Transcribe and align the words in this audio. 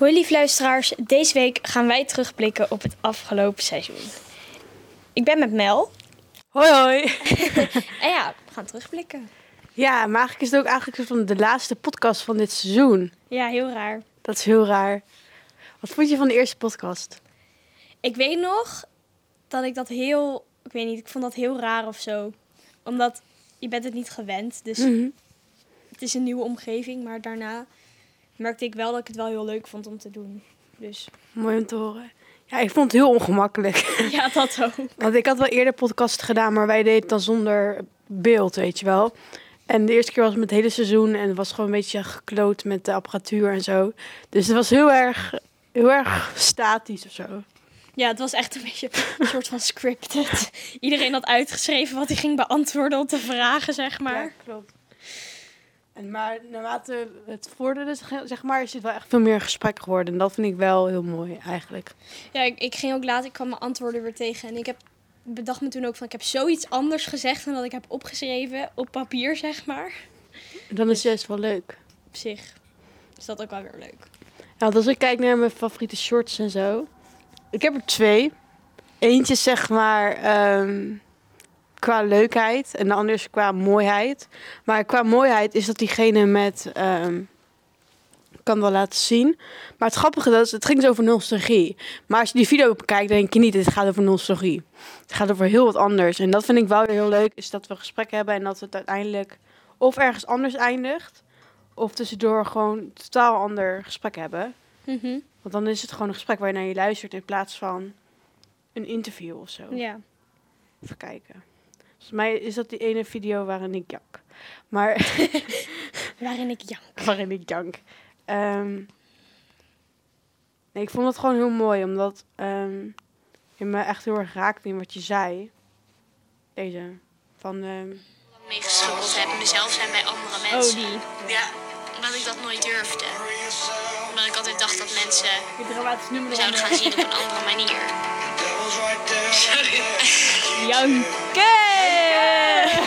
Hoi 0.00 0.12
lief 0.12 0.30
luisteraars, 0.30 0.92
deze 0.96 1.32
week 1.34 1.58
gaan 1.62 1.86
wij 1.86 2.04
terugblikken 2.04 2.70
op 2.70 2.82
het 2.82 2.96
afgelopen 3.00 3.62
seizoen. 3.62 3.96
Ik 5.12 5.24
ben 5.24 5.38
met 5.38 5.52
Mel 5.52 5.90
Hoi 6.48 6.70
hoi. 6.70 7.02
en 8.04 8.08
ja, 8.10 8.34
we 8.46 8.52
gaan 8.52 8.64
terugblikken. 8.64 9.28
Ja, 9.72 10.06
maar 10.06 10.18
eigenlijk 10.18 10.40
is 10.40 10.50
het 10.50 10.60
ook 10.60 10.66
eigenlijk 10.66 11.08
van 11.08 11.24
de 11.24 11.36
laatste 11.36 11.76
podcast 11.76 12.22
van 12.22 12.36
dit 12.36 12.50
seizoen. 12.50 13.12
Ja, 13.28 13.48
heel 13.48 13.70
raar. 13.70 14.02
Dat 14.22 14.36
is 14.36 14.44
heel 14.44 14.66
raar. 14.66 15.02
Wat 15.80 15.90
vond 15.90 16.08
je 16.08 16.16
van 16.16 16.28
de 16.28 16.34
eerste 16.34 16.56
podcast? 16.56 17.20
Ik 18.00 18.16
weet 18.16 18.38
nog 18.38 18.84
dat 19.48 19.64
ik 19.64 19.74
dat 19.74 19.88
heel, 19.88 20.44
ik 20.64 20.72
weet 20.72 20.86
niet, 20.86 20.98
ik 20.98 21.08
vond 21.08 21.24
dat 21.24 21.34
heel 21.34 21.58
raar 21.58 21.86
of 21.86 21.98
zo. 21.98 22.32
Omdat 22.82 23.22
je 23.58 23.68
bent 23.68 23.84
het 23.84 23.94
niet 23.94 24.10
gewend, 24.10 24.60
dus 24.64 24.78
Mhm. 24.78 25.08
het 25.92 26.02
is 26.02 26.14
een 26.14 26.22
nieuwe 26.22 26.44
omgeving. 26.44 27.04
Maar 27.04 27.20
daarna 27.20 27.66
merkte 28.40 28.64
ik 28.64 28.74
wel 28.74 28.90
dat 28.90 29.00
ik 29.00 29.06
het 29.06 29.16
wel 29.16 29.26
heel 29.26 29.44
leuk 29.44 29.66
vond 29.66 29.86
om 29.86 29.98
te 29.98 30.10
doen. 30.10 30.42
Dus 30.76 31.08
Mooi 31.32 31.56
om 31.56 31.66
te 31.66 31.74
horen. 31.74 32.10
Ja, 32.46 32.58
ik 32.58 32.70
vond 32.70 32.92
het 32.92 33.00
heel 33.00 33.10
ongemakkelijk. 33.10 33.76
ja, 34.12 34.28
dat 34.28 34.62
ook. 34.62 34.88
Want 34.96 35.14
ik 35.14 35.26
had 35.26 35.38
wel 35.38 35.46
eerder 35.46 35.72
podcast 35.72 36.22
gedaan, 36.22 36.52
maar 36.52 36.66
wij 36.66 36.82
deden 36.82 37.00
het 37.00 37.08
dan 37.08 37.20
zonder 37.20 37.84
beeld, 38.06 38.54
weet 38.54 38.78
je 38.78 38.84
wel. 38.84 39.14
En 39.66 39.86
de 39.86 39.92
eerste 39.92 40.12
keer 40.12 40.22
was 40.22 40.32
het 40.32 40.40
met 40.40 40.50
het 40.50 40.58
hele 40.58 40.72
seizoen 40.72 41.14
en 41.14 41.28
het 41.28 41.36
was 41.36 41.50
gewoon 41.50 41.66
een 41.66 41.76
beetje 41.76 42.04
gekloot 42.04 42.64
met 42.64 42.84
de 42.84 42.92
apparatuur 42.92 43.52
en 43.52 43.62
zo. 43.62 43.92
Dus 44.28 44.46
het 44.46 44.56
was 44.56 44.70
heel 44.70 44.92
erg, 44.92 45.34
heel 45.72 45.92
erg 45.92 46.32
statisch 46.36 47.04
of 47.06 47.12
zo. 47.12 47.26
Ja, 47.94 48.08
het 48.08 48.18
was 48.18 48.32
echt 48.32 48.54
een 48.54 48.62
beetje 48.62 48.90
een 49.18 49.26
soort 49.26 49.48
van 49.48 49.60
scripted. 49.60 50.50
Iedereen 50.80 51.12
had 51.12 51.26
uitgeschreven 51.26 51.96
wat 51.96 52.08
hij 52.08 52.16
ging 52.16 52.36
beantwoorden 52.36 52.98
op 52.98 53.08
de 53.08 53.18
vragen, 53.18 53.74
zeg 53.74 54.00
maar. 54.00 54.22
Ja, 54.22 54.30
klopt. 54.44 54.72
En 56.00 56.10
maar 56.10 56.38
naarmate 56.50 57.08
het 57.26 57.50
vorderde, 57.56 57.94
zeg 58.24 58.42
maar, 58.42 58.62
is 58.62 58.72
het 58.72 58.82
wel 58.82 58.92
echt 58.92 59.08
veel 59.08 59.20
meer 59.20 59.40
gesprek 59.40 59.82
geworden. 59.82 60.12
En 60.12 60.18
dat 60.18 60.32
vind 60.32 60.46
ik 60.46 60.56
wel 60.56 60.86
heel 60.86 61.02
mooi 61.02 61.38
eigenlijk. 61.46 61.90
Ja, 62.32 62.42
ik, 62.42 62.58
ik 62.58 62.74
ging 62.74 62.94
ook 62.94 63.04
later, 63.04 63.26
ik 63.26 63.32
kwam 63.32 63.48
mijn 63.48 63.60
antwoorden 63.60 64.02
weer 64.02 64.14
tegen. 64.14 64.48
En 64.48 64.56
ik 64.56 64.66
heb 64.66 64.76
bedacht 65.22 65.60
me 65.60 65.68
toen 65.68 65.84
ook 65.84 65.96
van, 65.96 66.06
ik 66.06 66.12
heb 66.12 66.22
zoiets 66.22 66.70
anders 66.70 67.06
gezegd 67.06 67.44
dan 67.44 67.54
dat 67.54 67.64
ik 67.64 67.72
heb 67.72 67.84
opgeschreven 67.88 68.70
op 68.74 68.88
papier, 68.90 69.36
zeg 69.36 69.66
maar. 69.66 69.92
Dan 70.70 70.90
is 70.90 70.96
het 70.96 71.06
juist 71.06 71.26
wel 71.26 71.38
leuk. 71.38 71.78
Op 72.06 72.16
zich 72.16 72.54
is 73.18 73.24
dat 73.24 73.42
ook 73.42 73.50
wel 73.50 73.62
weer 73.62 73.78
leuk. 73.78 74.06
Ja, 74.36 74.44
want 74.58 74.74
als 74.74 74.86
ik 74.86 74.98
kijk 74.98 75.18
naar 75.18 75.38
mijn 75.38 75.50
favoriete 75.50 75.96
shorts 75.96 76.38
en 76.38 76.50
zo. 76.50 76.86
Ik 77.50 77.62
heb 77.62 77.74
er 77.74 77.84
twee. 77.84 78.32
Eentje 78.98 79.34
zeg 79.34 79.68
maar 79.68 80.12
ehm, 80.12 80.92
qua 81.80 82.02
leukheid 82.02 82.74
en 82.74 82.88
de 82.88 82.94
andere 82.94 83.18
is 83.18 83.30
qua 83.30 83.52
mooiheid. 83.52 84.28
Maar 84.64 84.84
qua 84.84 85.02
mooiheid 85.02 85.54
is 85.54 85.66
dat 85.66 85.78
diegene 85.78 86.26
met... 86.26 86.72
ik 88.30 88.40
kan 88.42 88.60
wel 88.60 88.70
laten 88.70 88.98
zien. 88.98 89.38
Maar 89.78 89.88
het 89.88 89.98
grappige 89.98 90.30
is, 90.30 90.52
het 90.52 90.64
ging 90.64 90.80
dus 90.80 90.90
over 90.90 91.04
nostalgie. 91.04 91.76
Maar 92.06 92.20
als 92.20 92.30
je 92.30 92.38
die 92.38 92.46
video 92.46 92.74
bekijkt, 92.74 93.08
denk 93.08 93.32
je 93.32 93.38
niet, 93.38 93.54
het 93.54 93.70
gaat 93.70 93.86
over 93.86 94.02
nostalgie. 94.02 94.62
Het 95.02 95.12
gaat 95.12 95.30
over 95.30 95.46
heel 95.46 95.64
wat 95.64 95.76
anders. 95.76 96.18
En 96.18 96.30
dat 96.30 96.44
vind 96.44 96.58
ik 96.58 96.68
wel 96.68 96.84
weer 96.84 96.94
heel 96.94 97.08
leuk, 97.08 97.32
is 97.34 97.50
dat 97.50 97.66
we 97.66 97.76
gesprek 97.76 98.10
hebben 98.10 98.34
en 98.34 98.44
dat 98.44 98.60
het 98.60 98.74
uiteindelijk 98.74 99.38
of 99.76 99.96
ergens 99.96 100.26
anders 100.26 100.54
eindigt. 100.54 101.22
Of 101.74 101.92
tussendoor 101.92 102.46
gewoon 102.46 102.92
totaal 102.92 103.36
ander 103.36 103.84
gesprek 103.84 104.16
hebben. 104.16 104.54
Mhm. 104.84 105.18
Want 105.42 105.54
dan 105.54 105.66
is 105.66 105.82
het 105.82 105.92
gewoon 105.92 106.08
een 106.08 106.14
gesprek 106.14 106.38
waar 106.38 106.48
je 106.48 106.54
naar 106.54 106.64
je 106.64 106.74
luistert 106.74 107.14
in 107.14 107.24
plaats 107.24 107.58
van 107.58 107.92
een 108.72 108.86
interview 108.86 109.40
of 109.40 109.50
zo. 109.50 109.62
Ja. 109.70 110.00
Even 110.82 110.96
kijken. 110.96 111.42
Volgens 112.00 112.20
mij 112.20 112.34
is 112.38 112.54
dat 112.54 112.68
die 112.68 112.78
ene 112.78 113.04
video 113.04 113.44
waarin 113.44 113.74
ik 113.74 113.90
jank. 113.90 114.20
Maar 114.68 114.96
Waarin 116.18 116.50
ik 116.50 116.60
jank. 116.64 116.82
waarin 117.06 117.30
ik 117.30 117.48
jank. 117.48 117.74
Ehm, 118.24 118.74
nee, 120.72 120.82
ik 120.82 120.90
vond 120.90 121.06
het 121.06 121.18
gewoon 121.18 121.34
heel 121.34 121.50
mooi, 121.50 121.84
omdat 121.84 122.24
ehm, 122.34 122.84
je 123.54 123.64
me 123.64 123.80
echt 123.82 124.04
heel 124.04 124.16
erg 124.18 124.34
raakte 124.34 124.68
in 124.68 124.78
wat 124.78 124.94
je 124.94 125.00
zei. 125.00 125.50
Deze. 126.54 126.92
Van, 127.38 127.62
ehm, 127.62 127.88
meegeschubbeld 128.48 129.16
heb, 129.18 129.38
mezelf 129.38 129.70
zijn 129.72 129.90
bij 129.90 130.04
andere 130.04 130.36
Oh, 130.36 130.52
mensen. 130.52 130.76
die. 130.76 130.98
Ja, 131.26 131.44
omdat 131.96 132.14
ik 132.14 132.24
dat 132.24 132.36
nooit 132.42 132.62
durfde. 132.62 133.04
Omdat 134.10 134.26
ik 134.26 134.36
altijd 134.36 134.58
dacht 134.58 134.78
dat 134.78 135.00
mensen 135.04 135.28
je 135.58 135.64
dramatisch 135.72 136.10
nummer 136.10 136.28
me 136.30 136.36
zouden 136.36 136.58
gaan 136.60 136.74
zien 136.76 136.92
op 136.92 136.98
een 136.98 137.12
andere 137.12 137.44
manier. 137.50 137.78
Janken! 140.66 141.04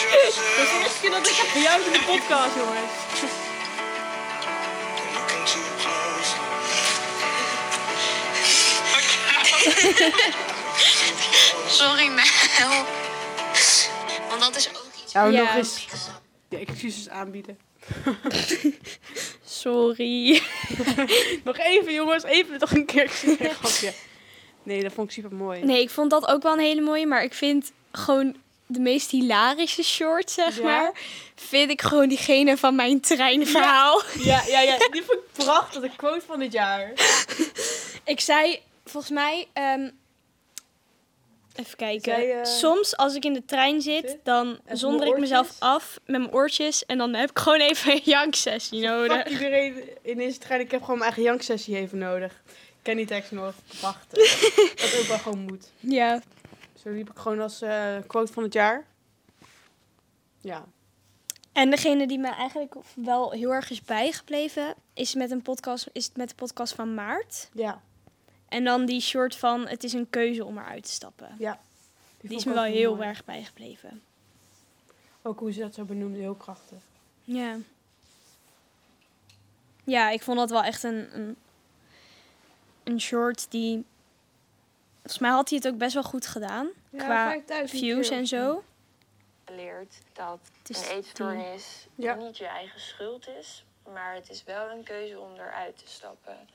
Dat 0.00 0.28
is 0.28 0.34
de 0.34 0.78
eerste 0.82 1.00
keer 1.00 1.10
dat 1.10 1.26
ik 1.28 1.34
heb 1.36 1.80
in 1.86 1.92
de 1.92 2.02
podcast, 2.06 2.54
jongens. 2.56 2.92
Sorry 11.68 12.06
Mel. 12.08 12.84
Want 14.28 14.40
dat 14.40 14.56
is 14.56 14.68
ook 14.68 14.86
iets. 15.02 15.12
Zou 15.12 15.32
Ja. 15.32 15.42
nog 15.42 15.54
eens 15.54 15.86
de 16.48 16.56
excuses 16.56 17.08
aanbieden. 17.08 17.58
Sorry. 19.44 20.42
Nog 21.44 21.58
even, 21.58 21.92
jongens. 21.92 22.24
Even 22.24 22.58
toch 22.58 22.70
een 22.70 22.86
keer. 22.86 23.10
Nee, 23.24 23.36
grapje. 23.54 23.92
Nee, 24.70 24.82
dat 24.82 24.92
vond 24.92 25.08
ik 25.08 25.14
super 25.14 25.36
mooi. 25.36 25.64
Nee, 25.64 25.80
ik 25.82 25.90
vond 25.90 26.10
dat 26.10 26.28
ook 26.28 26.42
wel 26.42 26.52
een 26.52 26.58
hele 26.58 26.80
mooie, 26.80 27.06
maar 27.06 27.22
ik 27.22 27.34
vind 27.34 27.72
gewoon 27.92 28.36
de 28.66 28.80
meest 28.80 29.10
hilarische 29.10 29.82
short, 29.82 30.30
zeg 30.30 30.56
Ja? 30.56 30.62
maar, 30.64 30.92
vind 31.34 31.70
ik 31.70 31.82
gewoon 31.82 32.08
diegene 32.08 32.56
van 32.56 32.74
mijn 32.74 33.00
treinverhaal. 33.00 34.02
Ja, 34.18 34.42
ja, 34.46 34.60
ja. 34.60 34.78
Die 34.90 35.02
vond 35.02 35.18
ik 35.18 35.44
prachtig. 35.44 35.80
De 35.82 35.90
quote 35.96 36.24
van 36.26 36.38
dit 36.38 36.52
jaar. 36.52 36.92
Ik 38.04 38.20
zei, 38.20 38.60
volgens 38.84 39.12
mij, 39.12 39.48
ehm, 39.52 39.90
even 41.54 41.76
kijken. 41.76 42.14
Eh, 42.14 42.44
Soms 42.44 42.96
als 42.96 43.14
ik 43.14 43.24
in 43.24 43.32
de 43.32 43.44
trein 43.44 43.80
zit, 43.82 44.08
zit, 44.10 44.18
dan 44.22 44.58
zonder 44.72 45.06
ik 45.06 45.18
mezelf 45.18 45.56
af 45.58 45.98
met 46.06 46.20
mijn 46.20 46.32
oortjes 46.32 46.86
en 46.86 46.98
dan 46.98 47.14
heb 47.14 47.30
ik 47.30 47.38
gewoon 47.38 47.60
even 47.60 47.92
een 47.92 48.00
janksessie 48.16 48.80
nodig. 48.80 49.16
Fuck 49.16 49.28
iedereen 49.28 49.84
in 50.02 50.16
deze 50.16 50.38
trein. 50.38 50.60
Ik 50.60 50.70
heb 50.70 50.80
gewoon 50.80 50.98
mijn 50.98 51.10
eigen 51.12 51.30
janksessie 51.30 51.76
even 51.76 51.98
nodig. 51.98 52.42
Ik 52.80 52.86
ken 52.86 52.96
die 52.96 53.06
tekst 53.06 53.30
nog. 53.30 53.54
Prachtig. 53.80 54.40
dat 54.80 54.98
ook 55.00 55.06
wel 55.06 55.18
gewoon 55.18 55.38
moet. 55.38 55.70
Ja. 55.80 56.22
Zo 56.82 56.90
liep 56.90 57.10
ik 57.10 57.18
gewoon 57.18 57.40
als 57.40 57.62
eh, 57.62 57.96
quote 58.06 58.32
van 58.32 58.42
het 58.42 58.52
jaar. 58.52 58.86
Ja. 60.40 60.64
En 61.52 61.70
degene 61.70 62.06
die 62.06 62.18
me 62.18 62.28
eigenlijk 62.28 62.74
wel 62.94 63.30
heel 63.30 63.54
erg 63.54 63.70
is 63.70 63.82
bijgebleven, 63.82 64.74
is 64.94 65.14
met 65.14 65.30
een 65.30 65.42
podcast, 65.42 65.88
is 65.92 66.04
het 66.04 66.16
met 66.16 66.28
de 66.28 66.34
podcast 66.34 66.74
van 66.74 66.94
Maart. 66.94 67.48
Ja. 67.52 67.80
En 68.48 68.64
dan 68.64 68.86
die 68.86 69.00
short 69.00 69.36
van 69.36 69.66
het 69.66 69.84
is 69.84 69.92
een 69.92 70.10
keuze 70.10 70.44
om 70.44 70.58
eruit 70.58 70.84
te 70.84 70.90
stappen. 70.90 71.34
Ja. 71.38 71.60
Die, 72.20 72.36
is 72.36 72.44
me 72.44 72.52
wel 72.52 72.62
heel 72.62 72.94
mooi. 72.94 73.08
erg 73.08 73.24
bijgebleven. 73.24 74.02
Ook 75.22 75.38
hoe 75.38 75.52
ze 75.52 75.60
dat 75.60 75.74
zo 75.74 75.84
benoemde, 75.84 76.18
heel 76.18 76.34
krachtig. 76.34 76.78
Ja. 77.24 77.56
Ja, 79.84 80.10
ik 80.10 80.22
vond 80.22 80.38
dat 80.38 80.50
wel 80.50 80.62
echt 80.62 80.82
een, 80.82 81.18
een, 81.18 81.36
een 82.90 83.00
short 83.00 83.50
die... 83.50 83.84
Volgens 84.94 85.18
mij 85.18 85.30
had 85.30 85.48
hij 85.48 85.58
het 85.58 85.72
ook 85.72 85.78
best 85.78 85.94
wel 85.94 86.02
goed 86.02 86.26
gedaan. 86.26 86.68
qua 86.96 87.40
views 87.64 88.08
en 88.08 88.26
zo. 88.26 88.64
Leert 89.46 89.98
dat 90.12 90.38
Het 90.58 90.70
is 90.70 90.88
een 90.88 90.96
eetstoornis 90.96 91.86
Ja. 91.94 92.14
niet 92.14 92.36
je 92.36 92.46
eigen 92.46 92.80
schuld 92.80 93.28
is, 93.28 93.64
maar 93.92 94.14
het 94.14 94.30
is 94.30 94.44
wel 94.44 94.70
een 94.70 94.82
keuze 94.82 95.18
om 95.20 95.34
eruit 95.34 95.76
te 95.78 95.88
stappen. 95.88 96.48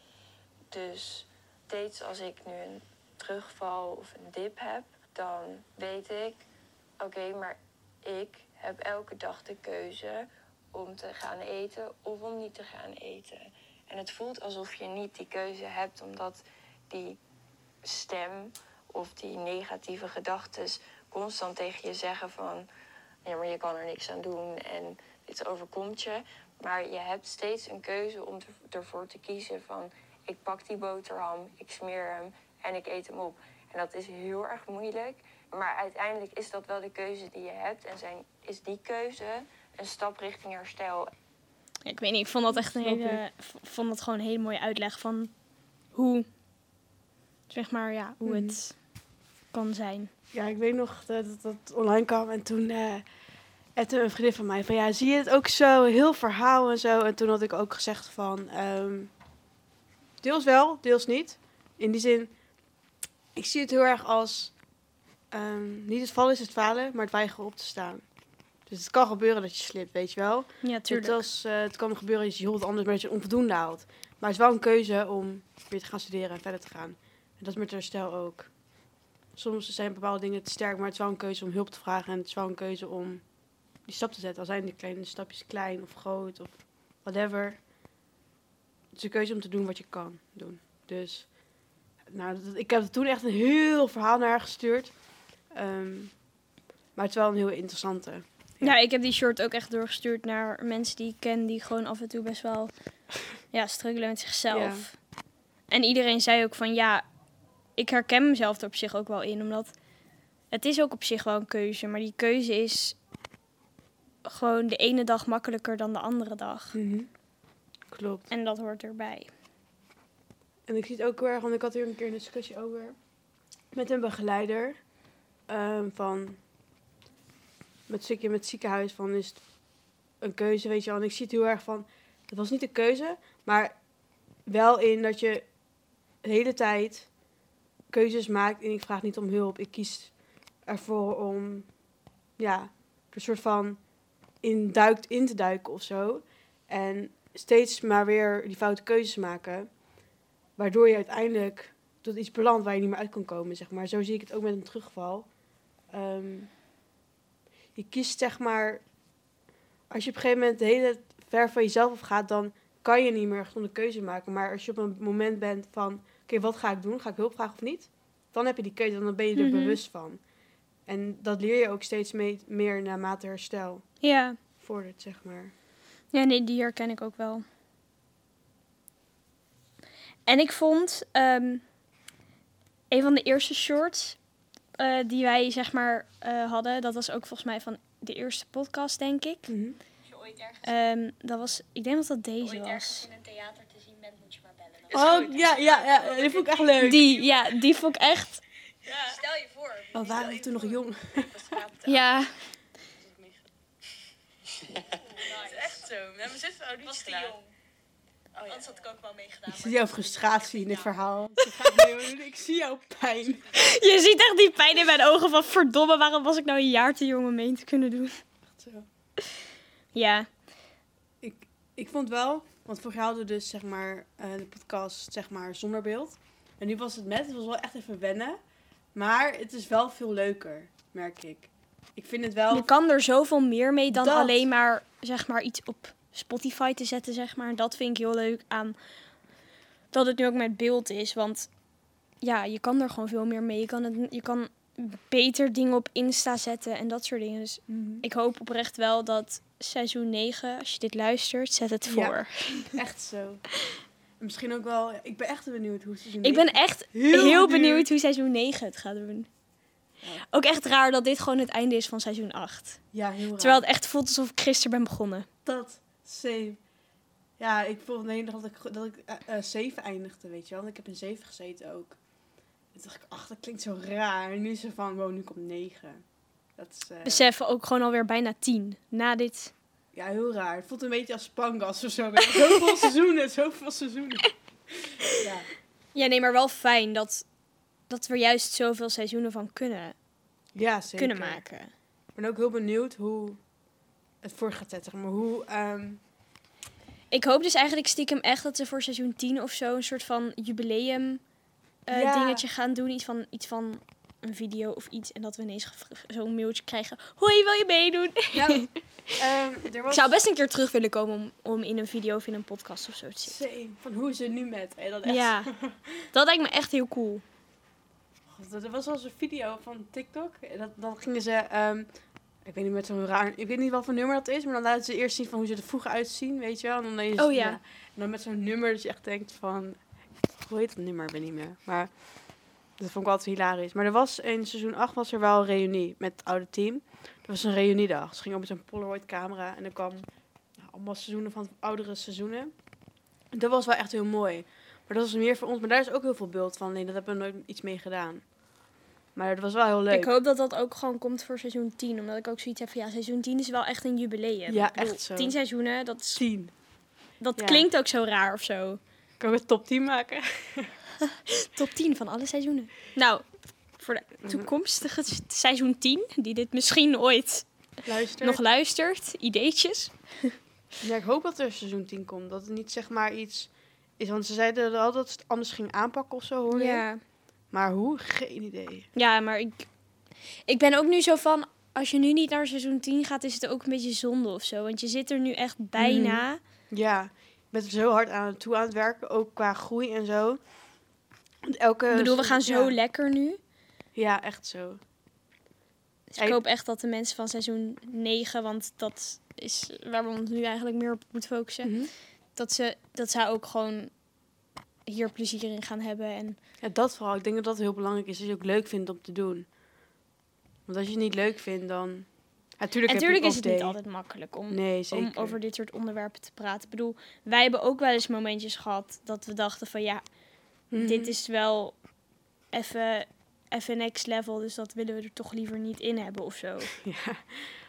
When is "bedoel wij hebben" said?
416.70-417.62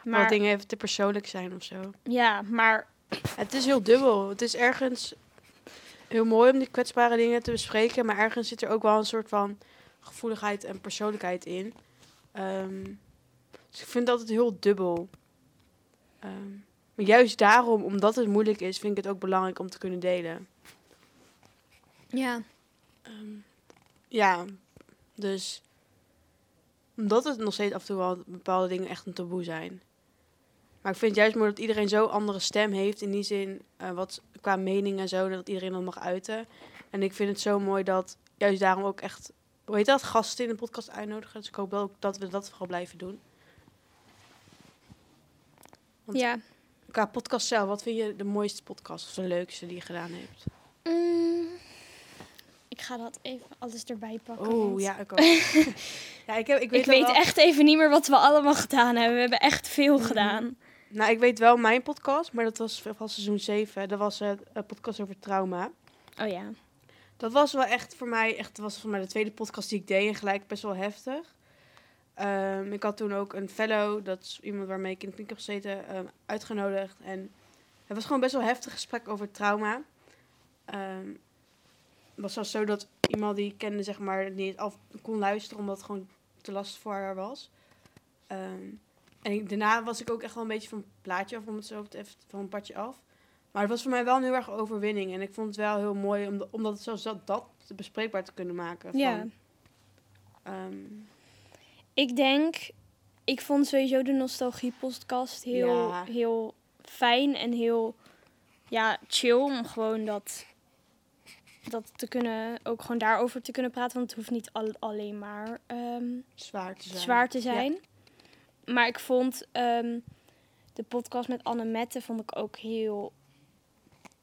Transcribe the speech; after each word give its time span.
Maar 0.04 0.28
dingen 0.28 0.52
even 0.54 0.66
te 0.66 0.76
persoonlijk 0.76 1.26
zijn 1.26 1.54
of 1.54 1.62
zo. 1.62 1.90
ja, 2.02 2.42
maar 2.42 2.86
Het 3.36 3.52
is 3.52 3.64
heel 3.64 3.82
dubbel. 3.82 4.28
Het 4.28 4.42
is 4.42 4.54
ergens 4.56 5.14
heel 6.08 6.24
mooi 6.24 6.52
om 6.52 6.58
die 6.58 6.70
kwetsbare 6.70 7.16
dingen 7.16 7.42
te 7.42 7.50
bespreken. 7.50 8.06
Maar 8.06 8.18
ergens 8.18 8.48
zit 8.48 8.62
er 8.62 8.68
ook 8.68 8.82
wel 8.82 8.98
een 8.98 9.06
soort 9.06 9.28
van 9.28 9.58
gevoeligheid 10.00 10.64
en 10.64 10.80
persoonlijkheid 10.80 11.44
in. 11.44 11.74
Ehm, 12.32 12.84
dus 13.70 13.80
ik 13.80 13.86
vind 13.86 14.06
dat 14.06 14.20
het 14.20 14.28
heel 14.28 14.56
dubbel. 14.60 15.08
Ehm, 16.18 16.50
maar 16.94 17.06
juist 17.06 17.38
daarom, 17.38 17.82
omdat 17.82 18.14
het 18.14 18.26
moeilijk 18.26 18.60
is, 18.60 18.78
vind 18.78 18.98
ik 18.98 19.04
het 19.04 19.12
ook 19.12 19.20
belangrijk 19.20 19.58
om 19.58 19.70
te 19.70 19.78
kunnen 19.78 20.00
delen. 20.00 20.48
ja, 22.08 22.42
Ehm, 23.06 23.36
ja, 24.08 24.44
dus 25.14 25.62
omdat 26.96 27.24
het 27.24 27.38
nog 27.38 27.52
steeds 27.52 27.74
af 27.74 27.80
en 27.80 27.86
toe 27.86 27.96
wel 27.96 28.22
bepaalde 28.26 28.68
dingen 28.68 28.88
echt 28.88 29.06
een 29.06 29.12
taboe 29.12 29.44
zijn. 29.44 29.82
Maar 30.86 30.94
ik 30.94 31.00
vind 31.00 31.10
het 31.14 31.20
juist 31.20 31.36
mooi 31.36 31.50
dat 31.50 31.58
iedereen 31.58 31.88
zo'n 31.88 32.10
andere 32.10 32.38
stem 32.38 32.72
heeft. 32.72 33.02
In 33.02 33.10
die 33.10 33.22
zin, 33.22 33.62
eh, 33.76 33.90
wat 33.90 34.20
qua 34.40 34.56
mening 34.56 34.98
en 34.98 35.08
zo, 35.08 35.28
dat 35.28 35.48
iedereen 35.48 35.72
dat 35.72 35.82
mag 35.82 35.98
uiten. 35.98 36.46
En 36.90 37.02
ik 37.02 37.12
vind 37.14 37.28
het 37.28 37.40
zo 37.40 37.58
mooi 37.60 37.82
dat 37.82 38.16
juist 38.36 38.60
daarom 38.60 38.84
ook 38.84 39.00
echt, 39.00 39.32
hoe 39.64 39.76
heet 39.76 39.86
dat, 39.86 40.02
gasten 40.02 40.44
in 40.44 40.50
de 40.50 40.56
podcast 40.56 40.90
uitnodigen. 40.90 41.40
Dus 41.40 41.48
ik 41.48 41.54
hoop 41.54 41.70
wel 41.70 41.80
ook 41.82 41.92
dat 41.98 42.18
we 42.18 42.28
dat 42.28 42.48
vooral 42.48 42.66
blijven 42.66 42.98
doen. 42.98 43.20
Want- 46.04 46.18
ja. 46.18 46.38
Qua 46.90 47.06
podcast 47.06 47.46
zelf, 47.46 47.68
wat 47.68 47.82
vind 47.82 47.96
je 47.96 48.16
de 48.16 48.24
mooiste 48.24 48.62
podcast 48.62 49.06
of 49.08 49.14
de 49.14 49.22
leukste 49.22 49.66
die 49.66 49.74
je 49.76 49.80
gedaan 49.82 50.10
hebt? 50.12 50.44
Mm, 50.84 51.46
ik 52.68 52.80
ga 52.80 52.96
dat 52.96 53.18
even 53.22 53.46
alles 53.58 53.84
erbij 53.84 54.20
pakken. 54.24 54.46
Oh, 54.52 54.64
want 54.68 54.80
ja, 54.80 54.98
ik 54.98 55.12
ook. 55.12 55.18
ja, 56.26 56.36
ik, 56.36 56.46
heb, 56.46 56.60
ik 56.60 56.70
weet, 56.70 56.80
Ik 56.80 56.86
wel 56.86 56.94
weet 56.96 57.06
wel- 57.06 57.14
echt 57.14 57.36
even 57.36 57.64
niet 57.64 57.76
meer 57.76 57.90
wat 57.90 58.06
we 58.06 58.16
allemaal 58.16 58.54
gedaan 58.54 58.96
hebben. 58.96 59.14
We 59.14 59.20
hebben 59.20 59.38
echt 59.40 59.68
veel 59.68 59.96
Mhm. 59.98 60.06
gedaan. 60.06 60.56
Nou, 60.88 61.10
ik 61.10 61.18
weet 61.18 61.38
wel 61.38 61.56
mijn 61.56 61.82
podcast, 61.82 62.32
maar 62.32 62.44
dat 62.44 62.58
was 62.58 62.82
van 62.82 63.08
seizoen 63.08 63.38
7. 63.38 63.88
Dat 63.88 63.98
was 63.98 64.18
het 64.18 64.42
een 64.52 64.66
podcast 64.66 65.00
over 65.00 65.18
trauma. 65.18 65.70
Oh 66.20 66.28
ja. 66.28 66.50
Dat 67.16 67.32
was 67.32 67.52
wel 67.52 67.64
echt 67.64 67.94
voor 67.94 68.08
mij, 68.08 68.38
echt, 68.38 68.56
dat 68.56 68.64
was 68.64 68.80
voor 68.80 68.90
mij 68.90 69.00
de 69.00 69.06
tweede 69.06 69.30
podcast 69.30 69.68
die 69.68 69.80
ik 69.80 69.86
deed 69.86 70.08
en 70.08 70.14
gelijk 70.14 70.46
best 70.46 70.62
wel 70.62 70.76
heftig. 70.76 71.34
Ehm, 72.14 72.72
ik 72.72 72.82
had 72.82 72.96
toen 72.96 73.14
ook 73.14 73.32
een 73.32 73.48
fellow, 73.48 74.04
dat 74.04 74.20
is 74.20 74.40
iemand 74.42 74.68
waarmee 74.68 74.92
ik 74.92 75.02
in 75.02 75.08
de 75.08 75.14
kliniek 75.14 75.30
heb 75.30 75.38
gezeten, 75.38 75.88
ehm, 75.88 76.04
uitgenodigd. 76.26 76.96
En 77.00 77.30
het 77.86 77.96
was 77.96 78.04
gewoon 78.04 78.20
best 78.20 78.32
wel 78.32 78.40
een 78.40 78.48
heftig 78.48 78.72
gesprek 78.72 79.08
over 79.08 79.30
trauma. 79.30 79.82
Ehm, 80.64 81.08
het 82.14 82.24
was 82.24 82.32
zelfs 82.32 82.50
zo 82.50 82.64
dat 82.64 82.88
iemand 83.08 83.36
die 83.36 83.50
ik 83.50 83.58
kende, 83.58 83.82
zeg 83.82 83.98
maar, 83.98 84.30
niet 84.30 84.56
af 84.56 84.78
kon 85.02 85.18
luisteren 85.18 85.58
omdat 85.58 85.76
het 85.76 85.86
gewoon 85.86 86.08
te 86.42 86.52
lastig 86.52 86.80
voor 86.80 86.92
haar 86.92 87.14
was. 87.14 87.50
En 89.26 89.32
ik- 89.32 89.48
daarna 89.48 89.82
was 89.82 90.00
ik 90.00 90.10
ook 90.10 90.22
echt 90.22 90.34
wel 90.34 90.42
een 90.42 90.48
beetje 90.48 90.68
van 90.68 90.78
het 90.78 90.86
plaatje 91.02 91.36
af, 91.36 91.46
om 91.46 91.54
het 91.56 91.66
zo 91.66 91.82
te 91.82 91.98
even 91.98 92.12
van 92.28 92.40
een 92.40 92.48
padje 92.48 92.76
af. 92.76 93.00
Maar 93.50 93.62
het 93.62 93.70
was 93.70 93.82
voor 93.82 93.90
mij 93.90 94.04
wel 94.04 94.16
een 94.16 94.22
heel 94.22 94.34
erg 94.34 94.50
overwinning. 94.50 95.12
En 95.14 95.20
ik 95.20 95.34
vond 95.34 95.46
het 95.46 95.56
wel 95.56 95.78
heel 95.78 95.94
mooi, 95.94 96.26
om, 96.26 96.44
omdat 96.50 96.72
het 96.72 96.82
zelfs 96.82 97.02
dat, 97.02 97.26
dat 97.26 97.44
bespreekbaar 97.76 98.24
te 98.24 98.32
kunnen 98.32 98.54
maken. 98.54 98.90
Van, 98.90 99.00
Ja. 99.00 99.26
ehm, 100.42 100.76
Ik 101.94 102.16
denk, 102.16 102.56
ik 103.24 103.40
vond 103.40 103.66
sowieso 103.66 104.02
de 104.02 104.12
Nostalgie 104.12 104.72
podcast 104.80 105.44
heel, 105.44 105.88
Ja. 105.88 106.04
heel 106.04 106.54
fijn 106.82 107.34
en 107.34 107.52
heel 107.52 107.94
ja, 108.68 108.98
chill 109.06 109.32
om 109.40 109.64
gewoon 109.64 110.04
dat, 110.04 110.46
dat 111.68 111.92
te 111.98 112.08
kunnen, 112.08 112.58
ook 112.62 112.80
gewoon 112.82 112.98
daarover 112.98 113.42
te 113.42 113.52
kunnen 113.52 113.70
praten. 113.70 113.96
Want 113.96 114.10
het 114.10 114.18
hoeft 114.18 114.30
niet 114.30 114.50
al, 114.52 114.72
alleen 114.78 115.18
maar 115.18 115.60
ehm, 115.66 116.04
zwaar 116.34 116.74
te 116.76 116.88
zijn. 116.88 117.00
zwaar 117.00 117.28
te 117.28 117.40
zijn. 117.40 117.78
Maar 118.66 118.86
ik 118.86 118.98
vond 119.00 119.46
ehm, 119.52 119.98
de 120.72 120.82
podcast 120.82 121.28
met 121.28 121.44
Anne 121.44 121.64
Mette 121.64 122.00
vond 122.02 122.20
ik 122.20 122.36
ook 122.38 122.56
heel, 122.56 123.12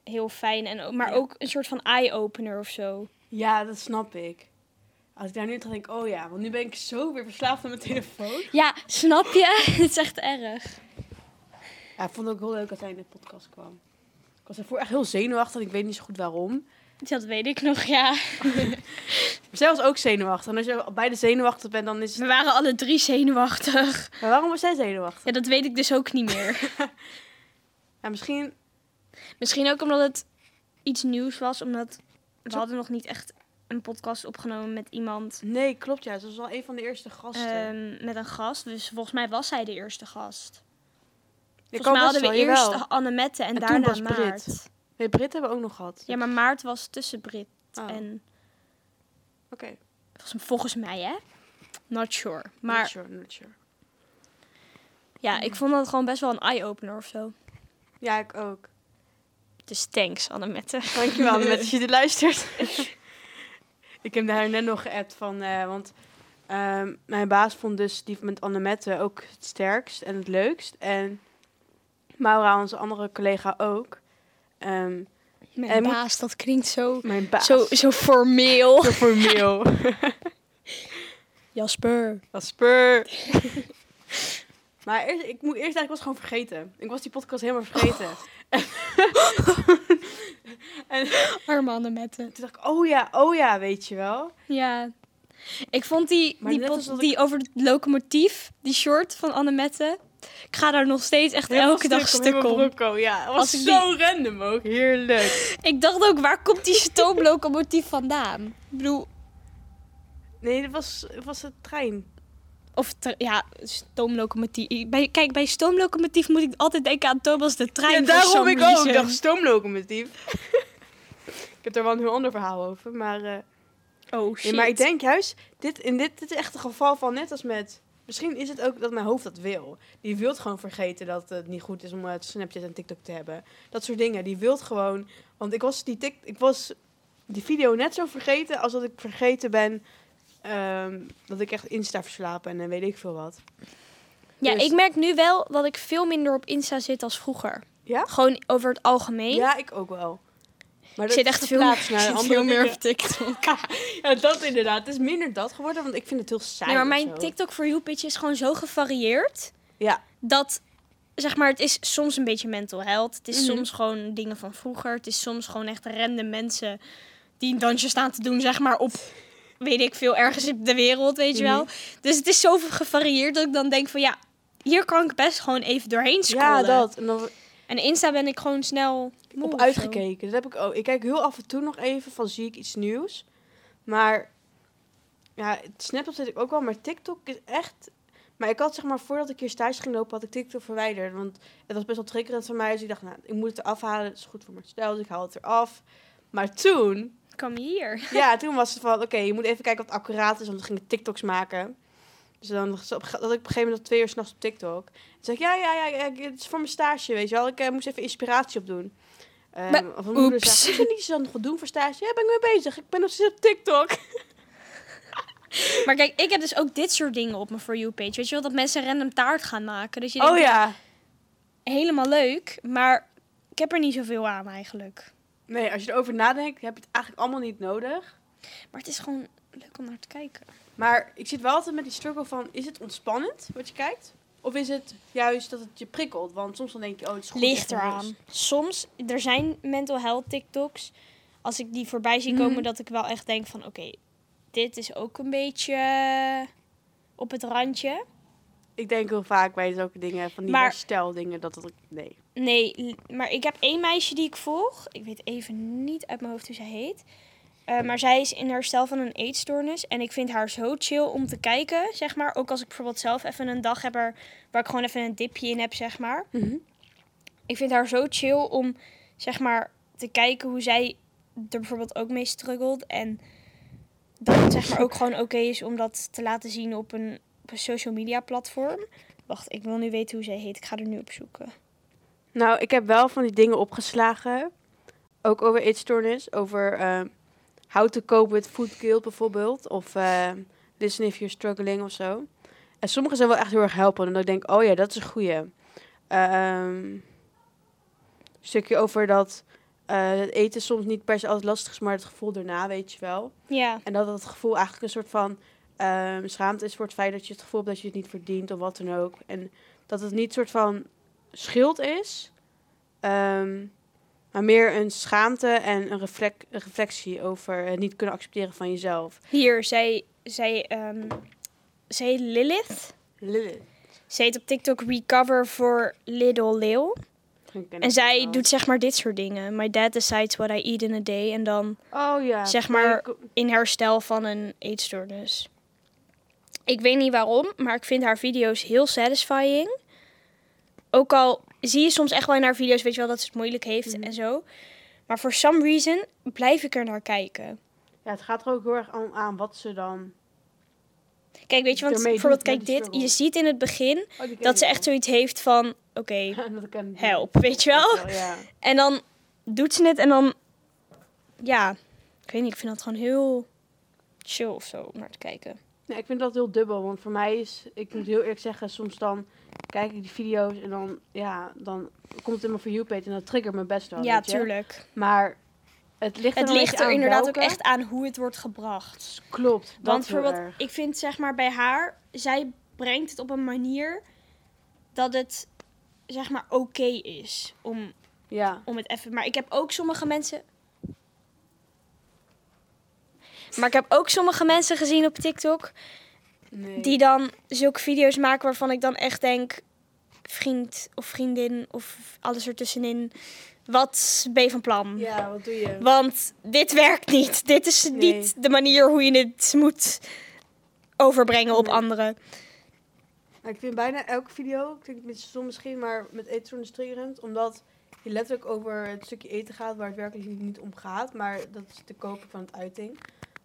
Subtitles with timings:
[0.04, 0.66] heel fijn.
[0.66, 1.16] En, maar Ja.
[1.16, 3.08] ook een soort van eye-opener of zo.
[3.28, 4.48] Ja, dat snap ik.
[5.14, 7.64] Als ik daar nu aan denk, oh ja, want nu ben ik zo weer verslaafd
[7.64, 8.44] aan mijn telefoon.
[8.52, 9.64] Ja, snap je?
[9.82, 10.80] Het is echt erg.
[11.98, 13.80] Ja, ik vond het ook heel leuk dat hij in de podcast kwam.
[14.42, 16.66] Ik was ervoor echt heel zenuwachtig en ik weet niet zo goed waarom.
[17.10, 18.16] Dat weet ik nog, ja.
[19.52, 20.52] Zelfs ook zenuwachtig.
[20.52, 22.32] En als je beide zenuwachtig bent, dan is We het...
[22.34, 24.12] waren alle drie zenuwachtig.
[24.22, 25.24] Maar waarom was jij zenuwachtig?
[25.26, 26.60] Ja, dat weet ik dus ook niet meer.
[28.02, 28.54] Ja, misschien...
[29.40, 30.26] Misschien ook omdat het
[30.84, 31.62] iets nieuws was.
[31.62, 32.00] Omdat
[32.42, 33.34] we hadden nog niet echt
[33.68, 35.42] een podcast opgenomen met iemand.
[35.44, 36.20] Nee, klopt ja.
[36.20, 37.52] Ze was wel een van de eerste gasten.
[37.52, 38.64] ehm, met een gast.
[38.64, 40.64] Dus volgens mij was zij de eerste gast.
[41.70, 42.38] Ik Volgens mij hadden we wel,
[42.72, 42.90] eerst.
[42.90, 44.72] Annemette en, En daarna Brit.
[45.04, 46.04] Nee, Brit hebben we ook nog gehad.
[46.06, 48.22] Ja, maar Maart was tussen Brit Oh, en...
[49.50, 49.76] Oké.
[50.14, 51.16] was- Volgens mij, hè?
[51.88, 52.36] Not sure.
[52.36, 53.50] Not Maar sure, not sure.
[55.20, 57.32] ja, ik vond dat gewoon best wel een eye-opener of zo.
[58.00, 58.68] Ja, ik ook.
[59.66, 60.80] Dus thanks, Annemette.
[60.96, 62.48] Dankjewel, met als je dit luistert.
[64.02, 65.94] ik heb daar net nog geappt van, eh, want
[66.46, 70.76] ehm, mijn baas vond dus die met Annemette ook het sterkst en het leukst.
[70.80, 71.22] En
[72.16, 74.02] Maura, onze andere collega, ook.
[74.64, 75.02] Ehm,
[75.54, 77.46] Mijn En baas, dat klinkt zo, mijn baas.
[77.46, 78.84] zo, zo formeel.
[78.84, 79.66] Zo formeel.
[81.52, 82.20] Jasper.
[82.32, 83.08] Jasper.
[84.86, 86.74] maar eerst, ik moet eerst eigenlijk was gewoon vergeten.
[86.78, 88.08] Ik was die podcast helemaal vergeten.
[90.88, 91.08] en
[91.46, 92.16] Arme Annemette.
[92.16, 94.32] toen dacht ik, oh ja, oh ja, weet je wel.
[94.48, 94.92] Ja.
[95.70, 99.98] Ik vond die, Maar die, die over het locomotief, die short van Annemette.
[100.50, 102.98] Ik ga daar nog steeds echt Helemaal elke dag stuk stuk om.
[102.98, 103.26] ja.
[103.26, 104.64] Dat was zo random ook.
[104.64, 105.58] Heerlijk.
[105.62, 108.42] Ik dacht ook, waar komt die stoomlocomotief vandaan?
[108.46, 109.08] Ik bedoel,
[110.44, 112.06] Nee, dat was, was de trein.
[112.74, 114.88] of ja, stoomlocomotief.
[114.88, 117.92] Bij, kijk, bij stoomlocomotief moet ik altijd denken aan Thomas de trein.
[118.02, 118.86] Ja, daarom ik ook.
[118.86, 120.08] Ik dacht stoomlocomotief.
[121.60, 122.92] ik heb daar wel een heel ander verhaal over.
[122.92, 123.38] Maar, eh,
[124.20, 124.56] Oh shit.
[124.56, 127.44] maar ik denk juist, dit, in dit, dit is echt een geval van net als
[127.44, 127.82] met...
[128.06, 129.78] Misschien is het ook dat mijn hoofd dat wil.
[130.02, 133.12] Die wilt gewoon vergeten dat het niet goed is om het Snapchat en TikTok te
[133.12, 133.44] hebben.
[133.70, 134.24] Dat soort dingen.
[134.24, 135.08] Die wilt gewoon...
[135.38, 136.74] Want ik was die, tik, ik was
[137.26, 139.84] die video net zo vergeten als dat ik vergeten ben...
[140.42, 143.40] ehm, dat ik echt Insta verslapen en dan weet ik veel wat.
[144.38, 147.64] Ja, Dus- ik merk nu wel dat ik veel minder op Insta zit als vroeger.
[147.84, 148.06] Ja?
[148.06, 149.36] Gewoon over het algemeen.
[149.36, 150.20] Ja, ik ook wel.
[150.96, 153.36] Maar ik zit echt veel, ik naar zit andere veel meer op TikTok.
[154.02, 154.80] Ja, dat inderdaad.
[154.86, 156.70] Het is minder dat geworden, want ik vind het heel saai.
[156.72, 157.14] Nee, maar mijn.
[157.20, 159.52] TikTok for you pitch is gewoon zo gevarieerd.
[159.78, 160.04] Ja.
[160.20, 160.62] Dat,
[161.16, 163.16] zeg maar, het is soms een beetje mental health.
[163.18, 163.46] Het is Mhm.
[163.46, 164.94] soms gewoon dingen van vroeger.
[164.94, 166.82] Het is soms gewoon echt random mensen
[167.38, 168.92] die een dansje staan te doen, zeg maar, op,
[169.58, 171.64] weet ik veel, ergens in de wereld, weet je wel.
[171.64, 171.74] Mhm.
[172.02, 174.18] Dus het is zo gevarieerd dat ik dan denk van, ja,
[174.64, 176.48] hier kan ik best gewoon even doorheen scrollen.
[176.48, 176.96] Ja, dat.
[176.96, 177.30] En dan
[177.74, 180.32] En Insta ben ik gewoon snel moe op uitgekeken.
[180.32, 180.74] Dat heb ik ook.
[180.76, 183.26] Ik kijk heel af en toe nog even van zie ik iets nieuws.
[183.84, 184.32] Maar
[185.36, 187.92] ja, Snapchat zit ik ook wel, maar TikTok is echt.
[188.38, 191.14] Maar ik had zeg maar voordat ik hier stage ging lopen, had ik TikTok verwijderd.
[191.14, 192.72] Want het was best wel triggerend voor mij.
[192.72, 194.06] Dus ik dacht, nou, ik moet het eraf halen.
[194.06, 195.84] Het is goed voor mijn stijl, dus ik haal het eraf.
[196.30, 198.08] Maar toen, Kom hier?
[198.12, 200.66] ja, toen was het van, oké, je moet even kijken wat accuraat is, want we
[200.66, 201.76] gingen TikToks maken.
[202.44, 204.86] Dus dan dat ik op een gegeven moment twee uur s'nachts op TikTok.
[204.86, 207.48] Toen zei ik, ja, ja, ja, ja, het is voor mijn stage, weet je wel.
[207.48, 208.94] Ik eh, moest even inspiratie opdoen.
[209.58, 212.06] Um, Maar- of mijn moeder zei, "Moet je niet zo nog wat doen voor stage?
[212.06, 212.78] Ja, ben ik mee bezig.
[212.78, 213.90] Ik ben nog steeds op TikTok.
[215.86, 218.12] Maar kijk, ik heb dus ook dit soort dingen op mijn For You page.
[218.12, 220.02] Weet je wel, dat mensen random taart gaan maken.
[220.02, 220.72] Dus je Oh ja.
[221.64, 223.08] helemaal leuk, maar
[223.52, 225.12] ik heb er niet zoveel aan eigenlijk.
[225.46, 228.16] Nee, als je erover nadenkt, heb je het eigenlijk allemaal niet nodig.
[228.72, 230.46] Maar het is gewoon leuk om naar te kijken.
[230.76, 234.14] Maar ik zit wel altijd met die struggle van, is het ontspannend wat je kijkt?
[234.42, 236.34] Of is het juist dat het je prikkelt?
[236.34, 237.42] Want soms dan denk je, oh, het is goed.
[237.42, 238.16] Ligt eraan.
[238.30, 240.92] Soms, er zijn mental health TikToks.
[241.42, 242.62] Als ik die voorbij zie komen, Mhm.
[242.62, 243.92] dat ik wel echt denk van, oké,
[244.52, 246.48] dit is ook een beetje
[247.16, 248.06] op het randje.
[248.76, 251.72] Ik denk heel vaak bij zulke dingen, van die Maar- hersteldingen, dat het...
[251.88, 252.16] Nee.
[252.34, 254.86] Nee, maar ik heb één meisje die ik volg.
[254.92, 257.04] Ik weet even niet uit mijn hoofd hoe zij heet.
[257.66, 259.88] Eh, maar zij is in herstel van een eetstoornis.
[259.88, 262.36] En ik vind haar zo chill om te kijken, zeg maar.
[262.36, 264.16] Ook als ik bijvoorbeeld zelf even een dag heb er,
[264.52, 266.26] waar ik gewoon even een dipje in heb, zeg maar.
[266.30, 266.56] Mhm.
[267.46, 268.76] Ik vind haar zo chill om,
[269.16, 270.96] zeg maar, te kijken hoe zij
[271.36, 272.86] er bijvoorbeeld ook mee struggelt.
[272.86, 273.20] En
[274.20, 277.20] dat het zeg maar ook gewoon oké is om dat te laten zien op een,
[277.44, 278.86] op een social media platform.
[279.26, 280.58] Wacht, ik wil nu weten hoe zij heet.
[280.58, 281.52] Ik ga er nu op zoeken.
[282.32, 284.52] Nou, ik heb wel van die dingen opgeslagen.
[285.22, 286.34] Ook over eetstoornis.
[286.34, 287.02] Over eh,
[287.74, 289.70] how to cope with food guilt bijvoorbeeld.
[289.70, 290.32] Of eh,
[290.78, 292.24] listen if you're struggling of zo.
[292.80, 294.08] En sommige zijn wel echt heel erg helpend.
[294.08, 295.42] En dan denk ik, oh ja, dat is een goeie.
[296.08, 297.04] Ehm, een
[298.42, 299.44] stukje over dat
[299.86, 302.92] eh, het eten soms niet per se altijd lastig is, maar het gevoel daarna, weet
[302.92, 303.32] je wel.
[303.48, 305.38] Ja, En dat het gevoel eigenlijk een soort van
[305.76, 308.08] ehm, schaamte is voor het feit dat je het gevoel hebt dat je het niet
[308.08, 309.16] verdient of wat dan ook.
[309.26, 309.52] En
[309.86, 310.84] dat het niet een soort van
[311.32, 312.32] schuld is,
[313.00, 313.66] ehm,
[314.34, 318.70] maar meer een schaamte en een, reflec- een reflectie over het niet kunnen accepteren van
[318.72, 319.20] jezelf.
[319.30, 321.02] Hier, zij, zij, ehm,
[321.88, 322.94] zij heet Lilith.
[323.20, 323.62] Lilith.
[324.08, 326.98] Ze heet op TikTok Recover for Little Lil.
[327.80, 329.56] En zij doet zeg maar dit soort dingen.
[329.56, 331.34] My dad decides what I eat in a day.
[331.34, 332.46] En dan Oh ja.
[332.46, 335.48] zeg maar in herstel van een eetstoornis.
[336.66, 339.78] Ik weet niet waarom, maar ik vind haar video's heel satisfying.
[340.96, 343.26] Ook al zie je soms echt wel in haar video's, weet je wel, dat ze
[343.26, 344.04] het moeilijk heeft Mhm.
[344.04, 344.44] en zo.
[345.08, 347.60] Maar for some reason blijf ik er naar kijken.
[348.06, 350.12] Ja, het gaat er ook heel erg aan, aan wat ze dan...
[351.48, 352.88] Kijk, weet je, want bijvoorbeeld, kijk dit.
[352.92, 354.74] Je ziet in het begin Oh, dat ze wel.
[354.74, 356.34] echt zoiets heeft van, oké,
[356.94, 358.08] help, weet je wel?
[358.08, 358.36] Ja.
[358.60, 359.02] En dan
[359.44, 360.34] doet ze het en dan,
[361.44, 361.72] ja,
[362.26, 363.48] ik weet niet, ik vind dat gewoon heel
[364.18, 365.60] chill of zo om naar te kijken.
[365.86, 366.84] Nee, ik vind dat heel dubbel.
[366.84, 369.26] Want voor mij is, ik moet heel eerlijk zeggen, soms dan
[369.66, 371.90] kijk ik die video's en dan, ja, dan
[372.24, 374.04] komt het in mijn For You page en dat triggert me best wel.
[374.04, 374.88] ja, tuurlijk.
[374.94, 375.38] Maar
[375.98, 377.40] het ligt er, Het ligt er inderdaad welke.
[377.40, 379.22] ook echt aan hoe het wordt gebracht.
[379.30, 379.68] Klopt.
[379.82, 380.58] Dat Want bijvoorbeeld, erg.
[380.58, 384.02] ik vind zeg maar bij haar, zij brengt het op een manier
[384.94, 385.48] dat het
[386.06, 387.92] zeg maar oké is om,
[388.28, 388.62] Ja.
[388.66, 389.14] om het even.
[389.14, 390.42] Maar ik heb ook sommige mensen.
[393.58, 395.72] Maar ik heb ook sommige mensen gezien op TikTok
[396.56, 396.80] Nee.
[396.80, 399.60] die dan zulke video's maken waarvan ik dan echt denk,
[400.22, 403.12] vriend of vriendin of alles ertussenin,
[403.66, 404.98] wat ben je van plan?
[404.98, 405.78] Ja, wat doe je?
[405.80, 407.46] Want dit werkt niet.
[407.48, 408.14] Dit is Nee.
[408.14, 410.00] niet de manier hoe je het moet
[410.98, 411.74] overbrengen op Nee.
[411.76, 412.18] anderen.
[413.42, 416.72] Nou, ik vind bijna elke video, ik denk beetje stom misschien, maar met eten is
[416.72, 417.20] triggerend.
[417.20, 417.64] Omdat
[418.04, 421.14] je letterlijk over het stukje eten gaat waar het werkelijk niet- niet om gaat.
[421.14, 422.98] Maar dat is de koper van het uiting.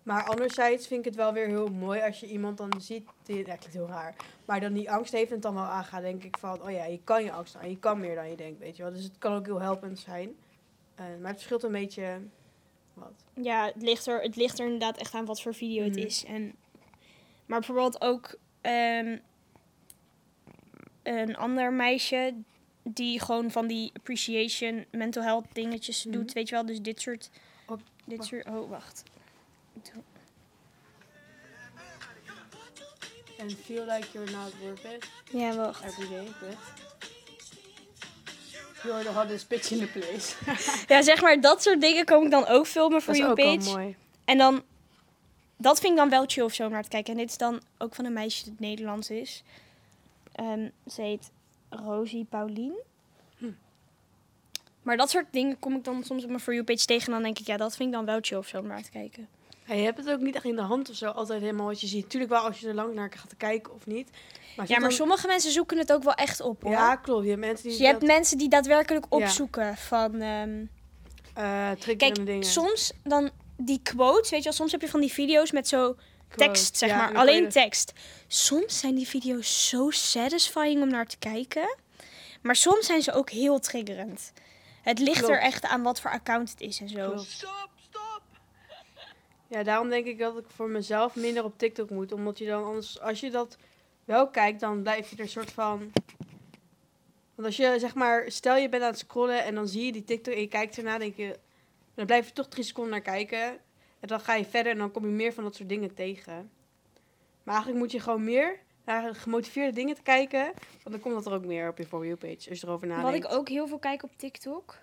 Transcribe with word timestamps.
Maar 0.08 0.24
anderzijds 0.24 0.86
vind 0.86 0.98
ik 1.00 1.04
het 1.04 1.14
wel 1.14 1.32
weer 1.32 1.46
heel 1.46 1.68
mooi 1.68 2.00
als 2.00 2.20
je 2.20 2.26
iemand 2.26 2.56
dan 2.58 2.72
ziet, 2.80 3.08
die, 3.22 3.46
ja, 3.46 3.56
heel 3.70 3.86
raar. 3.88 4.14
Maar 4.44 4.60
dan 4.60 4.72
die 4.72 4.90
angst 4.90 5.12
heeft 5.12 5.26
en 5.28 5.32
het 5.32 5.42
dan 5.42 5.54
wel 5.54 5.62
aangaat, 5.62 6.02
denk 6.02 6.24
ik 6.24 6.36
van, 6.38 6.62
oh 6.62 6.70
ja, 6.70 6.84
je 6.84 7.00
kan 7.04 7.24
je 7.24 7.32
angst 7.32 7.56
aan, 7.56 7.70
je 7.70 7.78
kan 7.78 8.00
meer 8.00 8.14
dan 8.14 8.30
je 8.30 8.36
denkt, 8.36 8.58
weet 8.58 8.76
je 8.76 8.82
wel. 8.82 8.92
Dus 8.92 9.02
het 9.02 9.18
kan 9.18 9.34
ook 9.34 9.46
heel 9.46 9.60
helpend 9.60 9.98
zijn. 9.98 10.36
Eh, 10.94 11.04
maar 11.20 11.26
het 11.30 11.36
verschilt 11.36 11.62
een 11.62 11.72
beetje, 11.72 12.20
wat. 12.94 13.12
Ja, 13.34 13.64
het 13.66 13.82
ligt, 13.82 14.06
er, 14.06 14.20
het 14.22 14.36
ligt 14.36 14.58
er 14.58 14.64
inderdaad 14.64 14.96
echt 14.96 15.14
aan 15.14 15.24
wat 15.24 15.42
voor 15.42 15.54
video 15.54 15.86
Mhm. 15.86 15.94
het 15.96 16.04
is. 16.04 16.24
En, 16.24 16.54
maar 17.46 17.58
bijvoorbeeld 17.58 18.00
ook 18.00 18.38
ehm, 18.60 19.18
een 21.02 21.36
ander 21.36 21.72
meisje 21.72 22.34
die 22.82 23.20
gewoon 23.20 23.50
van 23.50 23.66
die 23.66 23.90
appreciation, 23.94 24.84
mental 24.90 25.22
health 25.22 25.46
dingetjes 25.52 26.04
Mhm. 26.04 26.14
doet, 26.16 26.32
weet 26.32 26.48
je 26.48 26.54
wel. 26.54 26.66
Dus 26.66 26.80
dit 26.80 27.00
soort... 27.00 27.30
Dit 28.04 28.16
wacht. 28.16 28.28
soort... 28.28 28.46
Oh, 28.46 28.70
wacht. 28.70 29.02
And 33.40 33.54
feel 33.64 33.84
like 33.86 34.06
you're 34.12 34.30
not 34.30 34.52
worth 34.62 34.84
it 34.84 35.06
Ja, 35.32 35.54
wacht. 35.54 35.84
every 35.84 36.08
day, 36.08 36.26
but... 36.40 36.56
You're 38.84 39.02
the 39.02 39.12
hottest 39.12 39.48
bitch 39.48 39.70
in 39.70 39.78
the 39.78 39.86
place. 39.86 40.34
Ja, 40.94 41.02
zeg 41.02 41.22
maar, 41.22 41.40
dat 41.40 41.62
soort 41.62 41.80
dingen 41.80 42.04
kom 42.04 42.24
ik 42.24 42.30
dan 42.30 42.46
ook 42.46 42.66
filmen 42.66 43.02
voor 43.02 43.14
Dat 43.14 43.22
is 43.22 43.36
je 43.36 43.44
ook 43.46 43.58
page. 43.60 43.70
mooi. 43.76 43.96
En 44.24 44.38
dan, 44.38 44.62
dat 45.56 45.80
vind 45.80 45.92
ik 45.92 45.98
dan 45.98 46.08
wel 46.08 46.24
chill 46.26 46.42
of 46.44 46.54
zo 46.54 46.64
om 46.66 46.70
naar 46.72 46.82
te 46.82 46.88
kijken. 46.88 47.12
En 47.12 47.18
dit 47.18 47.30
is 47.30 47.36
dan 47.36 47.60
ook 47.78 47.94
van 47.94 48.04
een 48.04 48.12
meisje 48.12 48.44
dat 48.44 48.58
Nederlands 48.58 49.10
is. 49.10 49.42
Ehm, 50.32 50.68
ze 50.90 51.02
heet 51.02 51.30
Rosie 51.68 52.24
Paulien. 52.24 52.72
Hm. 53.38 53.50
Maar 54.82 54.96
dat 54.96 55.10
soort 55.10 55.26
dingen 55.30 55.58
kom 55.58 55.76
ik 55.76 55.84
dan 55.84 56.04
soms 56.04 56.22
op 56.22 56.28
mijn 56.28 56.40
For 56.40 56.52
You 56.52 56.64
page 56.64 56.84
tegen. 56.84 57.06
En 57.06 57.12
dan 57.12 57.22
denk 57.22 57.38
ik, 57.38 57.46
ja, 57.46 57.56
dat 57.56 57.76
vind 57.76 57.88
ik 57.88 57.94
dan 57.94 58.04
wel 58.04 58.18
chill 58.20 58.38
of 58.38 58.46
zo 58.48 58.58
om 58.58 58.66
naar 58.66 58.82
te 58.82 58.90
kijken. 58.90 59.28
Ja, 59.68 59.74
je 59.74 59.82
hebt 59.84 59.98
het 59.98 60.10
ook 60.10 60.20
niet 60.20 60.34
echt 60.34 60.44
in 60.44 60.56
de 60.56 60.62
hand 60.62 60.90
of 60.90 60.96
zo, 60.96 61.10
altijd 61.10 61.40
helemaal 61.40 61.66
wat 61.66 61.80
je 61.80 61.86
ziet. 61.86 62.10
Tuurlijk 62.10 62.32
wel 62.32 62.40
als 62.42 62.60
je 62.60 62.68
er 62.68 62.74
lang 62.74 62.94
naar 62.94 63.12
gaat 63.16 63.36
kijken 63.36 63.74
of 63.74 63.86
niet. 63.86 64.10
Maar 64.56 64.66
Ja, 64.68 64.78
maar 64.78 64.92
sommige 64.92 65.26
mensen 65.26 65.50
zoeken 65.50 65.78
het 65.78 65.92
ook 65.92 66.02
wel 66.02 66.14
echt 66.14 66.40
op, 66.40 66.62
hoor. 66.62 66.70
Ja, 66.72 66.96
klopt. 66.96 67.22
Je 67.24 67.28
hebt 67.30 67.40
mensen 67.40 67.62
die 67.62 67.70
Dus 67.72 67.80
je 67.80 67.86
hebt 67.86 68.02
mensen 68.06 68.38
die 68.38 68.48
daadwerkelijk 68.48 69.06
Ja. 69.10 69.16
opzoeken 69.16 69.76
van... 69.76 70.20
eh, 70.20 71.70
triggerende 71.70 71.96
kijk, 71.96 72.26
dingen. 72.26 72.44
soms 72.44 72.92
dan 73.04 73.30
die 73.56 73.80
quotes, 73.82 74.30
weet 74.30 74.38
je 74.38 74.44
wel, 74.44 74.52
soms 74.58 74.72
heb 74.72 74.80
je 74.80 74.88
van 74.88 75.00
die 75.00 75.12
video's 75.12 75.52
met 75.52 75.68
zo 75.68 75.96
tekst, 76.36 76.76
zeg 76.76 76.88
Ja, 76.88 76.96
maar. 76.96 77.14
Alleen 77.16 77.42
de- 77.44 77.50
tekst. 77.50 77.92
Soms 78.26 78.78
zijn 78.78 78.94
die 78.94 79.08
video's 79.08 79.68
zo 79.68 79.90
satisfying 79.90 80.82
om 80.82 80.88
naar 80.88 81.06
te 81.06 81.18
kijken. 81.18 81.76
Maar 82.42 82.56
soms 82.56 82.86
zijn 82.86 83.02
ze 83.02 83.12
ook 83.12 83.30
heel 83.30 83.58
triggerend. 83.58 84.32
Het 84.82 84.98
ligt 84.98 85.28
er 85.28 85.40
echt 85.40 85.64
aan 85.64 85.82
wat 85.82 86.00
voor 86.00 86.10
account 86.10 86.50
het 86.50 86.60
is 86.60 86.80
en 86.80 86.88
zo. 86.88 87.08
Klopt. 87.10 87.46
Ja, 89.48 89.62
daarom 89.62 89.88
denk 89.88 90.06
ik 90.06 90.18
dat 90.18 90.38
ik 90.38 90.44
voor 90.48 90.68
mezelf 90.68 91.16
minder 91.16 91.44
op 91.44 91.58
TikTok 91.58 91.90
moet. 91.90 92.12
Omdat 92.12 92.38
je 92.38 92.46
dan 92.46 92.64
anders, 92.64 93.00
als 93.00 93.20
je 93.20 93.30
dat 93.30 93.56
wel 94.04 94.28
kijkt, 94.28 94.60
dan 94.60 94.82
blijf 94.82 95.10
je 95.10 95.16
er 95.16 95.28
soort 95.28 95.50
van... 95.50 95.92
Want 97.34 97.46
als 97.48 97.56
je, 97.56 97.76
zeg 97.78 97.94
maar, 97.94 98.24
stel 98.30 98.56
je 98.56 98.68
bent 98.68 98.82
aan 98.82 98.90
het 98.90 98.98
scrollen 98.98 99.44
en 99.44 99.54
dan 99.54 99.68
zie 99.68 99.84
je 99.84 99.92
die 99.92 100.04
TikTok 100.04 100.34
en 100.34 100.40
je 100.40 100.48
kijkt 100.48 100.76
ernaar, 100.76 100.98
denk 100.98 101.16
je... 101.16 101.38
Dan 101.94 102.06
blijf 102.06 102.26
je 102.26 102.32
toch 102.32 102.48
drie 102.48 102.64
seconden 102.64 102.92
naar 102.92 103.00
kijken. 103.00 103.58
En 104.00 104.08
dan 104.08 104.20
ga 104.20 104.34
je 104.34 104.44
verder 104.44 104.72
en 104.72 104.78
dan 104.78 104.90
kom 104.90 105.04
je 105.04 105.10
meer 105.10 105.32
van 105.32 105.44
dat 105.44 105.56
soort 105.56 105.68
dingen 105.68 105.94
tegen. 105.94 106.50
Maar 107.42 107.54
eigenlijk 107.54 107.78
moet 107.84 107.92
je 107.92 108.00
gewoon 108.00 108.24
meer 108.24 108.58
naar 108.84 109.14
gemotiveerde 109.14 109.72
dingen 109.72 109.94
te 109.94 110.02
kijken. 110.02 110.44
Want 110.82 110.90
dan 110.90 111.00
komt 111.00 111.14
dat 111.14 111.26
er 111.26 111.32
ook 111.32 111.44
meer 111.44 111.68
op 111.68 111.78
je 111.78 111.86
For 111.86 112.04
You 112.04 112.16
page, 112.16 112.50
als 112.50 112.60
je 112.60 112.66
erover 112.66 112.86
nadenkt. 112.86 113.10
Wat 113.10 113.32
ik 113.32 113.38
ook 113.38 113.48
heel 113.48 113.66
veel 113.66 113.78
kijk 113.78 114.02
op 114.02 114.10
TikTok. 114.16 114.78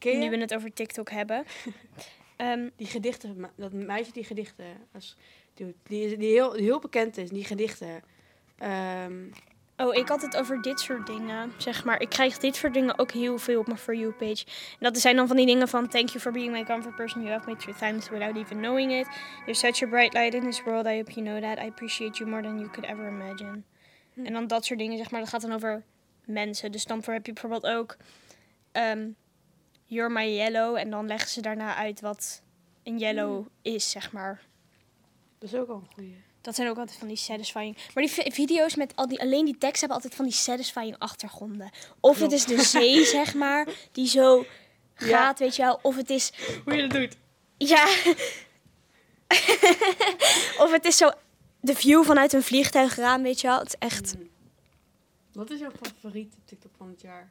Nu 0.00 0.30
we 0.30 0.36
het 0.36 0.54
over 0.54 0.72
TikTok 0.72 1.10
hebben. 1.10 1.44
Ehm, 2.36 2.68
die 2.76 2.86
gedichten, 2.86 3.50
dat 3.56 3.72
meisje 3.72 4.12
die 4.12 4.24
gedichten 4.24 4.64
als, 4.92 5.16
doet, 5.54 5.74
die, 5.82 6.16
die, 6.16 6.32
heel, 6.32 6.50
die 6.50 6.62
heel 6.62 6.78
bekend 6.78 7.16
is, 7.16 7.30
die 7.30 7.44
gedichten. 7.44 8.02
Ehm, 8.58 9.22
Oh, 9.76 9.94
ik 9.94 10.08
had 10.08 10.22
het 10.22 10.36
over 10.36 10.62
dit 10.62 10.80
soort 10.80 11.06
dingen, 11.06 11.52
zeg 11.56 11.84
maar. 11.84 12.00
Ik 12.00 12.08
krijg 12.08 12.38
dit 12.38 12.56
soort 12.56 12.74
dingen 12.74 12.98
ook 12.98 13.10
heel 13.10 13.38
veel 13.38 13.60
op 13.60 13.66
mijn 13.66 13.78
For 13.78 13.94
You 13.94 14.12
page. 14.12 14.44
En 14.46 14.78
dat 14.78 14.98
zijn 14.98 15.16
dan 15.16 15.26
van 15.26 15.36
die 15.36 15.46
dingen 15.46 15.68
van... 15.68 15.88
Thank 15.88 16.08
you 16.08 16.20
for 16.20 16.32
being 16.32 16.52
my 16.52 16.64
comfort 16.64 16.96
person. 16.96 17.22
You 17.22 17.32
have 17.32 17.48
made 17.48 17.60
through 17.60 17.78
times 17.78 18.08
without 18.08 18.36
even 18.36 18.56
knowing 18.56 18.92
it. 18.92 19.06
You're 19.36 19.54
such 19.54 19.82
a 19.82 19.86
bright 19.86 20.12
light 20.12 20.34
in 20.34 20.40
this 20.40 20.62
world. 20.62 20.86
I 20.86 20.96
hope 20.96 21.12
you 21.12 21.26
know 21.26 21.42
that. 21.42 21.64
I 21.64 21.68
appreciate 21.68 22.18
you 22.18 22.30
more 22.30 22.42
than 22.42 22.58
you 22.58 22.70
could 22.70 22.90
ever 22.90 23.08
imagine. 23.08 23.62
Hm. 24.12 24.26
En 24.26 24.32
dan 24.32 24.46
dat 24.46 24.64
soort 24.64 24.78
dingen, 24.78 24.98
zeg 24.98 25.10
maar. 25.10 25.20
Dat 25.20 25.28
gaat 25.28 25.42
dan 25.42 25.52
over 25.52 25.82
mensen. 26.24 26.72
Dus 26.72 26.84
dan 26.84 27.02
voor 27.02 27.12
heb 27.12 27.26
je 27.26 27.32
bijvoorbeeld 27.32 27.66
ook... 27.66 27.96
ehm, 28.72 29.08
You're 29.84 30.12
my 30.12 30.36
yellow. 30.36 30.76
En 30.76 30.90
dan 30.90 31.06
leggen 31.06 31.28
ze 31.30 31.40
daarna 31.40 31.74
uit 31.76 32.00
wat 32.00 32.42
een 32.82 32.98
yellow 32.98 33.46
is, 33.62 33.90
zeg 33.90 34.12
maar. 34.12 34.42
dat 35.38 35.52
is 35.52 35.58
ook 35.58 35.68
al 35.68 35.74
een 35.74 35.88
goeie. 35.94 36.22
Dat 36.40 36.54
zijn 36.54 36.68
ook 36.68 36.78
altijd 36.78 36.98
van 36.98 37.08
die 37.08 37.16
satisfying. 37.16 37.76
Maar 37.94 38.04
die 38.04 38.12
vi- 38.12 38.30
video's 38.32 38.74
met 38.74 38.96
al 38.96 39.08
die, 39.08 39.20
alleen 39.20 39.44
die 39.44 39.58
tekst 39.58 39.78
hebben 39.78 39.96
altijd 39.96 40.14
van 40.14 40.24
die 40.24 40.34
satisfying 40.34 40.98
achtergronden. 40.98 41.70
Of 42.00 42.18
het 42.20 42.32
is 42.32 42.44
de 42.44 42.62
zee, 42.62 43.04
zeg 43.18 43.34
maar, 43.34 43.68
die 43.92 44.06
zo 44.06 44.44
Ja. 44.96 45.06
gaat, 45.06 45.38
weet 45.38 45.56
je 45.56 45.62
wel. 45.62 45.78
Of 45.82 45.96
het 45.96 46.10
is, 46.10 46.32
Hoe 46.64 46.74
je 46.74 46.86
dat 46.86 46.90
doet. 46.90 47.16
ja. 47.56 47.84
of 50.64 50.70
het 50.72 50.84
is 50.84 50.96
zo 50.96 51.10
de 51.60 51.74
view 51.74 52.04
vanuit 52.04 52.32
een 52.32 52.42
vliegtuigraam, 52.42 53.22
weet 53.22 53.40
je 53.40 53.46
wel. 53.46 53.58
Het 53.58 53.66
is 53.68 53.76
echt 53.78 54.14
Wat 55.32 55.50
is 55.50 55.58
jouw 55.58 55.70
favoriete 55.82 56.36
TikTok 56.44 56.72
van 56.76 56.88
het 56.88 57.00
jaar? 57.00 57.30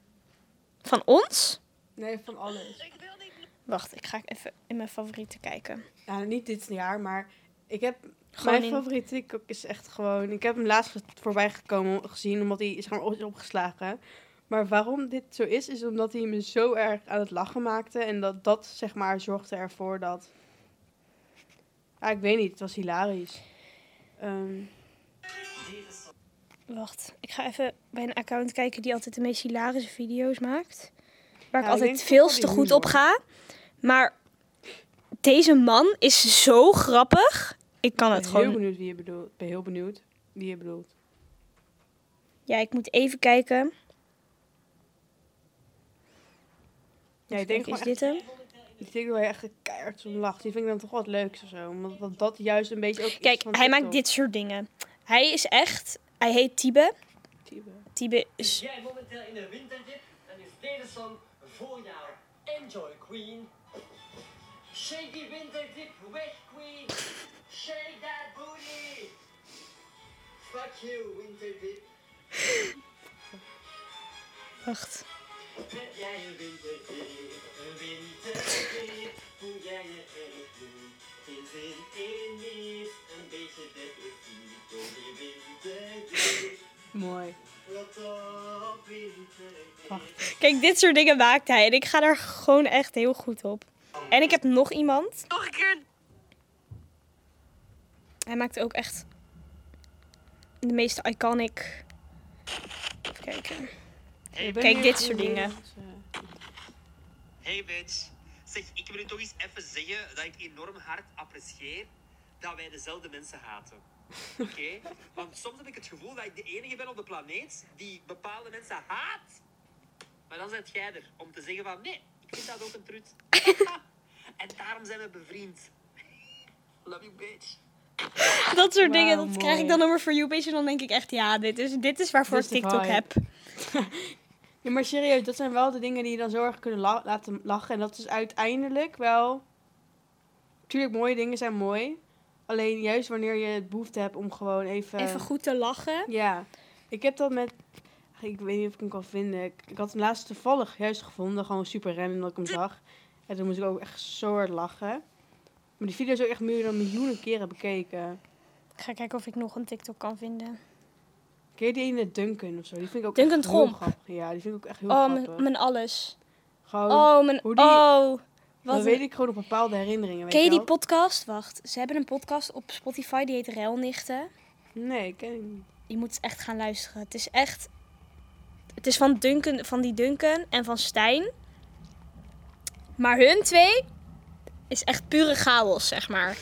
van 0.82 1.02
ons. 1.06 1.60
Nee, 1.94 2.20
van 2.24 2.38
alles. 2.38 2.78
Ik 2.78 2.94
wil 3.00 3.10
niet... 3.20 3.32
Wacht, 3.64 3.96
ik 3.96 4.06
ga 4.06 4.22
even 4.26 4.52
in 4.68 4.76
mijn 4.78 4.90
favorieten 4.90 5.40
kijken. 5.40 5.84
Ja, 6.06 6.20
niet 6.24 6.46
dit 6.46 6.68
jaar, 6.70 7.00
maar 7.00 7.30
ik 7.68 7.82
heb... 7.82 7.98
Gewoon 8.32 8.54
mijn 8.60 8.64
in- 8.66 8.72
favoriete 8.78 9.08
TikTok 9.08 9.42
is 9.46 9.66
echt 9.66 9.88
gewoon... 9.88 10.32
Ik 10.32 10.44
heb 10.44 10.56
hem 10.56 10.66
laatst 10.66 10.96
voorbij 11.22 11.50
gekomen, 11.50 12.10
gezien, 12.10 12.42
omdat 12.42 12.60
hij 12.60 12.72
is 12.74 12.86
gewoon 12.86 13.14
is 13.16 13.24
opgeslagen. 13.24 14.00
Maar 14.48 14.68
waarom 14.68 15.10
dit 15.10 15.24
zo 15.30 15.44
is, 15.44 15.70
is 15.70 15.84
omdat 15.84 16.14
hij 16.14 16.22
me 16.26 16.42
zo 16.42 16.74
erg 16.74 17.02
aan 17.06 17.20
het 17.20 17.32
lachen 17.32 17.62
maakte. 17.62 18.00
En 18.00 18.20
dat 18.22 18.44
dat, 18.44 18.66
zeg 18.66 18.96
maar, 18.96 19.20
zorgde 19.22 19.56
ervoor 19.56 20.00
dat... 20.00 20.32
Ja, 22.02 22.10
ik 22.10 22.20
weet 22.20 22.38
niet. 22.38 22.52
Het 22.52 22.60
was 22.60 22.76
hilarisch. 22.76 23.42
Ehm, 24.20 24.62
Wacht, 26.66 27.14
ik 27.20 27.32
ga 27.32 27.46
even 27.48 27.74
bij 27.90 28.04
een 28.04 28.14
account 28.14 28.52
kijken 28.52 28.82
die 28.82 28.94
altijd 28.94 29.16
de 29.16 29.22
meest 29.22 29.42
hilarische 29.42 29.90
video's 29.90 30.40
maakt. 30.40 30.92
Waar 31.54 31.62
Ja, 31.62 31.68
ik 31.68 31.76
ik 31.76 31.82
altijd 31.82 32.04
veel 32.04 32.28
wel 32.28 32.38
te 32.38 32.48
goed 32.48 32.72
op 32.72 32.86
ga. 32.86 33.20
Maar 33.80 34.14
deze 35.22 35.54
man 35.54 35.96
is 36.00 36.44
zo 36.44 36.72
grappig. 36.72 37.58
Ik 37.80 37.96
kan 37.96 38.10
ik 38.10 38.16
het 38.16 38.24
ben 38.24 38.34
heel 38.34 38.42
gewoon. 38.42 38.54
benieuwd 38.54 38.78
wie 38.78 38.88
je 38.88 38.96
bedoelt. 38.96 39.26
Ik 39.26 39.38
ben 39.38 39.48
heel 39.48 39.62
benieuwd 39.62 40.02
wie 40.32 40.48
je 40.48 40.58
bedoelt. 40.58 40.96
Ja, 42.44 42.58
ik 42.58 42.74
moet 42.74 42.94
even 42.94 43.20
kijken. 43.20 43.74
Ja, 47.26 47.38
ik 47.38 47.48
denk 47.48 47.64
gewoon 47.64 47.80
is 47.80 47.86
dit 47.86 48.00
hem? 48.00 48.20
Ik 48.78 48.92
denk 48.92 49.08
dat 49.08 49.18
hij 49.18 49.28
echt 49.28 49.48
keihard 49.62 50.00
zo'n 50.00 50.18
lacht. 50.18 50.42
Die 50.42 50.52
vind 50.52 50.64
ik 50.64 50.70
dan 50.70 50.80
toch 50.80 50.90
wel 50.90 51.00
het 51.00 51.10
leukste 51.10 51.46
of 51.46 51.52
zo. 51.52 51.70
Omdat 51.70 52.00
dat, 52.00 52.18
dat 52.20 52.38
juist 52.38 52.72
een 52.72 52.80
beetje 52.80 53.06
ook 53.06 53.18
Kijk, 53.20 53.44
hij 53.52 53.70
maakt 53.70 53.92
dit 53.92 54.08
soort 54.08 54.34
dingen. 54.34 54.68
Hij 55.04 55.32
is 55.32 55.46
echt. 55.46 56.00
Hij 56.18 56.32
heet 56.32 56.58
Tibe. 56.58 56.94
Type. 57.44 57.70
Tibe 57.94 58.26
Is 58.36 58.60
jij 58.60 58.82
momenteel 58.84 59.22
in 59.30 59.38
een 59.38 59.50
winterdip, 59.50 60.02
dan 60.28 60.36
is 60.46 60.52
deze 60.60 60.88
voor 61.58 61.82
now. 61.82 62.10
Enjoy, 62.44 62.92
Queen. 63.00 63.50
Shake 64.74 65.12
die 65.12 65.30
winterdip 65.30 65.92
weg, 66.12 66.36
Queen. 66.54 66.90
Shake 67.52 68.00
that 68.02 68.34
booty. 68.36 69.10
Fuck 70.52 70.74
you, 70.82 71.16
winterdip. 71.18 71.84
Wacht. 74.66 75.06
Heb 75.56 75.96
jij 75.96 76.16
een 76.16 76.38
winterdip, 76.38 77.32
een 77.60 77.78
winterdip, 77.78 79.16
jij 79.64 79.84
je 79.84 80.04
erg 80.24 80.50
goed. 80.58 81.02
Geen 81.26 81.48
zin 81.52 82.04
in 82.04 82.36
niets, 82.38 82.90
een 83.16 83.28
beetje 83.30 83.66
depressief 83.74 84.52
door 84.70 84.88
die 84.96 85.14
winterdip. 85.20 86.60
Mooi. 86.92 87.36
Kijk, 90.40 90.62
dit 90.62 90.80
soort 90.80 90.96
dingen 90.96 91.18
maakt 91.18 91.48
hij. 91.48 91.66
En 91.66 91.72
ik 91.72 91.86
ga 91.86 92.00
daar 92.00 92.18
gewoon 92.18 92.66
echt 92.66 92.96
heel 92.96 93.14
goed 93.14 93.44
op. 93.44 93.64
En 94.10 94.22
ik 94.22 94.32
heb 94.32 94.44
nog 94.44 94.72
iemand. 94.72 95.26
Nog 95.28 95.46
een 95.46 95.52
keer. 95.52 95.78
hij 98.26 98.36
maakt 98.36 98.60
ook 98.60 98.74
echt 98.74 99.06
de 100.60 100.74
meeste 100.74 101.02
iconic. 101.10 101.84
Even 103.02 103.24
kijken. 103.24 103.70
Hey, 104.32 104.52
Kijk, 104.52 104.82
dit 104.82 105.00
soort 105.00 105.18
dingen. 105.18 105.52
Hey 107.42 107.64
bitch. 107.66 108.12
Zeg, 108.44 108.64
ik 108.74 108.88
wil 108.88 109.00
u 109.00 109.06
toch 109.06 109.20
eens 109.20 109.34
even 109.38 109.62
zeggen 109.62 110.16
dat 110.16 110.26
ik 110.26 110.34
enorm 110.38 110.76
hard 110.76 111.04
apprecieer 111.16 111.86
dat 112.40 112.56
wij 112.56 112.70
dezelfde 112.70 113.10
mensen 113.10 113.40
haten. 113.40 113.78
Oké? 114.38 114.80
Want 115.14 115.38
soms 115.38 115.58
heb 115.58 115.68
ik 115.68 115.76
het 115.76 115.86
gevoel 115.86 116.16
dat 116.16 116.26
ik 116.26 116.36
de 116.36 116.42
enige 116.42 116.76
ben 116.76 116.88
op 116.90 116.96
de 116.96 117.04
planeet 117.04 117.66
die 117.76 118.02
bepaalde 118.06 118.50
mensen 118.50 118.76
haat. 118.88 119.42
Maar 120.30 120.38
dan 120.38 120.50
zit 120.50 120.70
jij 120.74 120.94
er 120.94 121.10
om 121.18 121.32
te 121.32 121.42
zeggen 121.42 121.64
van 121.64 121.82
nee, 121.82 122.02
ik 122.28 122.36
vind 122.36 122.48
dat 122.48 122.64
ook 122.64 122.74
een 122.74 122.84
trut. 122.84 123.16
en 124.42 124.48
daarom 124.58 124.86
zijn 124.86 125.00
we 125.00 125.10
bevriend. 125.10 125.60
Love 126.84 127.04
you 127.04 127.12
bitch. 127.12 127.58
Dat 128.56 128.74
soort 128.74 128.94
dingen, 128.94 129.18
dat 129.18 129.38
krijg 129.38 129.60
ik 129.60 129.68
dan 129.68 129.82
over 129.82 130.00
For 130.00 130.14
You 130.14 130.28
page 130.28 130.48
en 130.48 130.54
dan 130.54 130.66
denk 130.66 130.82
ik 130.82 130.90
echt, 130.90 131.12
ja, 131.12 131.38
dit 131.38 131.60
is, 131.60 131.76
dit 131.76 132.00
is 132.00 132.12
waarvoor 132.12 132.42
Dit 132.42 132.52
ik 132.52 132.62
TikTok 132.62 132.86
heb. 132.86 133.14
Ja, 134.62 134.72
maar 134.72 134.86
serieus, 134.86 135.24
dat 135.24 135.36
zijn 135.36 135.52
wel 135.52 135.72
de 135.72 135.80
dingen 135.80 136.04
die 136.04 136.12
je 136.12 136.18
dan 136.18 136.30
zo 136.30 136.44
erg 136.44 136.60
kunnen 136.60 136.80
la- 136.80 137.02
laten 137.06 137.40
lachen. 137.44 137.74
En 137.74 137.80
dat 137.80 137.98
is 137.98 138.08
uiteindelijk 138.08 138.98
wel... 138.98 139.44
Tuurlijk, 140.68 140.94
mooie 140.94 141.16
dingen 141.16 141.38
zijn 141.38 141.54
mooi. 141.54 141.98
Alleen 142.46 142.82
juist 142.82 143.10
wanneer 143.10 143.36
je 143.36 143.46
het 143.46 143.70
behoefte 143.70 144.00
hebt 144.00 144.16
om 144.16 144.32
gewoon 144.32 144.66
even... 144.66 145.00
Even 145.00 145.20
goed 145.20 145.44
te 145.44 145.58
lachen. 145.58 146.04
Ja, 146.08 146.46
ik 146.90 147.02
heb 147.02 147.18
dat 147.18 147.32
met... 147.32 147.54
Ik 148.20 148.40
weet 148.40 148.58
niet 148.58 148.68
of 148.68 148.74
ik 148.74 148.80
hem 148.80 148.90
kan 148.90 149.04
vinden. 149.04 149.44
Ik, 149.44 149.54
ik 149.68 149.78
had 149.78 149.92
hem 149.92 150.02
laatst 150.02 150.28
toevallig 150.28 150.78
juist 150.78 151.02
gevonden. 151.02 151.46
Gewoon 151.46 151.66
super 151.66 151.96
random 151.96 152.20
dat 152.22 152.30
ik 152.30 152.36
hem 152.36 152.46
zag. 152.46 152.80
En 153.26 153.36
toen 153.36 153.46
moest 153.46 153.58
ik 153.58 153.64
ook 153.64 153.80
echt 153.80 154.02
zo 154.02 154.34
hard 154.34 154.50
lachen. 154.50 155.04
Maar 155.78 155.88
die 155.88 155.96
video 155.96 156.14
is 156.14 156.22
ook 156.22 156.28
echt 156.28 156.40
meer 156.40 156.64
dan 156.64 156.78
miljoenen 156.78 157.20
keren 157.20 157.48
bekeken. 157.50 158.20
Ik 158.78 158.82
ga 158.84 158.94
kijken 158.94 159.18
of 159.18 159.26
ik 159.28 159.36
nog 159.36 159.56
een 159.56 159.66
TikTok 159.66 159.98
kan 159.98 160.18
vinden. 160.18 160.60
Ken 161.56 161.68
je 161.68 161.74
die 161.74 161.84
ene 161.84 162.12
Duncan 162.12 162.58
of 162.60 162.66
zo? 162.66 162.76
Die 162.76 162.88
vind 162.88 163.04
ik 163.04 163.10
ook 163.10 163.16
Duncan 163.16 163.38
echt 163.40 163.50
heel 163.52 163.68
grappig. 163.68 163.98
Ja, 164.16 164.32
die 164.32 164.42
vind 164.42 164.56
ik 164.56 164.64
ook 164.64 164.70
echt 164.70 164.80
heel 164.80 164.90
Oh, 164.90 164.96
grappig. 165.04 165.28
mijn, 165.28 165.42
mijn 165.44 165.58
alles. 165.58 166.18
Gewoon, 166.64 166.92
Oh, 166.92 167.26
mijn... 167.26 167.40
hoe 167.44 167.56
die- 167.56 167.66
Oh, 167.66 168.20
dan 168.64 168.76
wat 168.76 168.84
weet 168.84 169.00
ik 169.00 169.12
gewoon 169.12 169.30
op 169.30 169.36
bepaalde 169.36 169.76
herinneringen. 169.76 170.24
Weet 170.24 170.34
Ken 170.34 170.44
je 170.44 170.50
die 170.50 170.62
podcast? 170.62 171.26
Wacht, 171.26 171.62
ze 171.64 171.80
hebben 171.80 171.98
een 171.98 172.06
podcast 172.06 172.52
op 172.52 172.72
Spotify, 172.72 173.24
die 173.24 173.36
heet 173.36 173.48
Relnichten. 173.48 174.28
Nee, 174.72 175.08
ik 175.08 175.18
ken 175.18 175.34
ik 175.34 175.42
niet. 175.42 175.64
Je 175.88 175.98
moet 175.98 176.18
echt 176.22 176.40
gaan 176.42 176.58
luisteren. 176.58 177.02
Het 177.02 177.14
is 177.14 177.30
echt... 177.30 177.70
Het 178.76 178.88
is 178.88 178.98
van, 178.98 179.18
Duncan, 179.20 179.66
van 179.66 179.82
die 179.82 179.94
Duncan 179.94 180.46
en 180.50 180.64
van 180.66 180.78
Stijn. 180.78 181.32
Maar 182.96 183.18
hun 183.18 183.42
twee 183.44 183.84
is 184.68 184.84
echt 184.84 185.08
pure 185.08 185.36
chaos, 185.36 185.88
zeg 185.88 186.10
maar. 186.10 186.38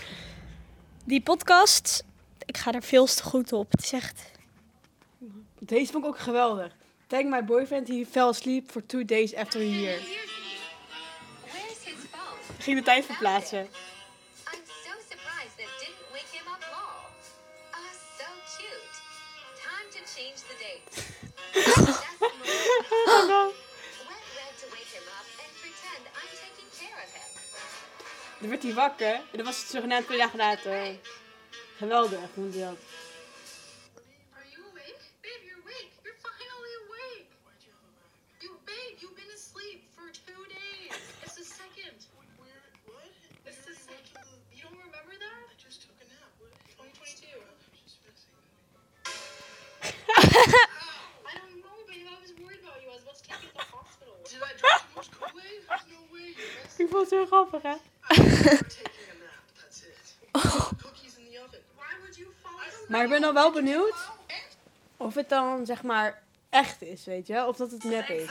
Die 1.05 1.21
podcast, 1.21 2.03
ik 2.45 2.57
ga 2.57 2.71
er 2.71 2.83
veel 2.83 3.05
te 3.05 3.23
goed 3.23 3.53
op. 3.53 3.71
Het 3.71 3.83
is 3.83 3.91
echt... 3.91 4.31
Deze 5.59 5.91
vond 5.91 6.03
ik 6.03 6.09
ook 6.09 6.19
geweldig. 6.19 6.75
Thank 7.07 7.25
my 7.25 7.43
boyfriend, 7.43 7.87
he 7.87 8.05
fell 8.09 8.27
asleep 8.27 8.71
for 8.71 8.85
two 8.85 9.05
days 9.05 9.35
after 9.35 9.61
a 9.61 9.63
year. 9.63 9.99
Ging 12.61 12.77
de 12.77 12.83
tijd 12.83 13.05
verplaatsen. 13.05 13.69
Dan 28.39 28.49
werd 28.49 28.63
hij 28.63 28.73
wakker 28.73 29.13
en 29.13 29.23
dan 29.31 29.45
was 29.45 29.57
het 29.57 29.69
zogenaamd 29.69 30.05
twee 30.05 30.17
dagen 30.17 30.37
later. 30.37 30.99
Geweldig, 31.77 32.19
vond 32.33 32.55
ik 32.55 32.61
dat. 32.61 32.77
Ik 56.77 56.87
vond 56.89 57.01
het 57.01 57.09
heel 57.09 57.25
grappig, 57.25 57.61
hè? 57.61 57.75
Maar 62.87 63.03
ik 63.03 63.09
ben 63.09 63.21
dan 63.21 63.33
wel 63.33 63.51
benieuwd 63.51 63.95
of 64.97 65.15
het 65.15 65.29
dan, 65.29 65.65
zeg 65.65 65.83
maar, 65.83 66.23
echt 66.49 66.81
is, 66.81 67.05
weet 67.05 67.27
je? 67.27 67.45
Of 67.47 67.55
dat 67.55 67.71
het 67.71 67.83
nep 67.83 68.07
is. 68.07 68.29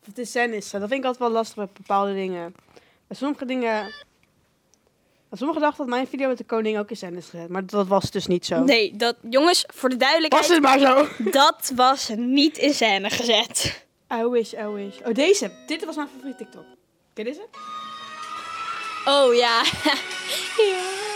Of 0.00 0.06
het 0.06 0.18
is 0.18 0.30
scène 0.30 0.56
is. 0.56 0.70
Dat 0.70 0.80
vind 0.80 0.92
ik 0.92 1.04
altijd 1.04 1.18
wel 1.18 1.30
lastig 1.30 1.56
bij 1.56 1.68
bepaalde 1.72 2.14
dingen. 2.14 2.54
Bij 3.06 3.16
sommige 3.16 3.44
dingen... 3.44 3.82
Bij 5.28 5.38
Sommigen 5.38 5.62
dachten 5.62 5.78
dat 5.86 5.94
mijn 5.94 6.06
video 6.06 6.28
met 6.28 6.38
de 6.38 6.44
koning 6.44 6.78
ook 6.78 6.90
in 6.90 6.96
scène 6.96 7.16
is 7.16 7.28
gezet. 7.28 7.48
Maar 7.48 7.66
dat 7.66 7.86
was 7.86 8.10
dus 8.10 8.26
niet 8.26 8.46
zo. 8.46 8.64
Nee, 8.64 8.96
dat, 8.96 9.16
jongens, 9.30 9.64
voor 9.66 9.88
de 9.88 9.96
Was 9.96 10.04
duidelijkheid, 10.04 10.48
het 10.48 10.62
maar 10.62 10.78
zo. 10.78 11.08
dat 11.30 11.72
was 11.74 12.08
niet 12.16 12.58
in 12.58 12.74
scène 12.74 13.10
gezet. 13.10 13.85
I 14.12 14.24
wish, 14.24 14.52
I 14.52 14.66
wish. 14.66 15.00
Oh, 15.04 15.14
deze. 15.14 15.50
Dit 15.66 15.84
was 15.84 15.96
mijn 15.96 16.08
favoriete 16.08 16.38
TikTok. 16.38 16.64
Ken 17.12 17.24
je 17.24 17.30
deze? 17.30 17.46
Oh 19.04 19.34
ja. 19.34 19.62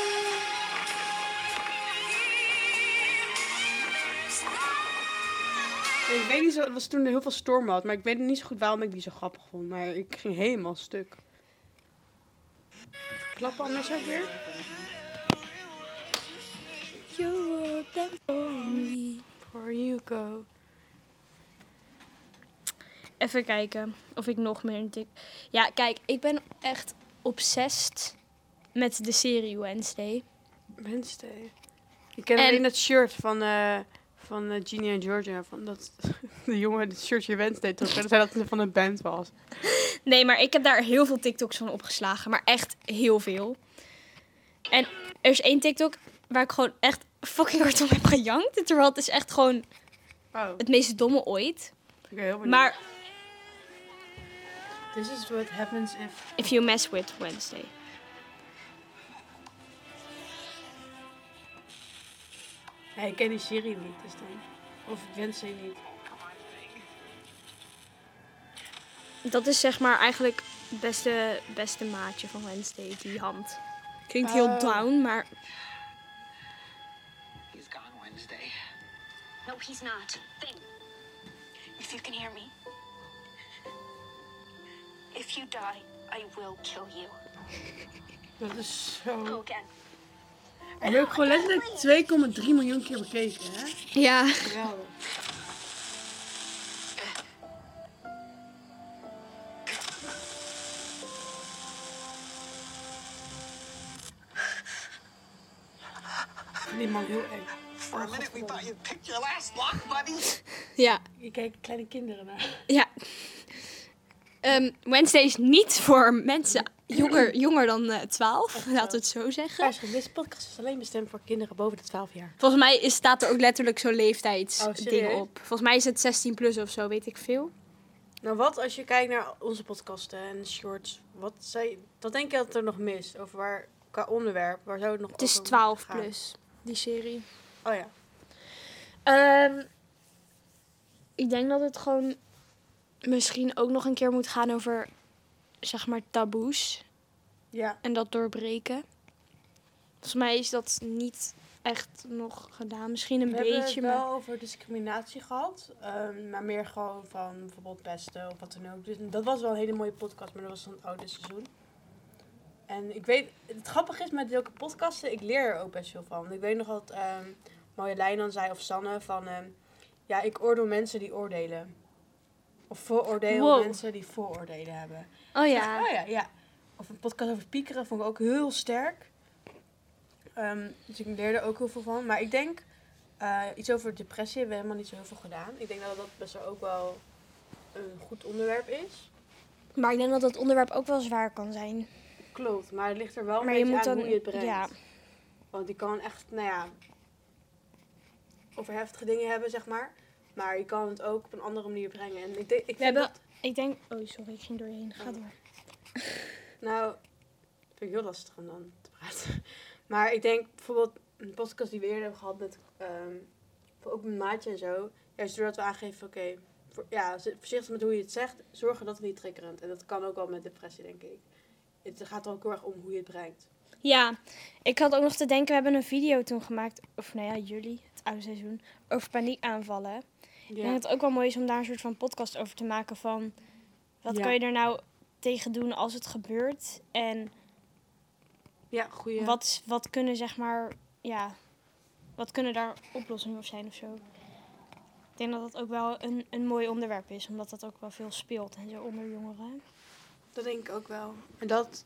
Ik 6.10 6.26
weet 6.28 6.40
niet 6.40 6.52
zo, 6.52 6.60
het 6.60 6.72
was 6.72 6.86
toen 6.86 7.00
er 7.00 7.10
heel 7.10 7.22
veel 7.22 7.30
storm 7.30 7.68
had, 7.68 7.84
maar 7.84 7.94
ik 7.94 8.04
weet 8.04 8.18
niet 8.18 8.38
zo 8.38 8.46
goed 8.46 8.58
waarom 8.58 8.82
ik 8.82 8.92
die 8.92 9.00
zo 9.00 9.10
grappig 9.10 9.42
vond. 9.50 9.68
Maar 9.68 9.86
ik 9.86 10.16
ging 10.16 10.36
helemaal 10.36 10.74
stuk. 10.74 11.16
Klappen 13.34 13.64
anders 13.64 13.92
ook 13.92 14.00
weer? 14.00 14.22
For 19.50 19.72
you 19.72 20.00
go. 20.04 20.44
Even 23.20 23.44
kijken 23.44 23.94
of 24.14 24.26
ik 24.26 24.36
nog 24.36 24.62
meer. 24.62 24.88
Ja, 25.50 25.70
kijk, 25.74 25.98
ik 26.06 26.20
ben 26.20 26.38
echt 26.60 26.94
obsessed 27.22 28.16
met 28.72 29.04
de 29.04 29.12
serie 29.12 29.58
Wednesday. 29.58 30.22
Wednesday. 30.76 31.52
Ik 32.14 32.24
ken 32.24 32.36
En- 32.38 32.46
alleen 32.46 32.62
dat 32.62 32.76
shirt 32.76 33.12
van, 33.12 33.42
eh 33.42 33.78
van 34.16 34.50
eh, 34.50 34.60
Genie 34.64 34.90
en 34.90 35.02
Georgia. 35.02 35.42
Van 35.44 35.64
dat 35.64 35.90
de 36.46 36.58
jongen 36.58 36.88
het 36.88 37.00
shirtje 37.00 37.36
Wednesday 37.36 37.72
terug. 37.72 37.96
En 37.96 38.08
zei 38.08 38.20
dat 38.24 38.34
het 38.34 38.48
van 38.48 38.58
een 38.58 38.72
band 38.72 39.00
was. 39.00 39.30
Nee, 40.04 40.24
maar 40.24 40.40
ik 40.40 40.52
heb 40.52 40.64
daar 40.64 40.82
heel 40.82 41.06
veel 41.06 41.18
TikToks 41.18 41.56
van 41.56 41.70
opgeslagen. 41.70 42.30
Maar 42.30 42.42
echt 42.44 42.76
heel 42.84 43.20
veel. 43.20 43.56
En 44.70 44.86
er 45.20 45.30
is 45.30 45.40
één 45.40 45.60
TikTok 45.60 45.94
waar 46.28 46.42
ik 46.42 46.52
gewoon 46.52 46.72
echt 46.80 47.04
fucking 47.20 47.62
hard 47.62 47.80
om 47.80 47.88
heb 47.88 48.04
gejankt. 48.04 48.66
Terwijl 48.66 48.88
het 48.88 48.98
is 48.98 49.08
echt 49.08 49.30
gewoon 49.32 49.64
Oh, 50.34 50.48
het 50.56 50.68
meest 50.68 50.98
domme 50.98 51.24
ooit. 51.24 51.72
Maar 52.44 52.76
This 54.94 55.10
is 55.10 55.28
what 55.28 55.48
happens 55.48 55.94
if... 55.94 56.32
if 56.36 56.48
you 56.50 56.64
mess 56.64 56.90
with 56.90 57.12
Wednesday. 57.18 57.64
Ja, 62.96 63.02
ik 63.02 63.16
ken 63.16 63.28
die 63.28 63.38
serie 63.38 63.76
niet, 63.76 63.94
dus 64.02 64.12
dan... 64.12 64.40
Of 64.92 65.00
Wednesday 65.14 65.54
niet. 65.62 65.76
Dat 69.22 69.46
is 69.46 69.60
zeg 69.60 69.80
maar 69.80 69.98
eigenlijk 69.98 70.42
het 70.68 70.80
beste, 70.80 71.40
beste 71.54 71.84
maatje 71.84 72.28
van 72.28 72.44
Wednesday, 72.44 72.96
die 73.00 73.18
hand. 73.18 73.58
Klinkt 74.08 74.32
heel 74.32 74.48
Oh. 74.48 74.60
down, 74.60 75.00
maar 75.00 75.26
He's 77.52 77.66
gone 77.70 78.00
Wednesday. 78.02 78.50
No, 79.46 79.54
he's 79.58 79.80
not. 79.80 80.18
Think. 80.38 80.56
If 81.78 81.90
you 81.90 82.00
can 82.02 82.12
hear 82.12 82.32
me. 82.32 82.59
If 85.14 85.30
you 85.36 85.46
die, 85.48 85.82
I 86.18 86.24
will 86.36 86.56
kill 86.62 86.86
you. 86.94 87.08
Dat 88.48 88.56
is 88.56 89.00
zo... 89.04 89.24
Go 89.24 89.42
again. 89.46 89.64
En 90.80 90.98
ook 91.00 91.12
gewoon 91.12 91.28
letterlijk 91.28 91.64
2,3 92.40 92.44
miljoen 92.48 92.82
keer 92.82 92.98
bekeken, 92.98 93.44
hè? 93.52 93.64
ja. 94.00 94.26
Geweldig. 94.26 94.86
Die 106.78 106.88
man 106.88 107.04
heel 107.04 107.22
eng. 107.32 107.44
For 107.76 108.00
a 108.00 108.06
minute 108.06 108.30
we 108.32 108.44
thought 108.44 108.64
you 108.64 108.74
picked 108.82 109.06
your 109.06 109.20
last 109.20 109.52
lock, 109.56 109.74
buddy. 109.88 110.22
Ja, 110.76 111.00
Je 111.16 111.30
kijkt 111.30 111.56
kleine 111.60 111.86
kinderen 111.86 112.26
naar. 112.26 112.48
ja. 112.66 112.86
Ehm, 114.40 114.70
Wednesday 114.82 115.22
is 115.22 115.36
niet 115.36 115.72
voor 115.72 116.14
mensen 116.14 116.70
jonger, 116.86 117.36
jonger 117.36 117.66
dan 117.66 117.90
eh 117.90 118.00
12, 118.00 118.66
laten 118.66 118.90
we 118.90 118.96
het 118.96 119.06
zo 119.06 119.30
zeggen. 119.30 119.92
Deze 119.92 120.10
podcast 120.10 120.48
is 120.52 120.58
alleen 120.58 120.78
bestemd 120.78 121.10
voor 121.10 121.20
kinderen 121.24 121.56
boven 121.56 121.76
de 121.76 121.82
12 121.82 122.14
jaar. 122.14 122.34
Volgens 122.36 122.60
mij 122.60 122.78
is, 122.78 122.94
staat 122.94 123.22
er 123.22 123.30
ook 123.30 123.40
letterlijk 123.40 123.78
zo'n 123.78 123.90
Oh, 123.90 123.96
leeftijdsding 123.96 125.12
op. 125.14 125.38
Volgens 125.38 125.60
mij 125.68 125.76
is 125.76 125.84
het 125.84 126.00
16 126.00 126.34
plus 126.34 126.58
of 126.58 126.70
zo, 126.70 126.88
weet 126.88 127.06
ik 127.06 127.16
veel. 127.16 127.50
Nou, 128.22 128.36
wat 128.36 128.58
als 128.58 128.74
je 128.74 128.84
kijkt 128.84 129.10
naar 129.12 129.32
onze 129.38 129.64
podcasten 129.64 130.18
en 130.18 130.46
shorts? 130.46 131.00
Wat, 131.12 131.32
zou 131.38 131.64
je, 131.64 131.78
wat 132.00 132.12
denk 132.12 132.30
je 132.30 132.36
dat 132.36 132.54
er 132.54 132.62
nog 132.62 132.78
mist? 132.78 133.18
Over 133.18 133.38
waar, 133.38 133.68
qua 133.90 134.06
onderwerp, 134.08 134.58
waar 134.64 134.78
zou 134.78 134.92
het 134.92 135.00
nog 135.00 135.10
Het 135.10 135.22
is 135.22 135.30
over 135.30 135.44
12 135.44 135.82
gaan? 135.82 136.00
plus, 136.00 136.32
die 136.62 136.74
serie. 136.74 137.22
Oh 137.64 137.74
ja. 137.74 137.88
Ehm, 139.02 139.62
ik 141.14 141.30
denk 141.30 141.48
dat 141.48 141.60
het 141.60 141.76
gewoon 141.76 142.14
misschien 143.00 143.56
ook 143.56 143.70
nog 143.70 143.84
een 143.84 143.94
keer 143.94 144.10
moet 144.10 144.26
gaan 144.28 144.50
over, 144.50 144.88
zeg 145.60 145.86
maar, 145.86 146.00
taboes. 146.10 146.84
Ja. 147.50 147.78
En 147.80 147.92
dat 147.92 148.12
doorbreken. 148.12 148.82
Volgens 149.92 150.14
mij 150.14 150.38
is 150.38 150.50
dat 150.50 150.78
niet 150.82 151.34
echt 151.62 152.04
nog 152.08 152.48
gedaan. 152.50 152.90
Misschien 152.90 153.20
een 153.20 153.30
We 153.30 153.34
hebben 153.36 153.54
beetje, 153.60 153.80
het 153.80 153.90
wel 153.90 154.04
maar... 154.04 154.14
over 154.14 154.38
discriminatie 154.38 155.20
gehad. 155.20 155.70
ehm, 155.80 156.30
maar 156.30 156.42
meer 156.44 156.66
gewoon 156.66 157.04
van 157.08 157.38
bijvoorbeeld 157.38 157.82
pesten 157.82 158.26
of 158.30 158.40
wat 158.40 158.56
dan 158.62 158.72
ook. 158.72 158.84
Dus 158.84 158.96
dat 159.00 159.24
was 159.24 159.40
wel 159.40 159.50
een 159.50 159.56
hele 159.56 159.72
mooie 159.72 159.92
podcast, 159.92 160.32
maar 160.34 160.42
dat 160.42 160.50
was 160.50 160.64
dan 160.64 160.72
het 160.72 160.84
oude 160.84 161.06
seizoen. 161.08 161.46
En 162.66 162.96
ik 162.96 163.06
weet, 163.06 163.30
het 163.46 163.66
grappige 163.66 164.02
is 164.04 164.10
met 164.10 164.30
zulke 164.30 164.50
podcasten, 164.50 165.12
ik 165.12 165.20
leer 165.20 165.54
er 165.54 165.60
ook 165.60 165.70
best 165.72 165.90
veel 165.90 166.04
van. 166.04 166.32
Ik 166.32 166.40
weet 166.40 166.56
nog 166.56 166.66
dat 166.66 166.90
ehm 166.90 167.24
Marjolein 167.74 168.16
dan 168.16 168.32
zei, 168.32 168.50
of 168.50 168.60
Sanne, 168.60 169.00
van... 169.00 169.26
ehm, 169.26 169.44
ja, 170.06 170.20
ik 170.20 170.42
oordeel 170.42 170.66
mensen 170.66 170.98
die 170.98 171.14
oordelen. 171.14 171.74
Of 172.70 172.78
vooroordeel 172.78 173.38
Wow. 173.40 173.60
mensen 173.62 173.92
die 173.92 174.06
vooroordelen 174.06 174.78
hebben. 174.78 175.06
Oh 175.34 175.46
ja. 175.46 175.82
Oh 175.82 175.90
ja, 175.90 176.00
ja. 176.02 176.30
Of 176.76 176.88
een 176.88 176.98
podcast 176.98 177.30
over 177.30 177.46
piekeren 177.46 177.86
vond 177.86 178.00
ik 178.00 178.06
ook 178.06 178.18
heel 178.18 178.50
sterk. 178.50 179.06
Ehm, 180.34 180.68
dus 180.86 181.00
ik 181.00 181.06
leerde 181.06 181.40
ook 181.40 181.58
heel 181.58 181.68
veel 181.68 181.82
van. 181.82 182.06
Maar 182.06 182.20
ik 182.20 182.30
denk, 182.30 182.62
eh, 183.16 183.42
iets 183.54 183.70
over 183.70 183.94
depressie 183.94 184.38
hebben 184.38 184.48
we 184.56 184.62
helemaal 184.62 184.76
niet 184.82 184.88
zo 184.88 184.94
heel 184.96 185.04
veel 185.04 185.16
gedaan. 185.16 185.54
Ik 185.56 185.68
denk 185.68 185.80
dat 185.80 185.96
dat 185.96 186.08
best 186.18 186.32
wel 186.32 186.42
ook 186.46 186.60
wel 186.60 186.98
een 187.72 188.00
goed 188.06 188.24
onderwerp 188.24 188.68
is. 188.68 189.10
Maar 189.74 189.92
ik 189.92 189.98
denk 189.98 190.10
dat 190.10 190.20
dat 190.20 190.36
onderwerp 190.36 190.70
ook 190.70 190.86
wel 190.86 191.00
zwaar 191.00 191.30
kan 191.30 191.52
zijn. 191.52 191.86
Klopt, 192.32 192.72
maar 192.72 192.88
het 192.88 192.96
ligt 192.96 193.16
er 193.16 193.24
wel 193.24 193.38
een 193.40 193.44
Maar 193.44 193.54
je 193.54 193.60
beetje 193.60 193.76
moet 193.76 193.86
aan 193.86 193.92
dan- 193.94 194.02
hoe 194.02 194.08
je 194.14 194.20
het 194.20 194.22
brengt. 194.30 194.46
ja. 194.46 194.68
Want 195.50 195.66
die 195.66 195.76
kan 195.76 196.00
echt, 196.00 196.24
nou 196.28 196.46
ja, 196.46 196.66
over 198.54 198.74
heftige 198.74 199.04
dingen 199.04 199.30
hebben, 199.30 199.50
zeg 199.50 199.66
maar. 199.66 199.90
Maar 200.40 200.58
je 200.58 200.64
kan 200.64 200.88
het 200.88 201.02
ook 201.02 201.24
op 201.24 201.32
een 201.32 201.40
andere 201.40 201.68
manier 201.68 201.88
brengen. 201.88 202.22
En 202.22 202.38
ik, 202.38 202.48
denk, 202.48 202.60
ik 202.60 202.64
vind 202.66 202.78
We 202.78 202.84
hebben... 202.84 203.02
dat, 203.02 203.20
Ik 203.40 203.54
denk... 203.54 203.76
Oh, 203.88 204.06
sorry, 204.06 204.32
ik 204.32 204.40
ging 204.40 204.58
doorheen. 204.58 204.92
Ga 204.92 205.12
door. 205.12 205.32
Nou, 206.60 206.94
vind 207.68 207.90
ik 207.90 207.90
heel 207.90 208.02
lastig 208.02 208.36
om 208.36 208.46
dan 208.46 208.72
te 208.80 208.90
praten. 208.90 209.42
Maar 209.92 210.12
ik 210.12 210.22
denk 210.22 210.46
bijvoorbeeld 210.54 210.92
een 211.16 211.34
podcast 211.34 211.70
die 211.70 211.80
we 211.80 211.86
eerder 211.86 212.02
hebben 212.02 212.18
gehad 212.18 212.38
met 212.38 212.58
ehm, 212.76 213.16
ook 213.82 214.02
met 214.02 214.18
Maatje 214.18 214.50
en 214.50 214.58
zo. 214.58 214.90
Juist 215.16 215.36
doordat 215.36 215.56
we 215.56 215.62
aangeven, 215.62 216.06
oké, 216.06 216.36
ja, 216.88 217.18
voorzichtig 217.18 217.68
met 217.68 217.82
hoe 217.82 217.94
je 217.94 218.00
het 218.00 218.12
zegt, 218.12 218.36
zorgen 218.50 218.86
dat 218.86 218.96
het 218.96 219.04
niet 219.06 219.16
triggerend. 219.16 219.62
En 219.62 219.68
dat 219.68 219.86
kan 219.86 220.04
ook 220.04 220.14
wel 220.14 220.28
met 220.28 220.42
depressie, 220.42 220.84
denk 220.84 221.02
ik. 221.02 221.18
Het 221.82 222.06
gaat 222.06 222.26
er 222.26 222.32
ook 222.32 222.42
heel 222.42 222.52
erg 222.52 222.62
om 222.62 222.80
hoe 222.82 222.90
je 222.90 222.96
het 222.96 223.06
brengt. 223.06 223.46
Ja, 223.80 224.18
ik 224.62 224.78
had 224.78 224.94
ook 224.94 225.02
nog 225.02 225.16
te 225.16 225.26
denken, 225.26 225.46
we 225.46 225.54
hebben 225.54 225.74
een 225.74 225.82
video 225.82 226.22
toen 226.22 226.42
gemaakt, 226.42 226.80
of 226.96 227.14
nou 227.14 227.26
ja, 227.26 227.36
jullie, 227.36 227.80
het 227.92 228.04
oude 228.04 228.22
seizoen, 228.22 228.60
over 228.88 229.10
paniekaanvallen. 229.10 230.02
Ik 230.50 230.56
denk 230.56 230.72
dat 230.72 230.82
het 230.82 230.92
ook 230.92 231.00
wel 231.00 231.10
mooi 231.10 231.26
is 231.26 231.36
om 231.36 231.46
daar 231.46 231.58
een 231.58 231.64
soort 231.64 231.80
van 231.80 231.96
podcast 231.96 232.36
over 232.36 232.54
te 232.54 232.64
maken 232.64 232.96
van, 232.96 233.32
wat 234.02 234.20
kan 234.20 234.32
je 234.32 234.38
er 234.38 234.52
nou 234.52 234.80
tegen 235.18 235.52
doen 235.52 235.72
als 235.72 235.94
het 235.94 236.06
gebeurt? 236.06 236.80
En 236.90 237.32
ja, 238.68 238.86
goeie. 238.90 239.24
wat, 239.24 239.62
wat 239.66 239.90
kunnen 239.90 240.16
zeg 240.16 240.36
maar, 240.36 240.72
ja, 241.00 241.34
wat 242.14 242.30
kunnen 242.30 242.52
daar 242.52 242.74
oplossingen 242.92 243.36
voor 243.36 243.44
zijn 243.44 243.66
of 243.66 243.74
zo? 243.74 243.94
Ik 245.12 245.16
denk 245.16 245.32
dat 245.32 245.52
dat 245.52 245.62
ook 245.62 245.68
wel 245.68 246.02
een, 246.02 246.26
een 246.30 246.46
mooi 246.46 246.68
onderwerp 246.68 247.10
is, 247.10 247.28
omdat 247.28 247.50
dat 247.50 247.64
ook 247.64 247.80
wel 247.80 247.90
veel 247.90 248.10
speelt 248.10 248.54
en 248.54 248.70
zo 248.70 248.82
onder 248.82 249.10
jongeren. 249.10 249.62
Dat 250.32 250.44
denk 250.44 250.68
ik 250.68 250.74
ook 250.74 250.88
wel. 250.88 251.14
En 251.38 251.46
dat, 251.46 251.84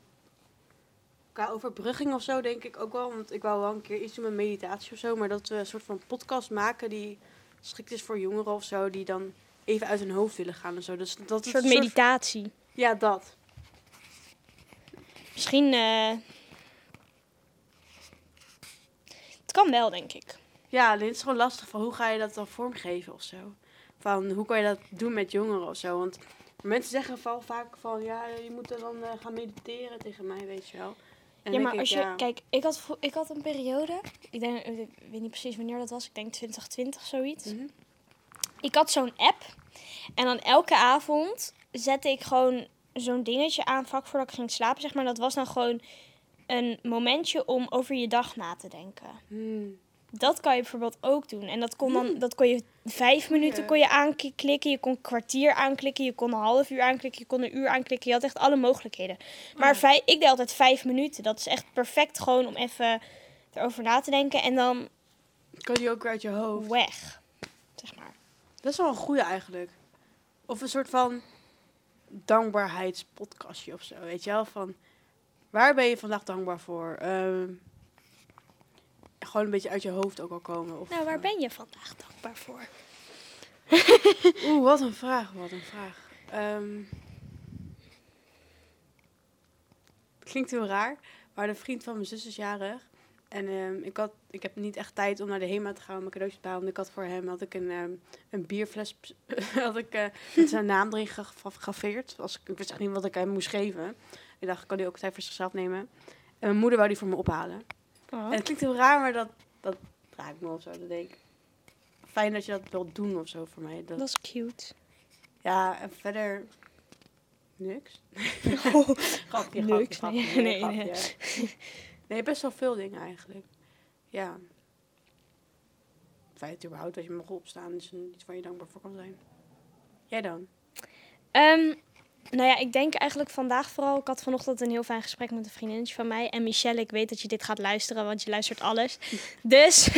qua 1.32 1.48
overbrugging 1.48 2.14
of 2.14 2.22
zo, 2.22 2.40
denk 2.40 2.64
ik 2.64 2.78
ook 2.78 2.92
wel. 2.92 3.14
Want 3.14 3.32
ik 3.32 3.42
wou 3.42 3.60
wel 3.60 3.72
een 3.72 3.82
keer 3.82 4.02
iets 4.02 4.14
doen 4.14 4.24
met 4.24 4.34
meditatie 4.34 4.92
of 4.92 4.98
zo. 4.98 5.16
Maar 5.16 5.28
dat 5.28 5.48
we 5.48 5.54
een 5.54 5.66
soort 5.66 5.82
van 5.82 6.00
podcast 6.06 6.50
maken 6.50 6.90
die 6.90 7.18
geschikt 7.64 7.90
is 7.92 8.02
voor 8.02 8.18
jongeren 8.18 8.52
of 8.52 8.64
zo. 8.64 8.90
Die 8.90 9.04
dan 9.04 9.32
even 9.64 9.86
uit 9.86 10.00
hun 10.00 10.10
hoofd 10.10 10.36
willen 10.36 10.54
gaan 10.54 10.76
en 10.76 10.82
zo. 10.82 10.96
Dus 10.96 11.16
dat 11.16 11.20
Een 11.20 11.28
soort 11.52 11.64
een 11.64 11.70
soort- 11.70 11.74
meditatie. 11.82 12.50
Ja, 12.72 12.94
dat. 12.94 13.36
Misschien, 15.32 15.72
eh, 15.74 16.10
het 19.42 19.52
kan 19.52 19.70
wel, 19.70 19.90
denk 19.90 20.12
ik. 20.12 20.36
Ja, 20.68 20.92
alleen 20.92 21.06
het 21.06 21.16
is 21.16 21.22
gewoon 21.22 21.36
lastig 21.36 21.68
van 21.68 21.80
hoe 21.82 21.92
ga 21.92 22.08
je 22.10 22.18
dat 22.18 22.34
dan 22.34 22.46
vormgeven 22.46 23.12
of 23.12 23.22
zo. 23.22 23.36
Van 23.98 24.30
hoe 24.30 24.46
kan 24.46 24.58
je 24.58 24.64
dat 24.64 24.78
doen 24.88 25.12
met 25.14 25.30
jongeren 25.32 25.68
of 25.68 25.76
zo. 25.76 25.98
Want 25.98 26.18
mensen 26.62 26.90
zeggen 26.90 27.18
vaak 27.42 27.76
van 27.80 28.02
ja, 28.02 28.26
je 28.26 28.50
moet 28.50 28.70
er 28.70 28.78
dan 28.78 29.02
eh, 29.02 29.10
gaan 29.20 29.32
mediteren 29.32 29.98
tegen 29.98 30.26
mij, 30.26 30.46
weet 30.46 30.68
je 30.68 30.76
wel. 30.78 30.96
En 31.44 31.52
ja, 31.52 31.60
maar 31.60 31.78
als 31.78 31.90
ik, 31.90 31.96
je, 31.96 32.02
ja, 32.02 32.14
kijk, 32.14 32.40
ik 32.50 32.62
had, 32.62 32.86
ik 33.00 33.14
had 33.14 33.30
een 33.30 33.42
periode, 33.42 34.00
ik, 34.30 34.40
denk, 34.40 34.58
ik 34.58 34.88
weet 35.10 35.20
niet 35.20 35.30
precies 35.30 35.56
wanneer 35.56 35.78
dat 35.78 35.90
was, 35.90 36.06
ik 36.06 36.14
denk 36.14 36.32
2020 36.32 37.02
zoiets. 37.02 37.44
Mhm. 37.44 37.66
Ik 38.60 38.74
had 38.74 38.90
zo'n 38.90 39.12
app 39.16 39.56
en 40.14 40.24
dan 40.24 40.38
elke 40.38 40.76
avond 40.76 41.54
zette 41.70 42.08
ik 42.08 42.20
gewoon 42.20 42.66
zo'n 42.92 43.22
dingetje 43.22 43.64
aan, 43.64 43.86
vlak 43.86 44.06
voordat 44.06 44.28
ik 44.28 44.34
ging 44.34 44.50
slapen, 44.50 44.82
zeg 44.82 44.94
maar. 44.94 45.04
Dat 45.04 45.18
was 45.18 45.34
dan 45.34 45.46
gewoon 45.46 45.80
een 46.46 46.78
momentje 46.82 47.46
om 47.46 47.66
over 47.70 47.94
je 47.94 48.08
dag 48.08 48.36
na 48.36 48.56
te 48.56 48.68
denken. 48.68 49.10
hmm, 49.28 49.78
Dat 50.18 50.40
kan 50.40 50.56
je 50.56 50.60
bijvoorbeeld 50.62 50.96
ook 51.00 51.28
doen. 51.28 51.42
En 51.42 51.60
dat 51.60 51.76
kon 51.76 51.92
dan, 51.92 52.18
dat 52.18 52.34
kon 52.34 52.48
je 52.48 52.62
vijf 52.84 53.30
minuten 53.30 53.64
kon 53.66 53.78
je 53.78 53.88
aanklikken, 53.88 54.70
je 54.70 54.78
kon 54.78 54.90
een 54.92 55.00
kwartier 55.00 55.52
aanklikken, 55.52 56.04
je 56.04 56.14
kon 56.14 56.32
een 56.32 56.38
half 56.38 56.70
uur 56.70 56.80
aanklikken, 56.82 57.20
je 57.20 57.26
kon 57.26 57.42
een 57.42 57.56
uur 57.56 57.68
aanklikken. 57.68 58.08
Je 58.08 58.14
had 58.14 58.24
echt 58.24 58.38
alle 58.38 58.56
mogelijkheden. 58.56 59.16
Maar 59.56 59.76
vij- 59.76 60.02
ik 60.04 60.20
deed 60.20 60.28
altijd 60.28 60.52
vijf 60.52 60.84
minuten. 60.84 61.22
Dat 61.22 61.38
is 61.38 61.46
echt 61.46 61.64
perfect 61.72 62.20
gewoon 62.20 62.46
om 62.46 62.56
even 62.56 63.00
erover 63.52 63.82
na 63.82 64.00
te 64.00 64.10
denken 64.10 64.42
en 64.42 64.54
dan 64.54 64.88
kan 65.60 65.74
die 65.74 65.90
ook 65.90 66.02
weer 66.02 66.12
uit 66.12 66.22
je 66.22 66.28
hoofd. 66.28 66.68
weg. 66.68 67.20
Zeg 67.74 67.96
maar. 67.96 68.14
Dat 68.60 68.72
is 68.72 68.78
wel 68.78 68.88
een 68.88 68.94
goede 68.94 69.22
eigenlijk. 69.22 69.70
Of 70.46 70.60
een 70.60 70.68
soort 70.68 70.88
van 70.88 71.20
dankbaarheidspodcastje 72.08 73.72
of 73.72 73.82
zo, 73.82 73.94
weet 74.00 74.24
je 74.24 74.30
wel? 74.30 74.44
Van, 74.44 74.74
waar 75.50 75.74
ben 75.74 75.84
je 75.84 75.96
vandaag 75.96 76.24
dankbaar 76.24 76.60
voor? 76.60 76.94
Ehm, 77.00 77.48
gewoon 79.24 79.46
een 79.46 79.52
beetje 79.52 79.70
uit 79.70 79.82
je 79.82 79.90
hoofd 79.90 80.20
ook 80.20 80.30
al 80.30 80.40
komen. 80.40 80.80
Of, 80.80 80.88
Nou, 80.88 81.04
waar 81.04 81.14
eh, 81.14 81.20
ben 81.20 81.40
je 81.40 81.50
vandaag 81.50 81.94
dankbaar 81.96 82.36
voor? 82.36 82.66
Oeh, 84.46 84.62
wat 84.62 84.80
een 84.80 84.94
vraag, 84.94 85.32
wat 85.32 85.50
een 85.50 85.62
vraag. 85.62 86.02
Het 90.18 90.32
klinkt 90.32 90.50
heel 90.50 90.66
raar, 90.66 90.96
maar 91.34 91.46
de 91.46 91.54
vriend 91.54 91.84
van 91.84 91.94
mijn 91.94 92.06
zus 92.06 92.26
is 92.26 92.36
jarig. 92.36 92.86
En 93.34 93.48
ehm, 93.48 93.82
ik, 93.82 93.96
had, 93.96 94.12
ik 94.30 94.42
heb 94.42 94.56
niet 94.56 94.76
echt 94.76 94.94
tijd 94.94 95.20
om 95.20 95.28
naar 95.28 95.38
de 95.38 95.46
HEMA 95.46 95.72
te 95.72 95.80
gaan 95.80 95.94
om 95.94 96.00
mijn 96.00 96.10
cadeautjes 96.10 96.40
te 96.42 96.48
halen. 96.48 96.64
Want 96.64 96.78
ik 96.78 96.84
had 96.84 96.90
voor 96.90 97.04
hem 97.04 97.28
had 97.28 97.40
ik 97.40 97.54
een, 97.54 97.70
ehm, 97.70 97.90
een 98.30 98.46
bierfles 98.46 98.96
had 99.54 99.76
ik, 99.76 99.92
eh, 99.92 100.04
met 100.36 100.48
zijn 100.48 100.66
naam 100.66 100.92
erin 100.92 101.06
gegraveerd. 101.06 102.14
Als, 102.18 102.40
ik 102.44 102.56
wist 102.58 102.70
echt 102.70 102.78
niet 102.78 102.90
wat 102.90 103.04
ik 103.04 103.14
hem 103.14 103.28
moest 103.28 103.48
geven. 103.48 103.96
Ik 104.38 104.48
dacht, 104.48 104.62
ik 104.62 104.68
kan 104.68 104.76
die 104.76 104.86
ook 104.86 104.98
tijd 104.98 105.12
voor 105.12 105.22
zichzelf 105.22 105.52
nemen. 105.52 105.78
En 105.78 105.88
mijn 106.48 106.56
moeder 106.56 106.76
wou 106.76 106.88
die 106.88 106.98
voor 106.98 107.08
me 107.08 107.16
ophalen. 107.16 107.62
Oh. 108.10 108.24
En 108.24 108.32
het 108.32 108.42
klinkt 108.42 108.60
heel 108.62 108.76
raar, 108.76 109.00
maar 109.00 109.12
dat, 109.12 109.28
dat 109.60 109.76
raakt 110.16 110.40
me 110.40 110.48
of 110.48 110.62
zo. 110.62 110.70
Dat 110.70 110.88
denk 110.88 111.10
ik. 111.10 111.18
Fijn 112.06 112.32
dat 112.32 112.44
je 112.44 112.52
dat 112.52 112.68
wilt 112.70 112.94
doen 112.94 113.18
of 113.18 113.28
zo 113.28 113.44
voor 113.44 113.62
mij. 113.62 113.84
Dat, 113.84 113.98
Dat 113.98 114.08
is 114.08 114.20
cute. 114.20 114.74
ja, 115.42 115.80
en 115.80 115.90
verder 115.92 116.44
niks. 117.56 118.02
grapje, 119.28 119.62
Niks, 119.62 119.96
grapje. 119.96 120.20
nee. 120.20 120.34
Nee, 120.42 120.64
Nee, 120.64 120.76
nee. 120.76 120.94
grapje. 120.94 121.48
nee, 122.08 122.22
best 122.22 122.42
wel 122.42 122.50
veel 122.50 122.74
dingen 122.74 123.00
eigenlijk. 123.00 123.44
Ja. 124.08 124.38
Het 126.30 126.38
feit 126.42 126.64
überhaupt 126.64 126.94
dat 126.94 127.04
je 127.04 127.10
mag 127.10 127.28
opstaan 127.28 127.72
is 127.72 127.90
een- 127.92 128.10
iets 128.14 128.24
waar 128.24 128.36
je 128.36 128.42
dankbaar 128.42 128.68
voor 128.68 128.80
kan 128.80 128.94
zijn. 128.94 129.16
Jij 130.06 130.20
dan? 130.20 130.46
Ehm, 131.30 131.74
nou 132.30 132.48
ja, 132.48 132.56
ik 132.56 132.72
denk 132.72 132.94
eigenlijk 132.94 133.30
vandaag 133.30 133.70
vooral. 133.70 133.98
Ik 133.98 134.06
had 134.06 134.22
vanochtend 134.22 134.60
een 134.60 134.70
heel 134.70 134.82
fijn 134.82 135.02
gesprek 135.02 135.30
met 135.30 135.44
een 135.44 135.50
vriendinnetje 135.50 135.94
van 135.94 136.06
mij. 136.06 136.28
En 136.30 136.42
Michelle, 136.42 136.80
ik 136.80 136.90
weet 136.90 137.08
dat 137.08 137.20
je 137.20 137.28
dit 137.28 137.42
gaat 137.44 137.58
luisteren, 137.58 138.04
want 138.04 138.22
je 138.22 138.30
luistert 138.30 138.60
alles. 138.60 138.98
Dus 139.42 139.88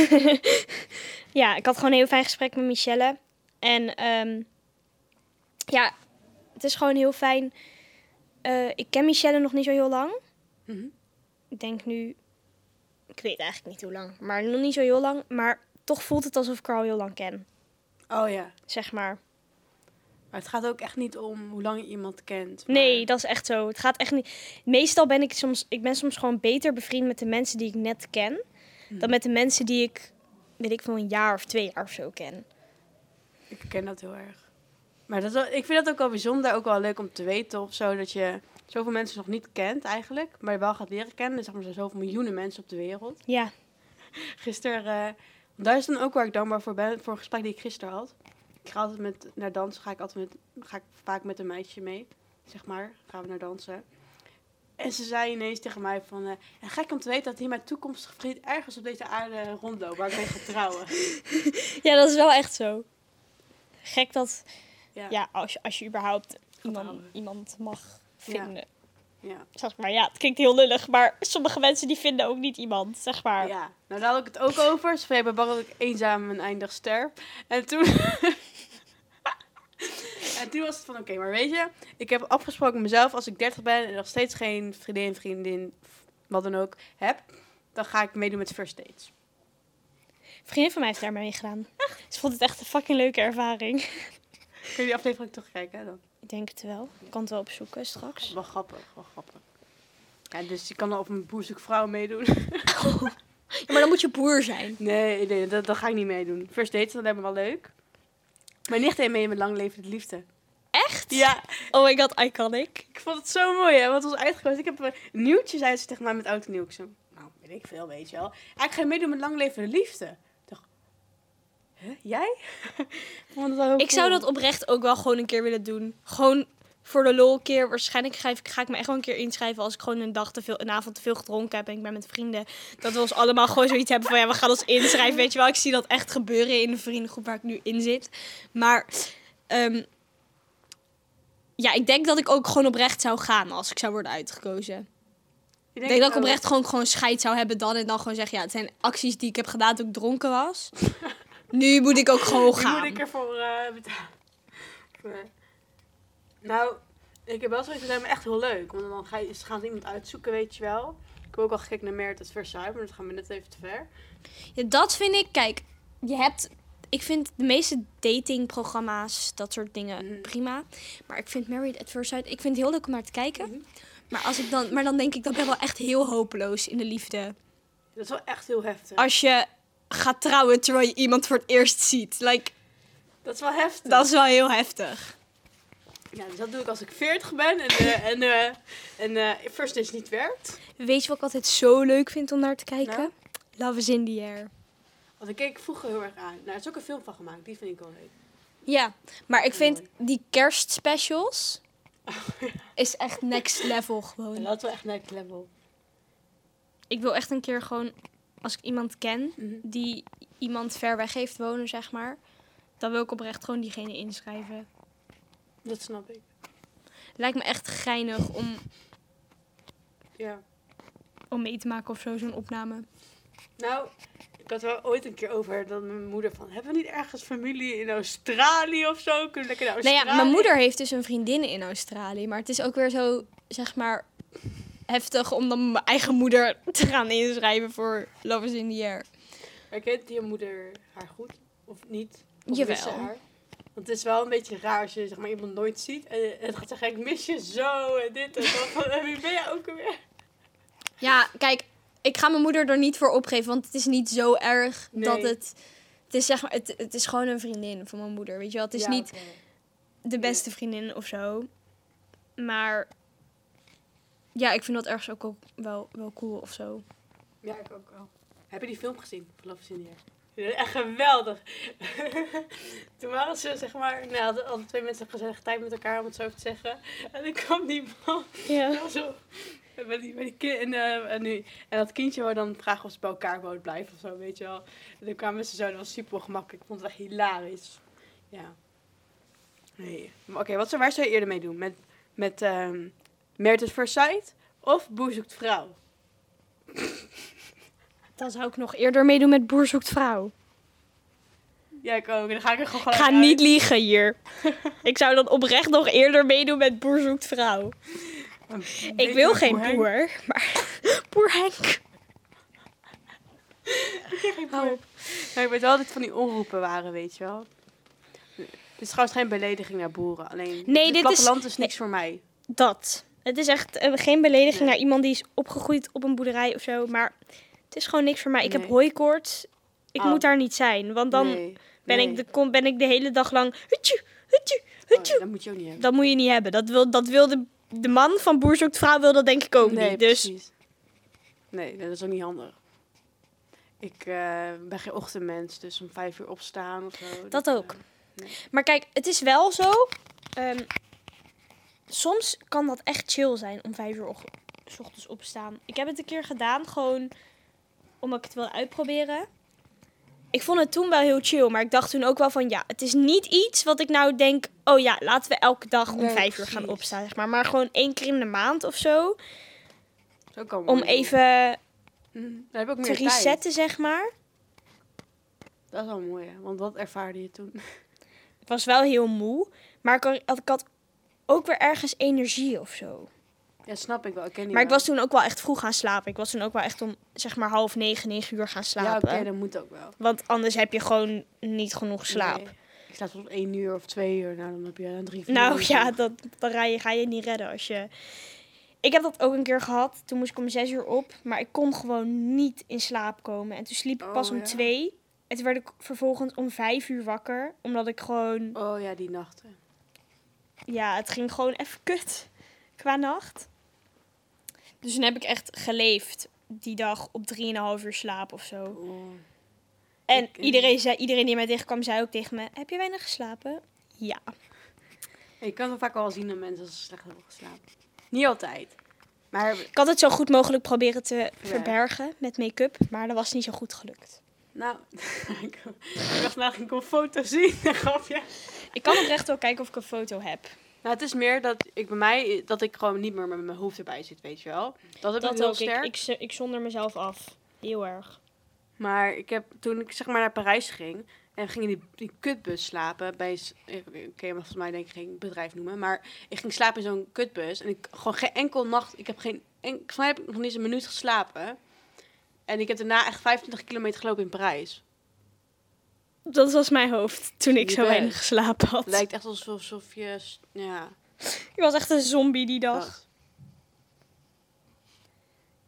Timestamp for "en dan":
147.76-147.98, 277.12-277.32, 285.00-285.14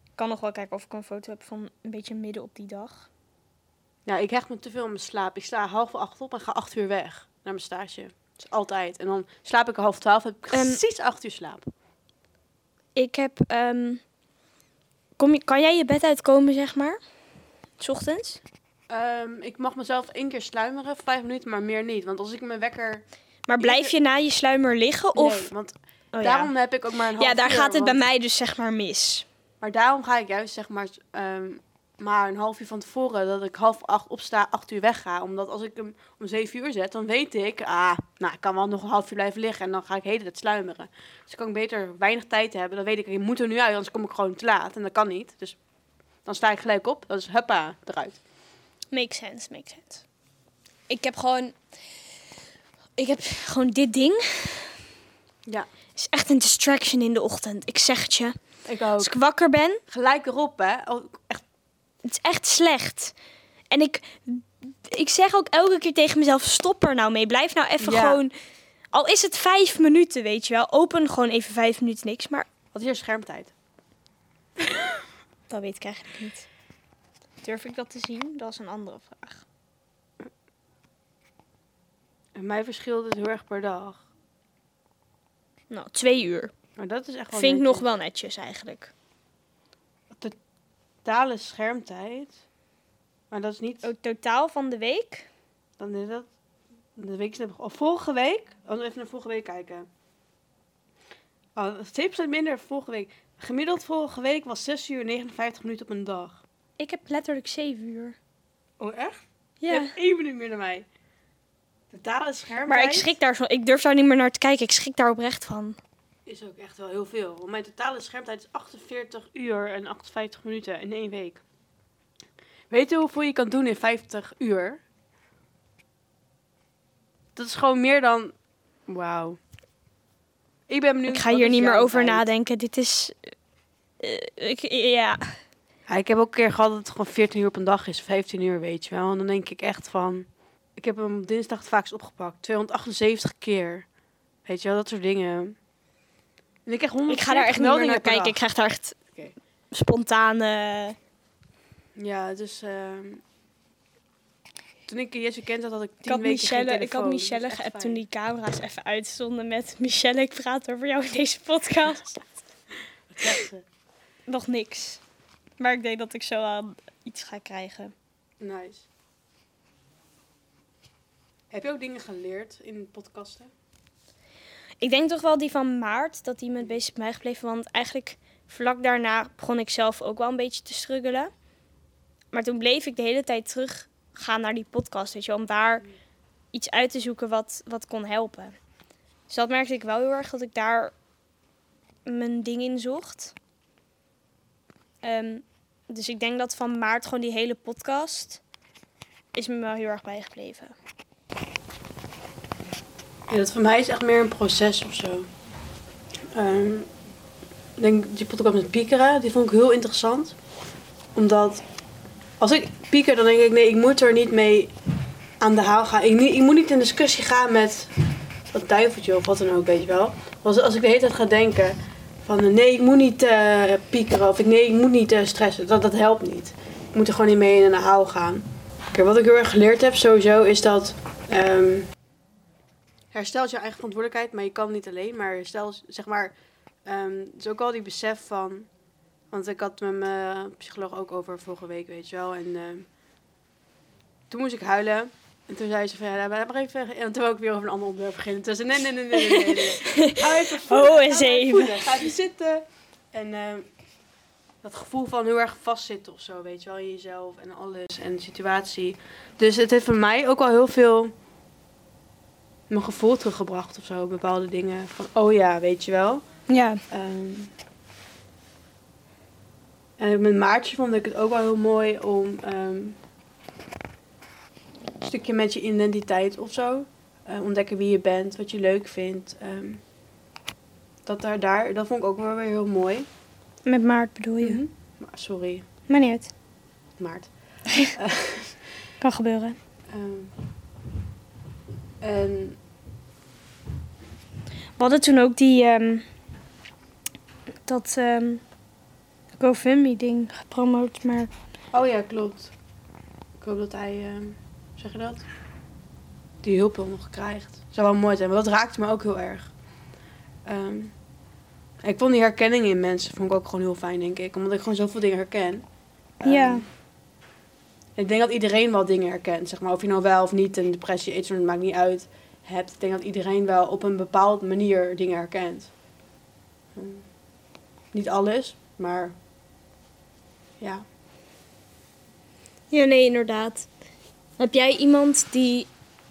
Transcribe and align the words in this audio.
Ik 0.04 0.14
kan 0.14 0.28
nog 0.28 0.40
wel 0.40 0.52
kijken 0.52 0.76
of 0.76 0.84
ik 0.84 0.92
een 0.92 1.02
foto 1.02 1.30
heb 1.30 1.42
van 1.42 1.68
een 1.82 1.90
beetje 1.90 2.14
midden 2.14 2.42
op 2.42 2.50
die 2.52 2.66
dag. 2.66 3.11
Ja, 4.02 4.16
ik 4.18 4.30
hecht 4.30 4.48
me 4.48 4.59
te 4.59 4.70
veel 4.70 4.82
aan 4.82 4.88
mijn 4.88 5.00
slaap. 5.00 5.36
Ik 5.36 5.44
sta 5.44 5.66
half 5.66 5.94
acht 5.94 6.20
op 6.20 6.32
en 6.32 6.40
ga 6.40 6.52
acht 6.52 6.76
uur 6.76 6.88
weg 6.88 7.28
naar 7.42 7.52
mijn 7.54 7.64
stage. 7.64 8.02
Dat 8.02 8.44
is 8.44 8.50
altijd. 8.50 8.96
En 8.96 9.06
dan 9.06 9.26
slaap 9.42 9.68
ik 9.68 9.76
half 9.76 9.98
twaalf, 9.98 10.22
heb 10.22 10.36
ik 10.36 10.52
En- 10.52 10.66
precies 10.66 11.00
acht 11.00 11.24
uur 11.24 11.30
slaap. 11.30 11.62
Ik 12.92 13.14
heb. 13.14 13.38
ehm, 13.46 13.94
kom 15.16 15.32
je, 15.32 15.44
kan 15.44 15.61
jij 15.61 15.76
je 15.76 15.84
bed 15.84 16.02
uitkomen, 16.04 16.54
zeg 16.54 16.74
maar? 16.74 17.00
's 17.76 17.88
ochtends? 17.88 18.40
Ehm, 18.89 19.30
ik 19.41 19.59
mag 19.59 19.74
mezelf 19.74 20.09
één 20.09 20.28
keer 20.28 20.43
sluimeren, 20.43 20.97
vijf 21.05 21.22
minuten, 21.22 21.51
maar 21.51 21.62
meer 21.62 21.84
niet. 21.84 22.05
Want 22.05 22.18
als 22.18 22.32
ik 22.32 22.41
mijn 22.41 22.61
wekker... 22.61 23.03
Maar 23.47 23.59
blijf 23.59 23.89
je 23.89 24.01
na 24.01 24.16
je 24.16 24.30
sluimer 24.30 24.76
liggen? 24.76 25.16
Of... 25.16 25.41
Nee, 25.41 25.49
want 25.53 25.72
Oh, 26.11 26.22
daarom 26.22 26.57
heb 26.57 26.74
ik 26.74 26.84
ook 26.84 26.93
maar 26.93 27.09
een 27.09 27.14
half 27.14 27.24
ja. 27.24 27.30
ja, 27.30 27.36
daar 27.36 27.51
uur, 27.51 27.57
gaat 27.57 27.72
het 27.72 27.84
bij 27.84 27.95
mij 27.95 28.18
dus 28.18 28.36
zeg 28.36 28.57
maar 28.57 28.72
mis. 28.72 29.26
Maar 29.59 29.72
daarom 29.72 30.03
ga 30.03 30.18
ik 30.18 30.28
juist 30.28 30.55
zeg 30.55 30.68
maar, 30.68 30.89
ehm, 31.11 31.51
maar 31.97 32.28
een 32.28 32.36
half 32.36 32.61
uur 32.61 32.66
van 32.66 32.78
tevoren 32.78 33.26
dat 33.26 33.43
ik 33.43 33.55
half 33.55 33.84
acht 33.84 34.09
opsta, 34.09 34.47
acht 34.51 34.70
uur 34.70 34.80
wegga. 34.80 35.22
Omdat 35.22 35.49
als 35.49 35.62
ik 35.62 35.72
hem 35.74 35.97
om 36.18 36.26
zeven 36.26 36.59
uur 36.59 36.72
zet, 36.72 36.93
dan 36.93 37.07
weet 37.07 37.34
ik, 37.34 37.62
ah, 37.62 37.97
nou, 38.16 38.32
ik 38.32 38.41
kan 38.41 38.55
wel 38.55 38.66
nog 38.66 38.82
een 38.82 38.89
half 38.89 39.11
uur 39.11 39.14
blijven 39.16 39.41
liggen 39.41 39.66
en 39.66 39.72
dan 39.72 39.82
ga 39.82 39.97
ik 39.97 40.03
de 40.03 40.09
hele 40.09 40.22
tijd 40.22 40.39
sluimeren. 40.39 40.89
Dus 41.22 41.34
dan 41.34 41.36
kan 41.36 41.49
ik 41.49 41.53
beter 41.53 41.99
weinig 41.99 42.24
tijd 42.24 42.53
hebben. 42.53 42.76
Dan 42.76 42.86
weet 42.86 42.99
ik, 42.99 43.07
ik 43.07 43.18
moet 43.18 43.41
er 43.41 43.49
nu 43.49 43.61
uit, 43.61 43.70
anders 43.70 43.91
kom 43.91 44.05
ik 44.05 44.11
gewoon 44.11 44.34
te 44.34 44.45
laat. 44.45 44.76
En 44.76 44.82
dat 44.82 44.93
kan 44.93 45.09
niet. 45.09 45.34
Dus 45.39 45.57
dan 46.22 46.34
sta 46.34 46.51
ik 46.51 46.59
gelijk 46.59 46.86
op. 46.86 47.05
Dat 47.07 47.18
is 47.18 47.26
huppa, 47.26 47.74
eruit. 47.84 48.20
Makes 48.91 49.16
sense, 49.16 49.49
makes 49.51 49.70
sense. 49.72 50.01
Ik 50.86 51.05
heb 51.05 51.16
gewoon... 51.16 51.53
Ik 52.95 53.07
heb 53.07 53.20
gewoon 53.45 53.68
dit 53.70 53.93
ding. 53.93 54.24
Ja, 55.41 55.66
is 55.95 56.07
echt 56.11 56.30
een 56.30 56.39
distraction 56.39 57.03
in 57.03 57.12
de 57.14 57.22
ochtend. 57.22 57.68
Ik 57.68 57.78
zeg 57.78 58.03
het 58.03 58.14
je. 58.14 58.32
ik 58.66 58.80
Als 58.80 59.07
ook. 59.07 59.14
ik 59.14 59.20
wakker 59.20 59.51
ben, 59.51 59.78
Gelijk 59.86 60.26
erop, 60.26 60.59
hè. 60.59 60.72
Echt, 61.26 61.43
het 62.01 62.11
is 62.11 62.18
echt 62.22 62.47
slecht. 62.47 63.14
En 63.68 63.80
ik, 63.80 64.01
ik 64.89 65.09
zeg 65.09 65.34
ook 65.34 65.49
elke 65.49 65.78
keer 65.78 65.93
tegen 65.93 66.18
mezelf, 66.18 66.43
stop 66.43 66.84
er 66.84 66.95
nou 66.95 67.12
mee. 67.12 67.26
Blijf 67.26 67.55
nou 67.55 67.68
even 67.68 67.93
Ja. 67.93 68.01
gewoon... 68.01 68.32
Al 68.91 69.07
is 69.07 69.22
het 69.22 69.36
vijf 69.36 69.78
minuten, 69.78 70.22
weet 70.22 70.47
je 70.47 70.55
wel. 70.55 70.72
Open 70.72 71.09
gewoon 71.09 71.28
even 71.28 71.53
vijf 71.53 71.80
minuten 71.80 72.07
niks. 72.07 72.28
Maar 72.28 72.47
wat 72.72 72.82
is 72.82 72.89
je 72.89 72.95
schermtijd? 72.95 73.53
dat 75.47 75.61
weet 75.61 75.76
ik 75.76 75.84
eigenlijk 75.84 76.20
niet. 76.20 76.47
Durf 77.49 77.64
ik 77.64 77.74
dat 77.74 77.90
te 77.90 77.99
zien? 77.99 78.36
Dat 78.36 78.53
is 78.53 78.59
een 78.59 78.68
andere 78.68 78.99
vraag. 79.01 79.46
En 82.32 82.46
mij 82.46 82.64
verschilt 82.64 83.05
het 83.05 83.14
heel 83.14 83.26
erg 83.26 83.44
per 83.44 83.61
dag. 83.61 84.07
Nou, 85.66 85.90
twee 85.90 86.24
uur. 86.24 86.51
Maar 86.74 86.86
dat 86.86 87.09
is 87.09 87.14
echt 87.14 87.30
wel 87.30 87.40
Vind 87.40 87.53
ik 87.53 87.59
netjes. 87.59 87.80
nog 87.80 87.90
wel 87.90 87.96
netjes 87.96 88.36
eigenlijk. 88.36 88.94
Totale 90.18 91.36
schermtijd. 91.36 92.46
Maar 93.28 93.40
dat 93.40 93.53
is 93.53 93.61
niet... 93.61 93.84
Oh, 93.84 93.94
totaal 94.01 94.49
van 94.49 94.68
de 94.68 94.78
week? 94.78 95.30
Dan 95.76 95.94
is 95.94 96.09
dat. 96.09 96.24
De 96.94 97.16
week 97.16 97.32
is 97.32 97.38
net 97.38 97.49
begonnen. 97.49 97.72
Oh, 97.72 97.78
vorige 97.78 98.12
week. 98.12 98.49
Oh, 98.66 98.82
even 98.82 98.96
naar 98.96 99.07
vorige 99.07 99.28
week 99.28 99.44
kijken. 99.44 99.88
Oh, 101.55 101.78
7% 102.24 102.28
minder 102.28 102.59
vorige 102.59 102.90
week. 102.90 103.22
Gemiddeld 103.36 103.84
vorige 103.84 104.20
week 104.20 104.44
was 104.44 104.64
6 104.64 104.90
uur 104.90 105.05
59 105.05 105.62
minuten 105.62 105.86
op 105.86 105.92
een 105.92 106.05
dag. 106.05 106.46
Ik 106.79 106.91
heb 106.91 107.01
letterlijk 107.07 107.47
zeven 107.47 107.89
uur. 107.89 108.16
Oh, 108.76 108.97
echt? 108.97 109.26
Ja. 109.59 109.72
Je 109.72 109.81
hebt 109.81 109.97
één 109.97 110.16
minuut 110.16 110.35
meer 110.35 110.49
dan 110.49 110.59
mij. 110.59 110.87
Totale 111.91 112.33
schermtijd 112.33 112.68
Maar 112.68 112.83
ik 112.83 112.93
schrik 112.93 113.20
daar 113.20 113.37
zo. 113.37 113.45
Ik 113.47 113.66
durf 113.66 113.83
daar 113.83 113.95
niet 113.95 114.05
meer 114.05 114.16
naar 114.16 114.31
te 114.31 114.39
kijken. 114.39 114.64
Ik 114.64 114.72
schrik 114.72 114.97
daar 114.97 115.11
oprecht 115.11 115.45
van. 115.45 115.74
is 116.24 116.45
ook 116.45 116.57
echt 116.57 116.76
wel 116.76 116.89
heel 116.89 117.07
veel. 117.07 117.37
Want 117.37 117.51
mijn 117.51 117.62
totale 117.62 118.01
schermtijd 118.01 118.41
is 118.41 118.49
48 118.51 119.29
uur 119.33 119.72
en 119.72 119.87
58 119.87 120.45
minuten 120.45 120.81
in 120.81 120.93
één 120.93 121.11
week. 121.11 121.41
Weet 122.68 122.91
je 122.91 122.97
hoeveel 122.97 123.22
je 123.22 123.33
kan 123.33 123.49
doen 123.49 123.66
in 123.66 123.76
50 123.76 124.33
uur? 124.39 124.81
Dat 127.33 127.47
is 127.47 127.55
gewoon 127.55 127.81
meer 127.81 128.01
dan... 128.01 128.33
Wauw. 128.85 129.39
Ik 130.66 130.81
ben 130.81 130.95
benieuwd... 130.95 131.16
Ik 131.16 131.20
ga 131.20 131.35
hier 131.35 131.49
niet 131.49 131.62
meer 131.62 131.76
over 131.76 132.05
nadenken. 132.05 132.59
Dit 132.59 132.76
is. 132.76 133.12
eh, 133.97 134.18
ik, 134.35 134.61
ja. 134.70 135.18
Ja, 135.89 135.97
ik 135.97 136.09
heb 136.09 136.18
ook 136.18 136.24
een 136.24 136.30
keer 136.30 136.53
gehad 136.53 136.70
dat 136.70 136.78
het 136.78 136.91
gewoon 136.91 137.07
14 137.07 137.41
uur 137.41 137.47
op 137.47 137.57
een 137.57 137.64
dag 137.64 137.86
is, 137.86 138.01
15 138.01 138.41
uur, 138.41 138.61
weet 138.61 138.84
je 138.84 138.95
wel. 138.95 139.11
En 139.11 139.18
dan 139.18 139.26
denk 139.26 139.49
ik 139.49 139.62
echt 139.62 139.89
van, 139.89 140.24
Ik 140.74 140.84
heb 140.84 140.97
hem 140.97 141.26
dinsdag 141.26 141.59
het 141.59 141.68
vaakst 141.68 141.93
opgepakt. 141.93 142.43
278 142.43 143.32
keer. 143.39 143.86
Weet 144.47 144.62
je 144.62 144.68
wel, 144.68 144.76
dat 144.76 144.89
soort 144.89 145.03
dingen. 145.03 145.57
En 146.64 146.72
ik 146.72 146.78
krijg 146.78 146.93
100 146.93 147.18
Ik 147.18 147.24
ga 147.24 147.34
daar 147.34 147.47
echt 147.47 147.61
meldingen 147.61 147.86
naar 147.86 148.01
kijken. 148.01 148.26
Ik 148.26 148.34
krijg 148.34 148.55
daar 148.55 148.66
echt 148.66 148.95
spontane... 149.70 150.95
Ja, 151.93 152.34
dus... 152.34 152.62
ehm, 152.62 153.07
toen 154.84 154.99
ik 154.99 155.14
Jesse 155.14 155.43
kent 155.43 155.62
had, 155.62 155.72
had 155.72 155.82
ik 155.82 155.91
tien 156.01 156.12
Ik 156.12 156.20
weken 156.20 156.30
Michelle, 156.30 156.72
ik 156.72 156.78
had 156.78 156.91
telefoon. 156.91 157.09
Michelle 157.09 157.51
geappt 157.51 157.80
toen 157.80 157.93
die 157.93 158.07
camera's 158.11 158.59
even 158.59 158.84
uitstonden 158.84 159.49
met... 159.49 159.76
Michelle, 159.78 160.20
ik 160.20 160.34
praat 160.34 160.70
over 160.70 160.86
jou 160.86 161.05
in 161.05 161.12
deze 161.12 161.41
podcast. 161.41 162.16
Wat 163.09 163.20
zegt 163.20 163.49
ze? 163.49 163.61
Nog 164.24 164.47
niks. 164.47 164.99
Maar 165.59 165.72
ik 165.72 165.82
denk 165.82 165.98
dat 165.98 166.14
ik 166.14 166.22
zo 166.22 166.42
aan 166.42 166.74
iets 167.02 167.22
ga 167.22 167.38
krijgen. 167.38 167.94
Nice. 168.36 168.80
Heb 171.48 171.62
je 171.62 171.70
ook 171.70 171.80
dingen 171.80 172.00
geleerd 172.00 172.59
in 172.62 172.90
podcasten? 172.90 173.50
Ik 174.78 174.90
denk 174.90 175.09
toch 175.09 175.20
wel 175.20 175.38
die 175.38 175.50
van 175.50 175.78
maart, 175.78 176.24
dat 176.24 176.38
die 176.38 176.50
me 176.50 176.59
het 176.59 176.68
meest 176.68 176.94
bij 176.94 177.04
mij 177.04 177.12
gebleven. 177.12 177.48
Want 177.48 177.70
eigenlijk 177.70 178.16
vlak 178.46 178.82
daarna 178.82 179.30
begon 179.36 179.59
ik 179.59 179.70
zelf 179.70 180.02
ook 180.02 180.18
wel 180.18 180.28
een 180.28 180.36
beetje 180.36 180.62
te 180.62 180.74
struggelen. 180.74 181.30
Maar 182.30 182.42
toen 182.42 182.59
bleef 182.59 182.86
ik 182.86 182.96
de 182.96 183.02
hele 183.02 183.24
tijd 183.24 183.48
teruggaan 183.48 184.40
naar 184.40 184.54
die 184.54 184.66
podcast, 184.70 185.14
weet 185.14 185.24
je, 185.24 185.30
wel, 185.30 185.40
om 185.40 185.46
daar 185.46 185.82
iets 186.50 186.70
uit 186.70 186.90
te 186.90 187.00
zoeken 187.00 187.28
wat, 187.28 187.62
wat 187.64 187.86
kon 187.86 188.04
helpen. 188.04 188.54
Dus 189.26 189.34
dat 189.34 189.48
merkte 189.48 189.74
ik 189.74 189.82
wel 189.82 189.98
heel 189.98 190.11
erg, 190.11 190.30
dat 190.30 190.42
ik 190.42 190.54
daar 190.54 190.92
mijn 192.02 192.42
ding 192.42 192.62
in 192.62 192.78
zocht. 192.78 193.32
Ehm, 195.01 195.38
dus 195.86 196.09
ik 196.09 196.20
denk 196.20 196.38
dat 196.38 196.55
van 196.55 196.78
maart 196.78 197.05
gewoon 197.05 197.20
die 197.20 197.32
hele 197.32 197.55
podcast 197.55 198.42
is 199.32 199.46
me 199.46 199.59
wel 199.59 199.74
heel 199.74 199.88
erg 199.88 200.03
bijgebleven. 200.03 200.66
Ja, 203.30 203.36
dat 203.36 203.53
voor 203.53 203.62
mij 203.62 203.80
is 203.80 203.88
echt 203.88 204.03
meer 204.03 204.20
een 204.20 204.28
proces 204.28 204.84
of 204.84 204.94
zo. 204.94 205.24
Ehm, 206.34 206.74
ik 207.74 207.82
denk 207.82 208.05
die 208.16 208.26
podcast 208.26 208.55
met 208.55 208.70
piekeren, 208.70 209.20
die 209.20 209.30
vond 209.30 209.44
ik 209.44 209.51
heel 209.51 209.70
interessant. 209.70 210.34
Omdat 211.12 211.62
als 212.38 212.51
ik 212.51 212.68
pieker, 212.90 213.16
dan 213.16 213.24
denk 213.24 213.40
ik, 213.40 213.53
nee, 213.53 213.68
ik 213.68 213.76
moet 213.76 214.01
er 214.01 214.12
niet 214.12 214.32
mee 214.32 214.68
aan 215.38 215.55
de 215.55 215.62
haal 215.62 215.84
gaan. 215.84 216.03
Ik, 216.03 216.20
ik 216.20 216.40
moet 216.40 216.55
niet 216.55 216.70
in 216.70 216.78
discussie 216.78 217.24
gaan 217.24 217.53
met 217.53 217.86
dat 218.53 218.68
duiveltje 218.68 219.16
of 219.16 219.26
wat 219.26 219.38
dan 219.38 219.51
ook, 219.51 219.66
weet 219.66 219.80
je 219.80 219.86
wel. 219.86 220.12
Als, 220.42 220.61
als 220.61 220.74
ik 220.74 220.80
de 220.80 220.86
hele 220.86 221.01
tijd 221.01 221.12
ga 221.12 221.24
denken 221.24 221.76
van, 222.29 222.55
nee, 222.55 222.72
ik 222.72 222.81
moet 222.81 222.97
niet 222.97 223.22
eh, 223.22 223.72
piekeren 223.91 224.29
of 224.29 224.45
nee, 224.45 224.66
ik 224.66 224.72
moet 224.72 224.91
niet 224.91 225.12
eh, 225.12 225.24
stressen, 225.24 225.66
dat, 225.66 225.83
dat 225.83 225.93
helpt 225.93 226.33
niet. 226.33 226.55
Ik 226.89 226.95
moet 226.95 227.09
er 227.09 227.14
gewoon 227.14 227.31
niet 227.31 227.39
mee 227.39 227.62
in 227.62 227.70
de 227.70 227.76
haal 227.76 228.07
gaan. 228.07 228.43
Wat 228.97 229.18
ik 229.18 229.24
heel 229.24 229.37
erg 229.37 229.51
geleerd 229.51 229.81
heb 229.81 229.95
sowieso, 229.95 230.43
is 230.43 230.61
dat... 230.61 230.95
ehm, 231.29 231.81
herstel 233.09 233.45
je 233.45 233.57
eigen 233.57 233.74
verantwoordelijkheid, 233.74 234.33
maar 234.33 234.45
je 234.45 234.53
kan 234.53 234.72
niet 234.72 234.89
alleen. 234.89 235.16
Maar 235.16 235.33
herstel, 235.33 235.74
zeg 235.87 236.07
maar, 236.07 236.35
het 236.83 237.35
is 237.39 237.47
ook 237.47 237.61
al 237.61 237.72
die 237.72 237.83
besef 237.83 238.26
van. 238.26 238.53
Want 239.29 239.49
ik 239.49 239.61
had 239.61 239.81
met 239.81 239.93
mijn 239.99 240.57
psycholoog 240.57 240.99
ook 240.99 241.12
over 241.12 241.39
vorige 241.39 241.66
week, 241.66 241.87
weet 241.87 242.09
je 242.09 242.16
wel. 242.16 242.35
En 242.35 242.57
ehm, 242.57 242.76
toen 244.29 244.41
moest 244.41 244.55
ik 244.55 244.61
huilen. 244.61 245.11
En 245.49 245.55
toen 245.57 245.68
zei 245.68 245.86
ze 245.86 245.96
van, 245.96 246.07
ja, 246.07 246.28
laat 246.28 246.53
maar 246.53 246.62
even... 246.62 246.96
En 246.96 247.12
toen 247.12 247.22
wou 247.22 247.34
ik 247.34 247.40
weer 247.40 247.51
over 247.51 247.62
een 247.62 247.68
ander 247.68 247.88
onderwerp 247.88 248.14
beginnen. 248.14 248.42
Toen 248.42 248.55
zei 248.55 248.68
ze, 248.70 248.82
nee, 248.82 248.92
nee, 248.92 249.05
nee, 249.05 249.28
nee, 249.28 249.44
nee, 249.44 249.55
nee. 249.55 250.14
Ga 250.14 250.36
even. 250.40 250.59
Oh, 250.68 251.03
eens 251.03 251.16
ga 251.18 251.24
even. 251.26 251.51
voelen. 251.59 251.78
Ga 251.78 251.94
even 251.94 252.11
zitten. 252.11 252.62
En 253.11 253.34
ehm, 253.34 253.59
dat 254.61 254.74
gevoel 254.74 255.07
van 255.07 255.24
heel 255.24 255.40
erg 255.40 255.57
vastzitten 255.62 256.12
of 256.12 256.20
zo, 256.20 256.42
weet 256.42 256.62
je 256.62 256.68
wel, 256.68 256.78
in 256.78 256.90
jezelf 256.90 257.34
en 257.42 257.57
alles 257.57 257.99
en 258.03 258.16
de 258.16 258.22
situatie. 258.22 258.96
Dus 259.36 259.57
het 259.57 259.70
heeft 259.70 259.84
voor 259.84 259.94
mij 259.96 260.28
ook 260.28 260.38
wel 260.38 260.49
heel 260.49 260.66
veel 260.66 261.12
mijn 262.66 262.82
gevoel 262.82 263.16
teruggebracht 263.16 263.78
of 263.78 263.84
zo, 263.84 264.07
bepaalde 264.07 264.49
dingen. 264.49 264.88
Van, 264.88 265.07
oh 265.12 265.32
ja, 265.32 265.61
weet 265.61 265.84
je 265.84 265.90
wel. 265.90 266.22
Ja, 266.44 266.74
Ehm, 266.90 267.32
en 269.96 270.20
met 270.20 270.36
Maartje 270.36 270.76
vond 270.76 270.94
ik 270.94 271.05
het 271.05 271.14
ook 271.14 271.30
wel 271.30 271.38
heel 271.40 271.57
mooi 271.57 271.99
om 271.99 272.38
ehm, 272.42 272.76
een 274.99 275.07
stukje 275.07 275.32
met 275.32 275.53
je 275.53 275.61
identiteit 275.61 276.38
of 276.38 276.53
zo. 276.53 276.84
eh, 277.22 277.42
ontdekken 277.42 277.76
wie 277.76 277.90
je 277.90 277.99
bent, 277.99 278.36
wat 278.36 278.51
je 278.51 278.61
leuk 278.61 278.88
vindt. 278.88 279.36
ehm, 279.40 279.72
dat, 281.05 281.20
daar, 281.20 281.40
daar, 281.40 281.74
dat 281.74 281.86
vond 281.86 282.01
ik 282.01 282.07
ook 282.07 282.16
wel 282.16 282.34
weer 282.34 282.46
heel 282.46 282.66
mooi. 282.66 283.05
met 283.62 283.82
maart 283.82 284.12
bedoel 284.12 284.36
je. 284.36 284.51
Mhm. 284.51 284.64
Sorry, 285.14 285.62
Maar 285.86 286.01
niet. 286.01 286.32
Maart. 286.96 287.28
Kan 288.99 289.12
gebeuren. 289.12 289.57
Ehm, 289.90 290.44
en 291.99 292.57
We 294.46 294.84
hadden 294.84 295.01
toen 295.01 295.18
ook 295.18 295.36
die, 295.36 295.64
ehm, 295.64 295.99
dat 297.64 297.94
ehm 297.99 298.26
GoFundMe-ding 299.38 300.36
gepromoot, 300.36 301.05
maar 301.05 301.26
Oh 301.72 301.86
ja, 301.86 302.01
klopt. 302.03 302.51
Ik 303.38 303.44
hoop 303.44 303.59
dat 303.59 303.72
hij, 303.72 304.03
zeg 304.81 304.93
je 304.93 304.99
dat? 304.99 305.16
Die 306.41 306.59
hulp 306.59 306.76
wel 306.76 306.87
nog 306.87 307.11
krijgt. 307.11 307.62
Zou 307.70 307.87
wel 307.87 308.01
mooi 308.01 308.16
zijn, 308.16 308.29
maar 308.31 308.43
dat 308.43 308.53
raakte 308.53 308.81
me 308.81 308.89
ook 308.89 309.03
heel 309.03 309.18
erg. 309.18 309.51
Ehm, 310.45 310.76
ik 311.83 311.99
vond 311.99 312.12
die 312.12 312.20
herkenning 312.20 312.64
in 312.64 312.81
mensen 312.81 313.14
vond 313.16 313.31
ik 313.31 313.37
ook 313.37 313.45
gewoon 313.49 313.61
heel 313.61 313.74
fijn, 313.74 314.01
denk 314.01 314.18
ik. 314.18 314.37
Omdat 314.37 314.53
ik 314.53 314.59
gewoon 314.59 314.74
zoveel 314.74 315.01
dingen 315.01 315.16
herken. 315.16 315.62
Ehm, 316.16 316.31
Ja. 316.31 316.59
Ik 317.95 318.09
denk 318.09 318.20
dat 318.20 318.31
iedereen 318.31 318.72
wel 318.72 318.85
dingen 318.85 319.09
herkent. 319.09 319.49
Zeg 319.49 319.61
maar, 319.61 319.72
of 319.72 319.81
je 319.81 319.89
nou 319.89 320.03
wel 320.03 320.22
of 320.22 320.33
niet 320.33 320.57
een 320.57 320.70
depressie, 320.70 321.16
iets, 321.16 321.29
het 321.29 321.45
maakt 321.45 321.61
niet 321.61 321.74
uit, 321.74 322.09
hebt. 322.43 322.72
Ik 322.72 322.81
denk 322.81 322.93
dat 322.93 323.03
iedereen 323.03 323.47
wel 323.47 323.66
op 323.66 323.83
een 323.83 323.97
bepaalde 323.97 324.47
manier 324.47 324.97
dingen 324.97 325.16
herkent. 325.18 325.70
Ehm, 326.76 326.85
niet 327.91 328.09
alles, 328.09 328.57
maar 328.76 329.11
ja. 330.59 330.83
Ja, 332.66 332.85
nee, 332.85 333.05
inderdaad. 333.05 333.68
Heb 334.39 334.55
jij 334.55 334.76
iemand 334.76 335.26
die 335.30 335.66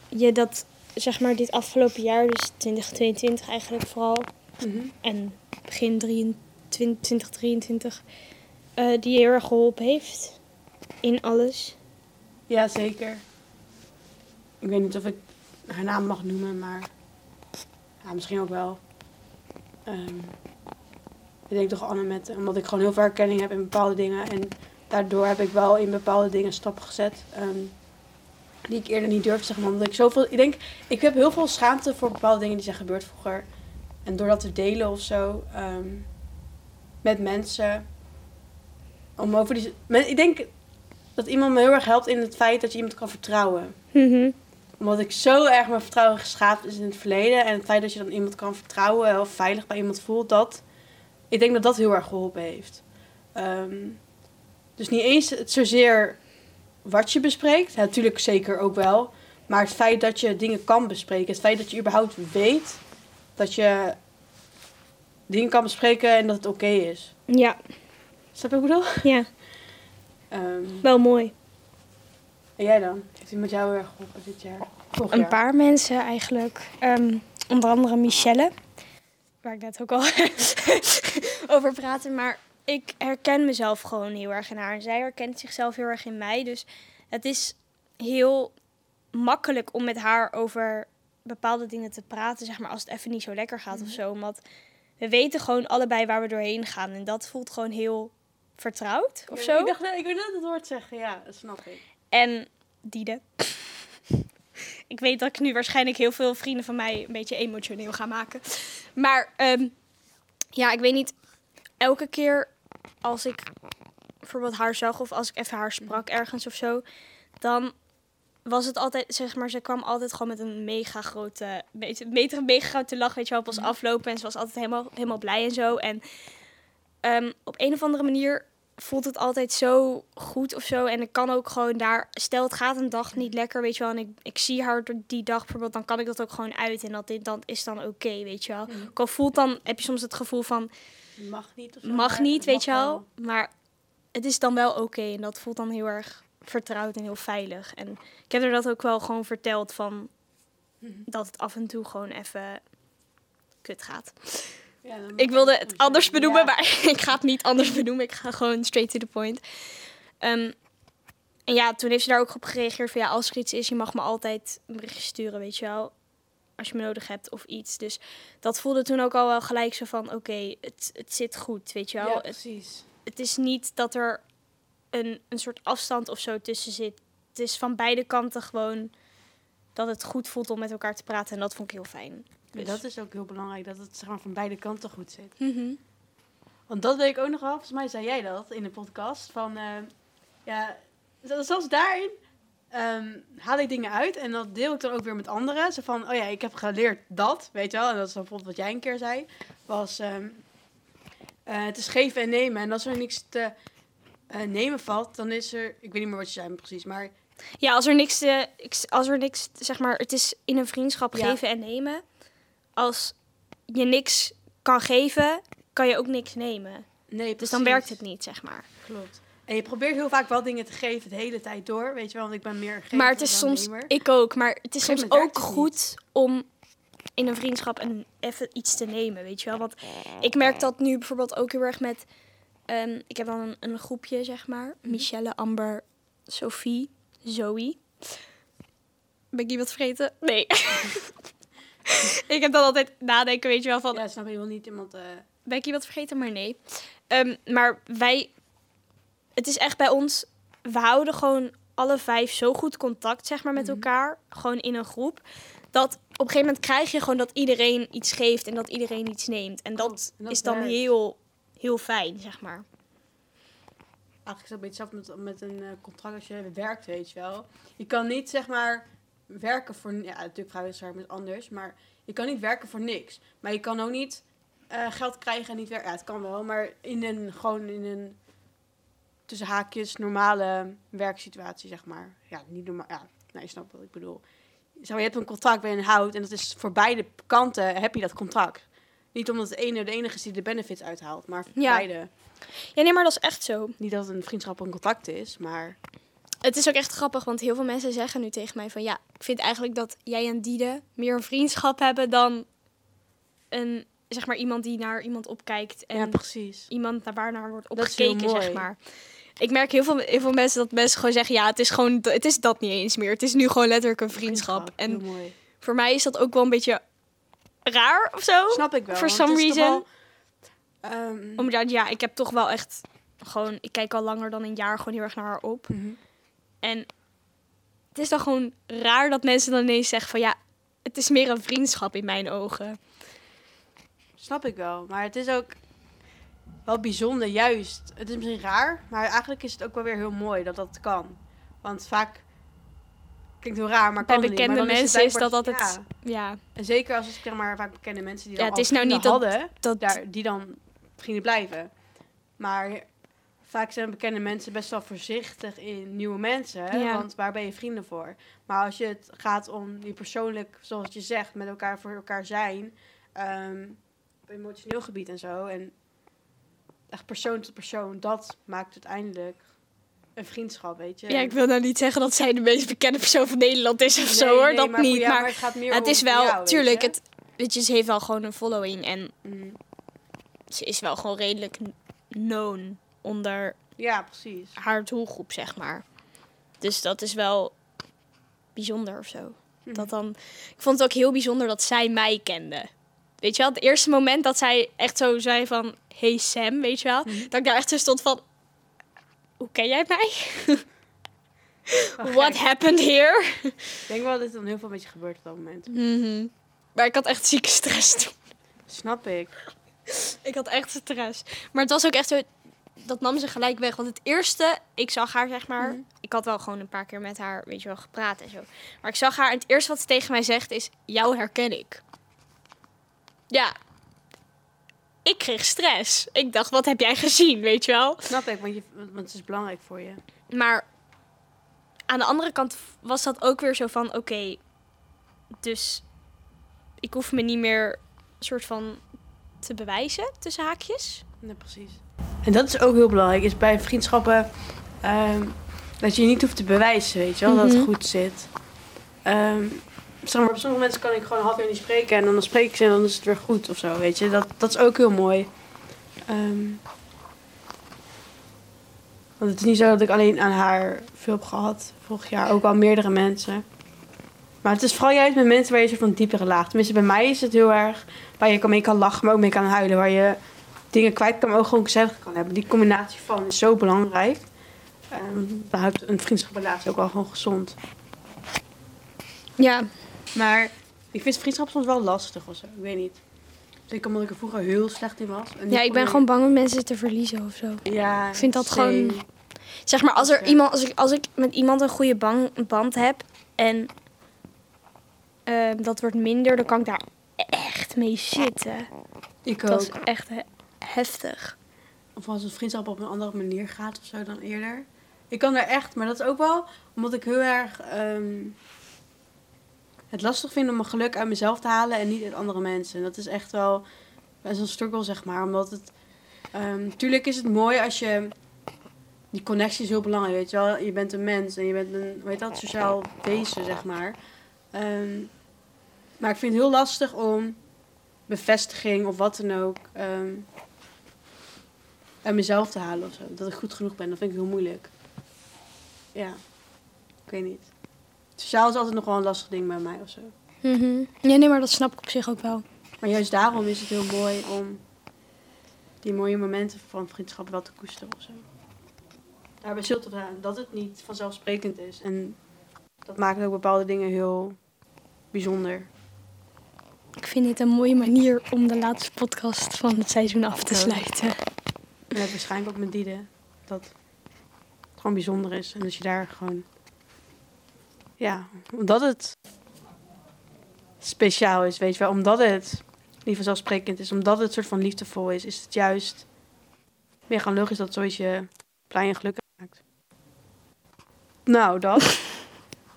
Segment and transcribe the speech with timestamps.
[0.09, 0.65] je dat,
[0.95, 4.23] zeg maar, dit afgelopen jaar, dus 2022 eigenlijk vooral,
[4.65, 4.77] Mhm.
[5.01, 5.33] en
[5.65, 8.03] begin 23 2023,
[8.73, 10.39] eh, die je heel erg geholpen heeft
[10.99, 11.75] in alles?
[12.47, 13.17] Ja, zeker.
[14.59, 15.15] Ik weet niet of ik
[15.65, 16.89] haar naam mag noemen, maar
[18.03, 18.79] ja, misschien ook wel.
[19.83, 20.17] Ehm,
[21.47, 24.29] ik denk toch Anne met, omdat ik gewoon heel veel herkenning heb in bepaalde dingen.
[24.29, 24.47] En
[24.87, 27.23] daardoor heb ik wel in bepaalde dingen stappen gezet.
[27.33, 27.59] ehm,
[28.67, 29.71] die ik eerder niet durfde, zeg maar.
[29.71, 30.55] Omdat ik zoveel, ik denk,
[30.87, 33.43] ik heb heel veel schaamte voor bepaalde dingen die zijn gebeurd vroeger.
[34.03, 35.87] En door dat te delen of zo, ehm,
[37.01, 37.87] met mensen.
[39.15, 40.45] Om over die, ik denk
[41.13, 43.73] dat iemand me heel erg helpt in het feit dat je iemand kan vertrouwen.
[43.91, 44.31] Mhm.
[44.77, 47.45] Omdat ik zo erg mijn vertrouwen geschaapt is in het verleden.
[47.45, 50.63] En het feit dat je dan iemand kan vertrouwen of veilig bij iemand voelt, dat.
[51.29, 52.83] Ik denk dat dat heel erg geholpen heeft.
[53.33, 53.75] Ehm,
[54.75, 56.17] dus niet eens het zozeer
[56.89, 57.73] wat je bespreekt.
[57.73, 59.13] Ja, natuurlijk zeker ook wel.
[59.45, 61.31] Maar het feit dat je dingen kan bespreken.
[61.31, 62.77] Het feit dat je überhaupt weet
[63.35, 63.93] dat je
[65.25, 67.15] dingen kan bespreken en dat het oké is.
[67.25, 67.57] Ja,
[68.31, 69.11] Snap je wat ik bedoel?
[69.13, 69.23] ja,
[70.29, 71.33] Ehm, wel mooi.
[72.55, 73.03] en jij dan?
[73.19, 74.67] Heeft iemand jou heel erg geholpen dit jaar?
[74.91, 75.27] Vorig Een jaar?
[75.29, 76.61] paar mensen eigenlijk.
[76.79, 77.17] Ehm,
[77.49, 78.51] onder andere Michelle.
[79.41, 80.03] Waar ik net ook al
[81.55, 82.09] over praatte.
[82.09, 84.73] Maar ik herken mezelf gewoon heel erg in haar.
[84.73, 86.43] En zij herkent zichzelf heel erg in mij.
[86.43, 86.65] Dus
[87.09, 87.55] het is
[87.97, 88.53] heel
[89.11, 90.87] makkelijk om met haar over
[91.21, 92.45] bepaalde dingen te praten.
[92.45, 94.11] Zeg maar als het even niet zo lekker gaat of zo.
[94.11, 94.41] Omdat
[94.97, 96.91] we weten gewoon allebei waar we doorheen gaan.
[96.91, 98.11] En dat voelt gewoon heel
[98.55, 99.59] vertrouwd of Ja, zo.
[99.59, 100.97] Ik dacht, ik wil net het woord zeggen.
[100.97, 101.81] Ja, dat snap ik.
[102.09, 102.47] En
[102.81, 103.19] Diede.
[104.93, 108.05] ik weet dat ik nu waarschijnlijk heel veel vrienden van mij een beetje emotioneel ga
[108.05, 108.41] maken.
[108.93, 109.67] Maar ehm,
[110.49, 111.13] ja, ik weet niet.
[111.77, 112.55] Elke keer
[113.01, 113.43] als ik
[114.19, 116.81] bijvoorbeeld haar zag of als ik even haar sprak ergens of zo,
[117.39, 117.73] dan
[118.49, 121.63] was het altijd, zeg maar, ze kwam altijd gewoon met een mega grote,
[122.09, 124.11] meter, mega grote lach, weet je wel, op ons aflopen.
[124.11, 125.75] En ze was altijd helemaal, helemaal blij en zo.
[125.75, 126.01] En
[126.99, 130.85] ehm, op een of andere manier voelt het altijd zo goed of zo.
[130.85, 133.83] En ik kan ook gewoon daar, stel het gaat een dag niet lekker, weet je
[133.83, 133.91] wel.
[133.91, 136.57] En ik, ik zie haar door die dag bijvoorbeeld, dan kan ik dat ook gewoon
[136.57, 136.83] uit.
[136.83, 138.67] En dat dit dan is dan oké, weet je wel.
[138.89, 140.69] Ook al voelt dan, heb je soms het gevoel van,
[141.29, 143.05] Mag niet of zo, mag niet, weet mag je wel.
[143.21, 143.51] Maar
[144.11, 145.01] het is dan wel oké.
[145.13, 147.73] En dat voelt dan heel erg vertrouwd en heel veilig.
[147.73, 147.87] En
[148.25, 150.07] ik heb er dat ook wel gewoon verteld van
[150.79, 150.91] Mhm.
[151.05, 152.59] dat het af en toe gewoon even
[153.61, 154.13] kut gaat.
[154.81, 156.45] Ja, Ik wilde het anders benoemen, Ja.
[156.45, 156.59] maar
[156.93, 158.03] ik ga het niet anders benoemen.
[158.05, 159.39] Ik ga gewoon straight to the point.
[160.17, 160.51] Ehm,
[161.43, 163.67] en ja, toen heeft ze daar ook op gereageerd van ja, als er iets is,
[163.67, 165.91] je mag me altijd een berichtje sturen, weet je wel.
[166.57, 167.77] Als je me nodig hebt of iets.
[167.77, 167.99] Dus
[168.39, 171.91] dat voelde toen ook al wel gelijk zo van oké, het, het zit goed, weet
[171.91, 172.07] je wel.
[172.07, 172.83] Ja, Het- precies.
[173.03, 174.21] het is niet dat er
[174.89, 177.01] een, een soort afstand of zo tussen zit.
[177.29, 178.91] Het is van beide kanten gewoon
[179.73, 181.33] dat het goed voelt om met elkaar te praten.
[181.33, 182.25] En dat vond ik heel fijn.
[182.51, 185.11] Ja, Dus- dat is ook heel belangrijk, dat het zeg maar, van beide kanten goed
[185.11, 185.39] zit.
[185.39, 185.73] Mhm.
[186.65, 187.49] Want dat weet ik ook nog wel.
[187.49, 189.31] Volgens mij zei jij dat in de podcast.
[189.31, 189.75] Van, eh,
[190.43, 190.77] ja,
[191.23, 192.09] zelfs daarin
[192.69, 193.07] ehm,
[193.37, 194.15] haal ik dingen uit.
[194.15, 195.71] En dat deel ik dan ook weer met anderen.
[195.73, 197.89] Zo van, oh ja, ik heb geleerd dat, weet je wel.
[197.89, 199.25] En dat is dan bijvoorbeeld wat jij een keer zei.
[199.65, 200.27] Was, ehm,
[201.43, 202.61] eh, het is geven en nemen.
[202.61, 203.51] En als er niks te
[204.27, 205.65] eh, nemen valt, dan is er...
[205.67, 207.09] Ik weet niet meer wat je zei precies, maar...
[207.57, 208.47] Ja, als er niks, te,
[208.89, 211.29] als er niks, zeg maar, het is in een vriendschap Ja.
[211.29, 212.01] geven en nemen.
[212.73, 213.13] Als
[213.65, 215.41] je niks kan geven,
[215.73, 216.85] kan je ook niks nemen.
[217.09, 218.65] Nee, Dus dan werkt het niet, zeg maar.
[218.85, 219.21] Klopt.
[219.47, 222.17] En je probeert heel vaak wel dingen te geven de hele tijd door, weet je
[222.17, 222.27] wel.
[222.27, 223.83] Want ik ben meer maar het is soms, nemer.
[223.87, 226.43] ik ook, maar het is soms ook goed om
[227.13, 229.59] in een vriendschap een, even iets te nemen, weet je wel.
[229.59, 229.73] Want
[230.21, 232.05] ik merk dat nu bijvoorbeeld ook heel erg met,
[232.65, 234.75] ehm, ik heb dan een, een groepje, zeg maar.
[234.81, 234.91] Mhm.
[234.91, 235.83] Michelle, Amber,
[236.25, 236.89] Sophie,
[237.23, 237.75] Zoe.
[239.29, 240.13] Ben ik iemand vergeten?
[240.19, 240.45] Nee.
[242.35, 244.93] ik heb dan altijd nadenken, weet je wel, van Ja, snap je, wil niet iemand...
[244.93, 245.01] eh,
[245.43, 246.17] ben ik iemand vergeten?
[246.17, 246.57] Maar nee.
[247.07, 248.31] Ehm, maar wij...
[249.37, 250.25] Het is echt bij ons...
[250.61, 253.71] We houden gewoon alle vijf zo goed contact, zeg maar, met Mhm.
[253.71, 254.17] elkaar.
[254.29, 255.21] Gewoon in een groep.
[255.71, 259.07] Dat op een gegeven moment krijg je gewoon dat iedereen iets geeft en dat iedereen
[259.09, 259.61] iets neemt.
[259.61, 260.69] En dat, Klopt, en dat is dan werkt.
[260.69, 261.17] heel,
[261.59, 262.63] heel fijn, zeg maar.
[264.23, 267.11] Eigenlijk is dat een beetje hetzelfde met, met een eh, contract als je werkt, weet
[267.11, 267.45] je wel.
[267.75, 268.87] Je kan niet, zeg maar,
[269.25, 269.93] werken voor...
[269.93, 271.75] Ja, natuurlijk vrijwilligerswerk is anders, maar
[272.05, 273.19] je kan niet werken voor niks.
[273.39, 274.23] Maar je kan ook niet
[274.67, 275.87] eh, geld krijgen en niet werken.
[275.87, 278.17] Ja, het kan wel, maar in een, gewoon in een,
[279.27, 282.15] tussen haakjes, normale werksituatie, zeg maar.
[282.29, 284.21] Ja, niet normaal, ja, nou, je snapt wat ik bedoel.
[284.73, 287.75] Zeg maar, je hebt een contract je een houdt en dat is voor beide kanten
[287.75, 288.67] heb je dat contract.
[289.11, 291.75] Niet omdat de ene de enige is die de benefits uithaalt, maar voor Ja.
[291.75, 292.07] beide.
[292.73, 293.69] Ja, nee, maar dat is echt zo.
[293.77, 295.77] Niet dat een vriendschap een contact is, maar...
[296.41, 298.83] Het is ook echt grappig, want heel veel mensen zeggen nu tegen mij van...
[298.83, 302.45] Ja, ik vind eigenlijk dat jij en Diede meer een vriendschap hebben dan
[303.49, 305.85] een, zeg maar, iemand die naar iemand opkijkt.
[305.85, 306.65] En ja, precies.
[306.69, 308.77] iemand naar waar naar wordt opgekeken, zeg maar.
[309.39, 311.35] Ik merk heel veel, heel veel mensen dat mensen gewoon zeggen...
[311.35, 313.11] Ja, het is, gewoon, het is dat niet eens meer.
[313.11, 314.71] Het is nu gewoon letterlijk een vriendschap.
[314.75, 315.33] En mooi.
[315.59, 316.81] voor mij is dat ook wel een beetje
[317.63, 318.49] raar of zo.
[318.49, 318.95] Snap ik wel.
[318.95, 319.55] For some reason.
[319.55, 319.87] wel,
[320.79, 322.81] ehm, Omdat, ja, ik heb toch wel echt
[323.23, 323.57] gewoon...
[323.61, 325.67] Ik kijk al langer dan een jaar gewoon heel erg naar haar op.
[325.69, 325.87] mhm.
[326.59, 326.85] En
[327.89, 330.35] het is dan gewoon raar dat mensen dan ineens zeggen van ja,
[330.83, 332.79] het is meer een vriendschap in mijn ogen.
[334.15, 334.85] Snap ik wel.
[334.89, 335.45] Maar het is ook
[336.67, 337.91] wel bijzonder, juist.
[337.95, 340.79] Het is misschien raar, maar eigenlijk is het ook wel weer heel mooi dat dat
[340.81, 341.17] kan.
[341.61, 342.23] Want vaak
[343.39, 344.37] klinkt heel raar, maar kan Bij niet.
[344.39, 345.77] Bekende mensen is dat altijd, Ja.
[346.11, 348.69] ja, En zeker als het zeg maar vaak bekende mensen die Ja, het al is
[348.69, 350.55] nou niet dat- hadden, dat, daar, die dan
[350.95, 351.71] vrienden blijven.
[352.35, 352.83] Maar
[353.41, 356.79] vaak zijn bekende mensen best wel voorzichtig in nieuwe mensen.
[356.79, 356.93] Ja.
[356.93, 358.15] Want waar ben je vrienden voor?
[358.45, 362.25] Maar als je het gaat om die persoonlijk, zoals je zegt, met elkaar voor elkaar
[362.25, 362.73] zijn.
[363.13, 363.67] ehm,
[364.23, 365.45] op emotioneel gebied en zo.
[365.45, 365.71] En
[366.89, 367.99] echt persoon tot persoon.
[367.99, 369.43] Dat maakt uiteindelijk
[370.13, 371.09] een vriendschap, weet je.
[371.09, 373.97] ja, ik wil nou niet zeggen dat zij de meest bekende persoon van Nederland is
[373.97, 374.97] of Nee, zo hoor, nee, dat maar niet.
[374.97, 377.01] jou- maar het gaat meer het is wel, jou, tuurlijk, het,
[377.37, 379.47] weet je, ze heeft wel gewoon een following en Mhm.
[380.47, 381.57] ze is wel gewoon redelijk
[382.09, 384.49] known onder Ja, precies.
[384.53, 385.85] haar doelgroep, zeg maar.
[386.59, 387.53] Dus dat is wel
[388.53, 389.33] bijzonder of zo.
[389.63, 389.75] Mhm.
[389.75, 390.09] Dat dan,
[390.49, 392.65] ik vond het ook heel bijzonder dat zij mij kende.
[393.19, 395.75] Weet je wel, het eerste moment dat zij echt zo zei van...
[395.99, 397.03] Hey Sam, weet je wel?
[397.05, 397.21] Mhm.
[397.29, 398.21] Dat ik daar echt zo stond van...
[399.37, 400.11] Hoe ken jij mij?
[402.13, 403.23] What happened here?
[403.43, 405.67] Ik denk wel dat er dan heel veel met je gebeurt op dat moment.
[405.67, 406.27] Mhm.
[406.73, 408.13] Maar ik had echt zieke stress toen.
[408.65, 409.29] Snap ik.
[410.21, 411.23] Ik had echt stress.
[411.51, 412.21] Maar het was ook echt zo...
[412.73, 413.75] Dat nam ze gelijk weg.
[413.75, 415.75] Want het eerste, ik zag haar zeg maar...
[416.01, 418.39] Ik had wel gewoon een paar keer met haar, weet je wel, gepraat en zo.
[418.81, 420.69] Maar ik zag haar en het eerste wat ze tegen mij zegt is...
[420.85, 421.81] Jou herken ik.
[423.27, 423.51] Ja.
[425.03, 426.07] Ik kreeg stress.
[426.11, 427.95] Ik dacht, wat heb jij gezien, weet je wel?
[427.99, 429.93] Snap ik, want, je, want het is belangrijk voor je.
[430.35, 430.65] Maar
[431.85, 433.95] aan de andere kant was dat ook weer zo van...
[433.95, 434.35] Oké,
[435.39, 435.83] dus
[436.79, 437.79] ik hoef me niet meer
[438.19, 438.77] soort van
[439.39, 441.03] te bewijzen, tussen haakjes.
[441.19, 441.71] Nee, precies.
[442.25, 444.29] En dat is ook heel belangrijk, is bij vriendschappen
[444.81, 445.25] ehm,
[445.79, 447.63] dat je je niet hoeft te bewijzen, weet je wel, dat het Mhm.
[447.63, 448.27] goed zit.
[449.01, 449.45] Ehm,
[450.13, 452.49] maar, op sommige mensen kan ik gewoon een half jaar niet spreken en dan spreek
[452.49, 454.09] ik ze en dan is het weer goed of zo, weet je.
[454.09, 455.27] Dat, dat is ook heel mooi.
[456.05, 456.45] Ehm,
[459.17, 461.73] want het is niet zo dat ik alleen aan haar veel heb gehad.
[461.85, 463.45] Vorig jaar ook al meerdere mensen.
[464.41, 466.47] Maar het is vooral juist met mensen waar je soort van diepere laag.
[466.47, 467.85] Tenminste, bij mij is het heel erg
[468.17, 469.77] waar je mee kan lachen, maar ook mee kan huilen.
[469.77, 470.15] Waar je
[470.69, 472.33] dingen kwijt kan, maar ook gewoon gezellig kan hebben.
[472.33, 474.17] Die combinatie van is zo belangrijk.
[474.93, 477.55] Um, dan houdt een vriendschaprelatie ook wel gewoon gezond.
[479.35, 479.61] Ja,
[480.17, 480.49] Maar
[480.91, 482.45] ik vind vriendschap soms wel lastig of zo.
[482.45, 482.99] Ik weet niet.
[483.65, 485.27] Zeker omdat ik er vroeger heel slecht in was.
[485.39, 487.47] En ja ik ben gewoon bang om mensen te verliezen of zo.
[487.63, 488.71] Ja, Ik vind dat same.
[488.71, 489.01] gewoon-
[489.63, 492.75] Zeg maar, als, er iemand, als, ik, als ik met iemand een goede bang, band
[492.75, 493.03] heb
[493.35, 493.65] en
[495.23, 496.81] ehm, dat wordt minder, dan kan ik daar
[497.29, 498.67] echt mee zitten.
[499.23, 499.83] Ik Dat is ook.
[499.83, 500.21] echt he-
[500.65, 501.37] heftig.
[501.93, 504.63] Of als een vriendschap op een andere manier gaat of zo dan eerder.
[505.07, 506.45] Ik kan daar echt, maar dat is ook wel
[506.75, 508.03] omdat ik heel erg ehm,
[509.97, 512.83] het lastig vind om mijn geluk uit mezelf te halen en niet uit andere mensen.
[512.83, 513.63] Dat is echt wel
[514.21, 515.23] best een struggle, zeg maar.
[515.23, 515.71] Omdat het,
[516.31, 518.07] ehm tuurlijk is het mooi als je,
[519.09, 520.57] die connectie is heel belangrijk, weet je wel.
[520.57, 523.95] Je bent een mens en je bent een, weet dat, sociaal wezen, zeg maar.
[524.51, 524.99] Ehm,
[525.97, 527.35] maar ik vind het heel lastig om
[528.05, 530.13] bevestiging of wat dan ook ehm,
[532.01, 533.03] uit mezelf te halen of zo.
[533.09, 534.69] Dat ik goed genoeg ben, dat vind ik heel moeilijk.
[535.91, 536.13] Ja,
[537.05, 537.41] ik weet niet.
[538.19, 540.01] Sociaal is altijd nog wel een lastig ding bij mij of zo.
[540.41, 540.79] Mhm.
[541.01, 542.41] Ja, nee, maar dat snap ik op zich ook wel.
[542.79, 544.59] Maar juist daarom is het heel mooi om
[545.79, 548.11] die mooie momenten van vriendschap wel te koesteren of zo.
[549.41, 551.81] Daarbij zult het aan dat het niet vanzelfsprekend is.
[551.81, 552.15] En
[552.85, 554.33] dat maakt ook bepaalde dingen heel
[555.11, 555.65] bijzonder.
[556.93, 560.53] Ik vind dit een mooie manier om de laatste podcast van het seizoen af te
[560.55, 561.07] sluiten.
[561.87, 562.99] En dat waarschijnlijk ook met Diede.
[563.45, 563.73] Dat het
[564.75, 565.53] gewoon bijzonder is.
[565.53, 566.43] En als je daar gewoon...
[567.97, 569.17] Ja, omdat het
[570.79, 571.89] speciaal is, weet je wel.
[571.89, 572.63] Omdat het
[573.03, 573.91] niet vanzelfsprekend is.
[573.91, 575.25] Omdat het soort van liefdevol is.
[575.25, 576.05] Is het juist
[577.07, 578.27] meer gaan logisch dat zoiets je
[578.67, 579.63] blij en gelukkig maakt.
[581.23, 581.99] Nou, dat.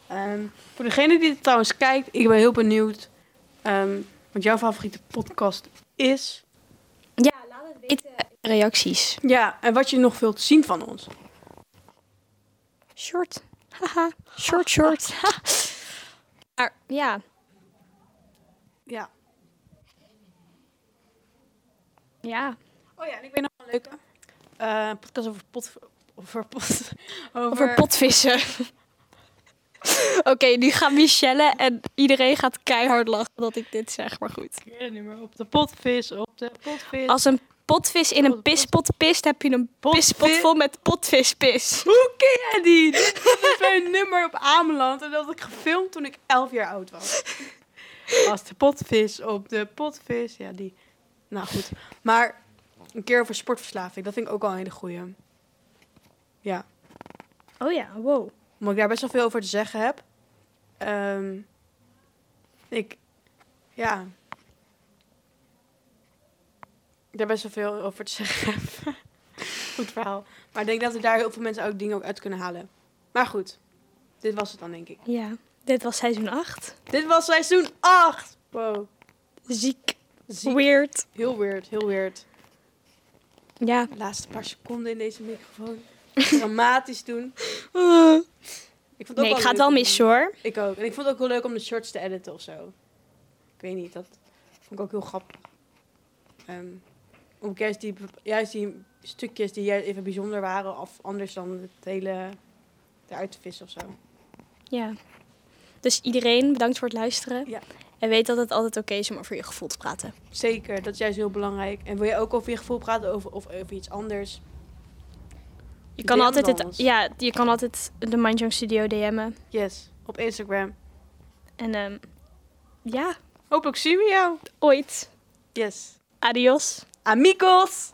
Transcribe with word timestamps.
Ehm, 0.07 0.41
voor 0.75 0.85
degene 0.85 1.19
die 1.19 1.29
het 1.31 1.43
trouwens 1.43 1.77
kijkt, 1.77 2.09
ik 2.11 2.29
ben 2.29 2.37
heel 2.37 2.53
benieuwd. 2.53 3.09
ehm, 3.63 4.01
wat 4.33 4.43
jouw 4.43 4.59
favoriete 4.59 4.99
podcast 5.07 5.69
is. 5.95 6.45
Ja, 7.15 7.33
laat 7.49 7.63
het 7.73 7.81
weten. 7.81 8.11
Reacties. 8.41 9.19
Ja, 9.23 9.59
en 9.61 9.75
wat 9.75 9.91
je 9.91 9.99
nog 9.99 10.19
wilt 10.19 10.41
zien 10.41 10.65
van 10.65 10.87
ons. 10.87 11.07
Short. 12.95 13.43
Haha. 13.81 14.11
Short, 14.39 14.69
short. 14.69 15.13
maar 16.55 16.73
ja, 16.87 17.21
Ja. 18.85 19.11
ja. 22.21 22.57
Oh 22.97 23.07
ja, 23.07 23.13
en 23.19 23.25
ik 23.25 23.35
weet 23.35 23.41
nog 23.43 23.51
een 23.57 23.67
leuke. 23.71 23.89
eh, 24.57 24.91
podcast 25.01 25.29
over 25.29 25.43
pot... 25.51 25.73
Over 26.15 26.47
pot... 26.47 26.63
Over, 27.33 27.51
Over 27.51 27.75
potvissen. 27.75 28.41
Oké, 30.33 30.47
nu 30.47 30.71
gaan 30.71 30.95
Michelle 30.95 31.55
en 31.57 31.81
iedereen 31.95 32.37
gaat 32.37 32.63
keihard 32.63 33.09
lachen 33.09 33.33
dat 33.35 33.57
ik 33.57 33.73
dit 33.73 33.91
zeg, 33.93 34.21
maar 34.21 34.31
goed. 34.31 34.65
nummer 34.91 35.21
op 35.21 35.37
de 35.37 35.45
potvis, 35.45 36.13
op 36.13 36.31
de 36.39 36.51
potvis. 36.63 37.09
Als 37.09 37.25
een 37.25 37.41
potvis 37.71 38.13
in 38.13 38.25
een 38.25 38.43
pispot 38.43 38.97
pist, 38.97 39.25
heb 39.25 39.43
je 39.43 39.53
een 39.53 39.71
pispot 39.81 40.31
vol 40.31 40.55
met 40.55 40.79
potvispis. 40.83 41.83
Hoe 41.83 42.13
ken 42.17 42.41
jij 42.51 42.63
die? 42.63 42.93
Dit 42.93 43.21
is 43.25 43.57
mijn 43.61 43.91
nummer 43.97 44.25
op 44.25 44.35
Ameland. 44.35 45.03
En 45.03 45.11
dat 45.11 45.25
had 45.25 45.33
ik 45.33 45.41
gefilmd 45.41 45.93
toen 45.93 46.05
ik 46.05 46.19
11 46.27 46.51
jaar 46.51 46.73
oud 46.73 46.91
was. 46.91 47.23
Als 48.29 48.45
de 48.45 48.55
potvis 48.55 49.23
op 49.23 49.49
de 49.49 49.67
potvis. 49.75 50.37
Ja, 50.37 50.53
die. 50.53 50.75
Nou 51.29 51.47
goed. 51.47 51.71
Maar 52.03 52.43
een 52.93 53.05
keer 53.05 53.21
over 53.21 53.35
sportverslaving. 53.35 54.05
Dat 54.05 54.15
vind 54.15 54.27
ik 54.27 54.33
ook 54.33 54.43
wel 54.43 54.51
een 54.51 54.57
hele 54.57 54.71
goeie. 54.71 55.15
Ja. 56.41 56.65
Oh 57.59 57.73
ja, 57.73 57.89
wow. 57.97 58.29
Omdat 58.59 58.73
ik 58.73 58.79
daar 58.79 58.89
best 58.89 59.01
wel 59.01 59.11
veel 59.11 59.25
over 59.25 59.41
te 59.41 59.47
zeggen 59.47 59.81
heb. 59.81 60.03
Ehm, 60.79 61.39
ik, 62.69 62.97
ja. 63.75 64.07
Ik 67.10 67.10
daar 67.21 67.29
best 67.29 67.43
wel 67.43 67.53
veel 67.53 67.83
over 67.83 68.05
te 68.05 68.13
zeggen 68.13 68.53
heb. 68.53 68.95
goed 69.77 69.93
verhaal. 69.93 70.25
Maar 70.53 70.63
ik 70.63 70.69
denk 70.69 70.81
dat 70.81 70.93
we 70.93 71.01
daar 71.01 71.17
heel 71.17 71.31
veel 71.31 71.43
mensen 71.43 71.65
ook 71.65 71.79
dingen 71.79 71.97
ook 71.97 72.03
uit 72.03 72.21
kunnen 72.21 72.39
halen. 72.39 72.69
Maar 73.13 73.27
goed, 73.27 73.59
dit 74.21 74.35
was 74.35 74.51
het 74.51 74.61
dan 74.61 74.71
denk 74.71 74.89
ik. 74.89 74.99
Ja, 75.03 75.37
dit 75.65 75.83
was 75.83 75.97
seizoen 75.97 76.29
8. 76.29 76.75
Dit 76.83 77.07
was 77.07 77.25
seizoen 77.25 77.67
8! 77.81 78.37
Wow. 78.51 78.87
Ziek. 79.47 79.95
Ziek. 80.27 80.55
Weird. 80.55 81.07
Heel 81.13 81.39
weird, 81.39 81.69
heel 81.69 81.87
weird. 81.87 82.25
Ja. 83.59 83.87
De 83.87 83.97
laatste 83.97 84.29
paar 84.29 84.45
seconden 84.45 84.93
in 84.93 84.99
deze 84.99 85.23
microfoon. 85.23 85.83
Dramatisch 86.15 87.05
doen. 87.05 87.33
Ik 88.97 89.07
vond 89.07 89.19
het 89.19 89.19
ook 89.19 89.25
Nee, 89.25 89.31
ik 89.35 89.41
ga 89.41 89.49
het 89.49 89.59
wel 89.59 89.71
missen 89.71 90.05
hoor. 90.05 90.35
Ik 90.43 90.59
ook. 90.59 90.77
En 90.77 90.85
ik 90.85 90.95
vond 90.95 91.07
het 91.07 91.15
ook 91.15 91.21
heel 91.21 91.29
leuk 91.29 91.45
om 91.45 91.55
de 91.55 91.61
shorts 91.61 91.91
te 91.91 91.99
editen 91.99 92.33
of 92.33 92.41
zo. 92.41 92.73
Ik 93.57 93.61
weet 93.61 93.75
niet, 93.75 93.93
dat 93.93 94.07
vond 94.61 94.81
ik 94.81 94.81
ook 94.81 94.91
heel 94.91 95.01
grappig. 95.01 95.37
Ehm 96.47 96.67
ook 97.41 97.59
juist 97.59 97.81
die, 97.81 97.95
juist 98.23 98.53
die 98.53 98.83
stukjes 99.03 99.53
die 99.53 99.65
juist 99.65 99.87
even 99.87 100.03
bijzonder 100.03 100.41
waren, 100.41 100.79
of 100.79 100.99
anders 101.01 101.33
dan 101.33 101.51
het 101.51 101.85
hele 101.85 102.29
eruit 103.09 103.33
te 103.33 103.39
vissen 103.41 103.67
of 103.67 103.71
zo. 103.71 103.81
Ja. 104.65 104.93
Dus 105.81 106.01
iedereen, 106.01 106.53
bedankt 106.53 106.79
voor 106.79 106.89
het 106.89 106.97
luisteren. 106.97 107.49
Ja. 107.49 107.61
En 107.99 108.09
weet 108.09 108.27
dat 108.27 108.37
het 108.37 108.51
altijd 108.51 108.77
oké 108.77 108.95
is 108.95 109.11
om 109.11 109.17
over 109.17 109.37
je 109.37 109.43
gevoel 109.43 109.69
te 109.69 109.77
praten. 109.77 110.15
Zeker, 110.31 110.83
dat 110.83 110.93
is 110.93 110.99
juist 110.99 111.17
heel 111.17 111.31
belangrijk. 111.31 111.81
En 111.85 111.97
wil 111.97 112.07
je 112.07 112.17
ook 112.17 112.35
over 112.35 112.51
je 112.51 112.57
gevoel 112.57 112.79
praten 112.79 113.13
over, 113.13 113.31
of 113.31 113.47
over 113.47 113.73
iets 113.73 113.91
anders? 113.91 114.41
Je 115.95 116.05
kan 116.05 116.19
DM 116.19 116.25
altijd 116.25 116.47
het, 116.47 116.65
ons. 116.65 116.77
ja, 116.77 117.09
je 117.19 117.31
kan 117.33 117.49
altijd 117.49 117.93
de 117.99 118.17
Mindjong 118.17 118.53
Studio 118.53 118.87
DM'en. 118.87 119.37
Yes, 119.49 119.91
op 120.07 120.19
Instagram. 120.19 120.75
En 121.57 121.75
ehm, 121.75 121.97
ja, 122.83 123.17
Hopelijk 123.49 123.77
zien 123.77 123.97
we 123.97 124.09
jou. 124.11 124.39
ooit. 124.59 125.11
Yes. 125.53 125.99
Adios. 126.19 126.85
Amigos! 127.11 127.93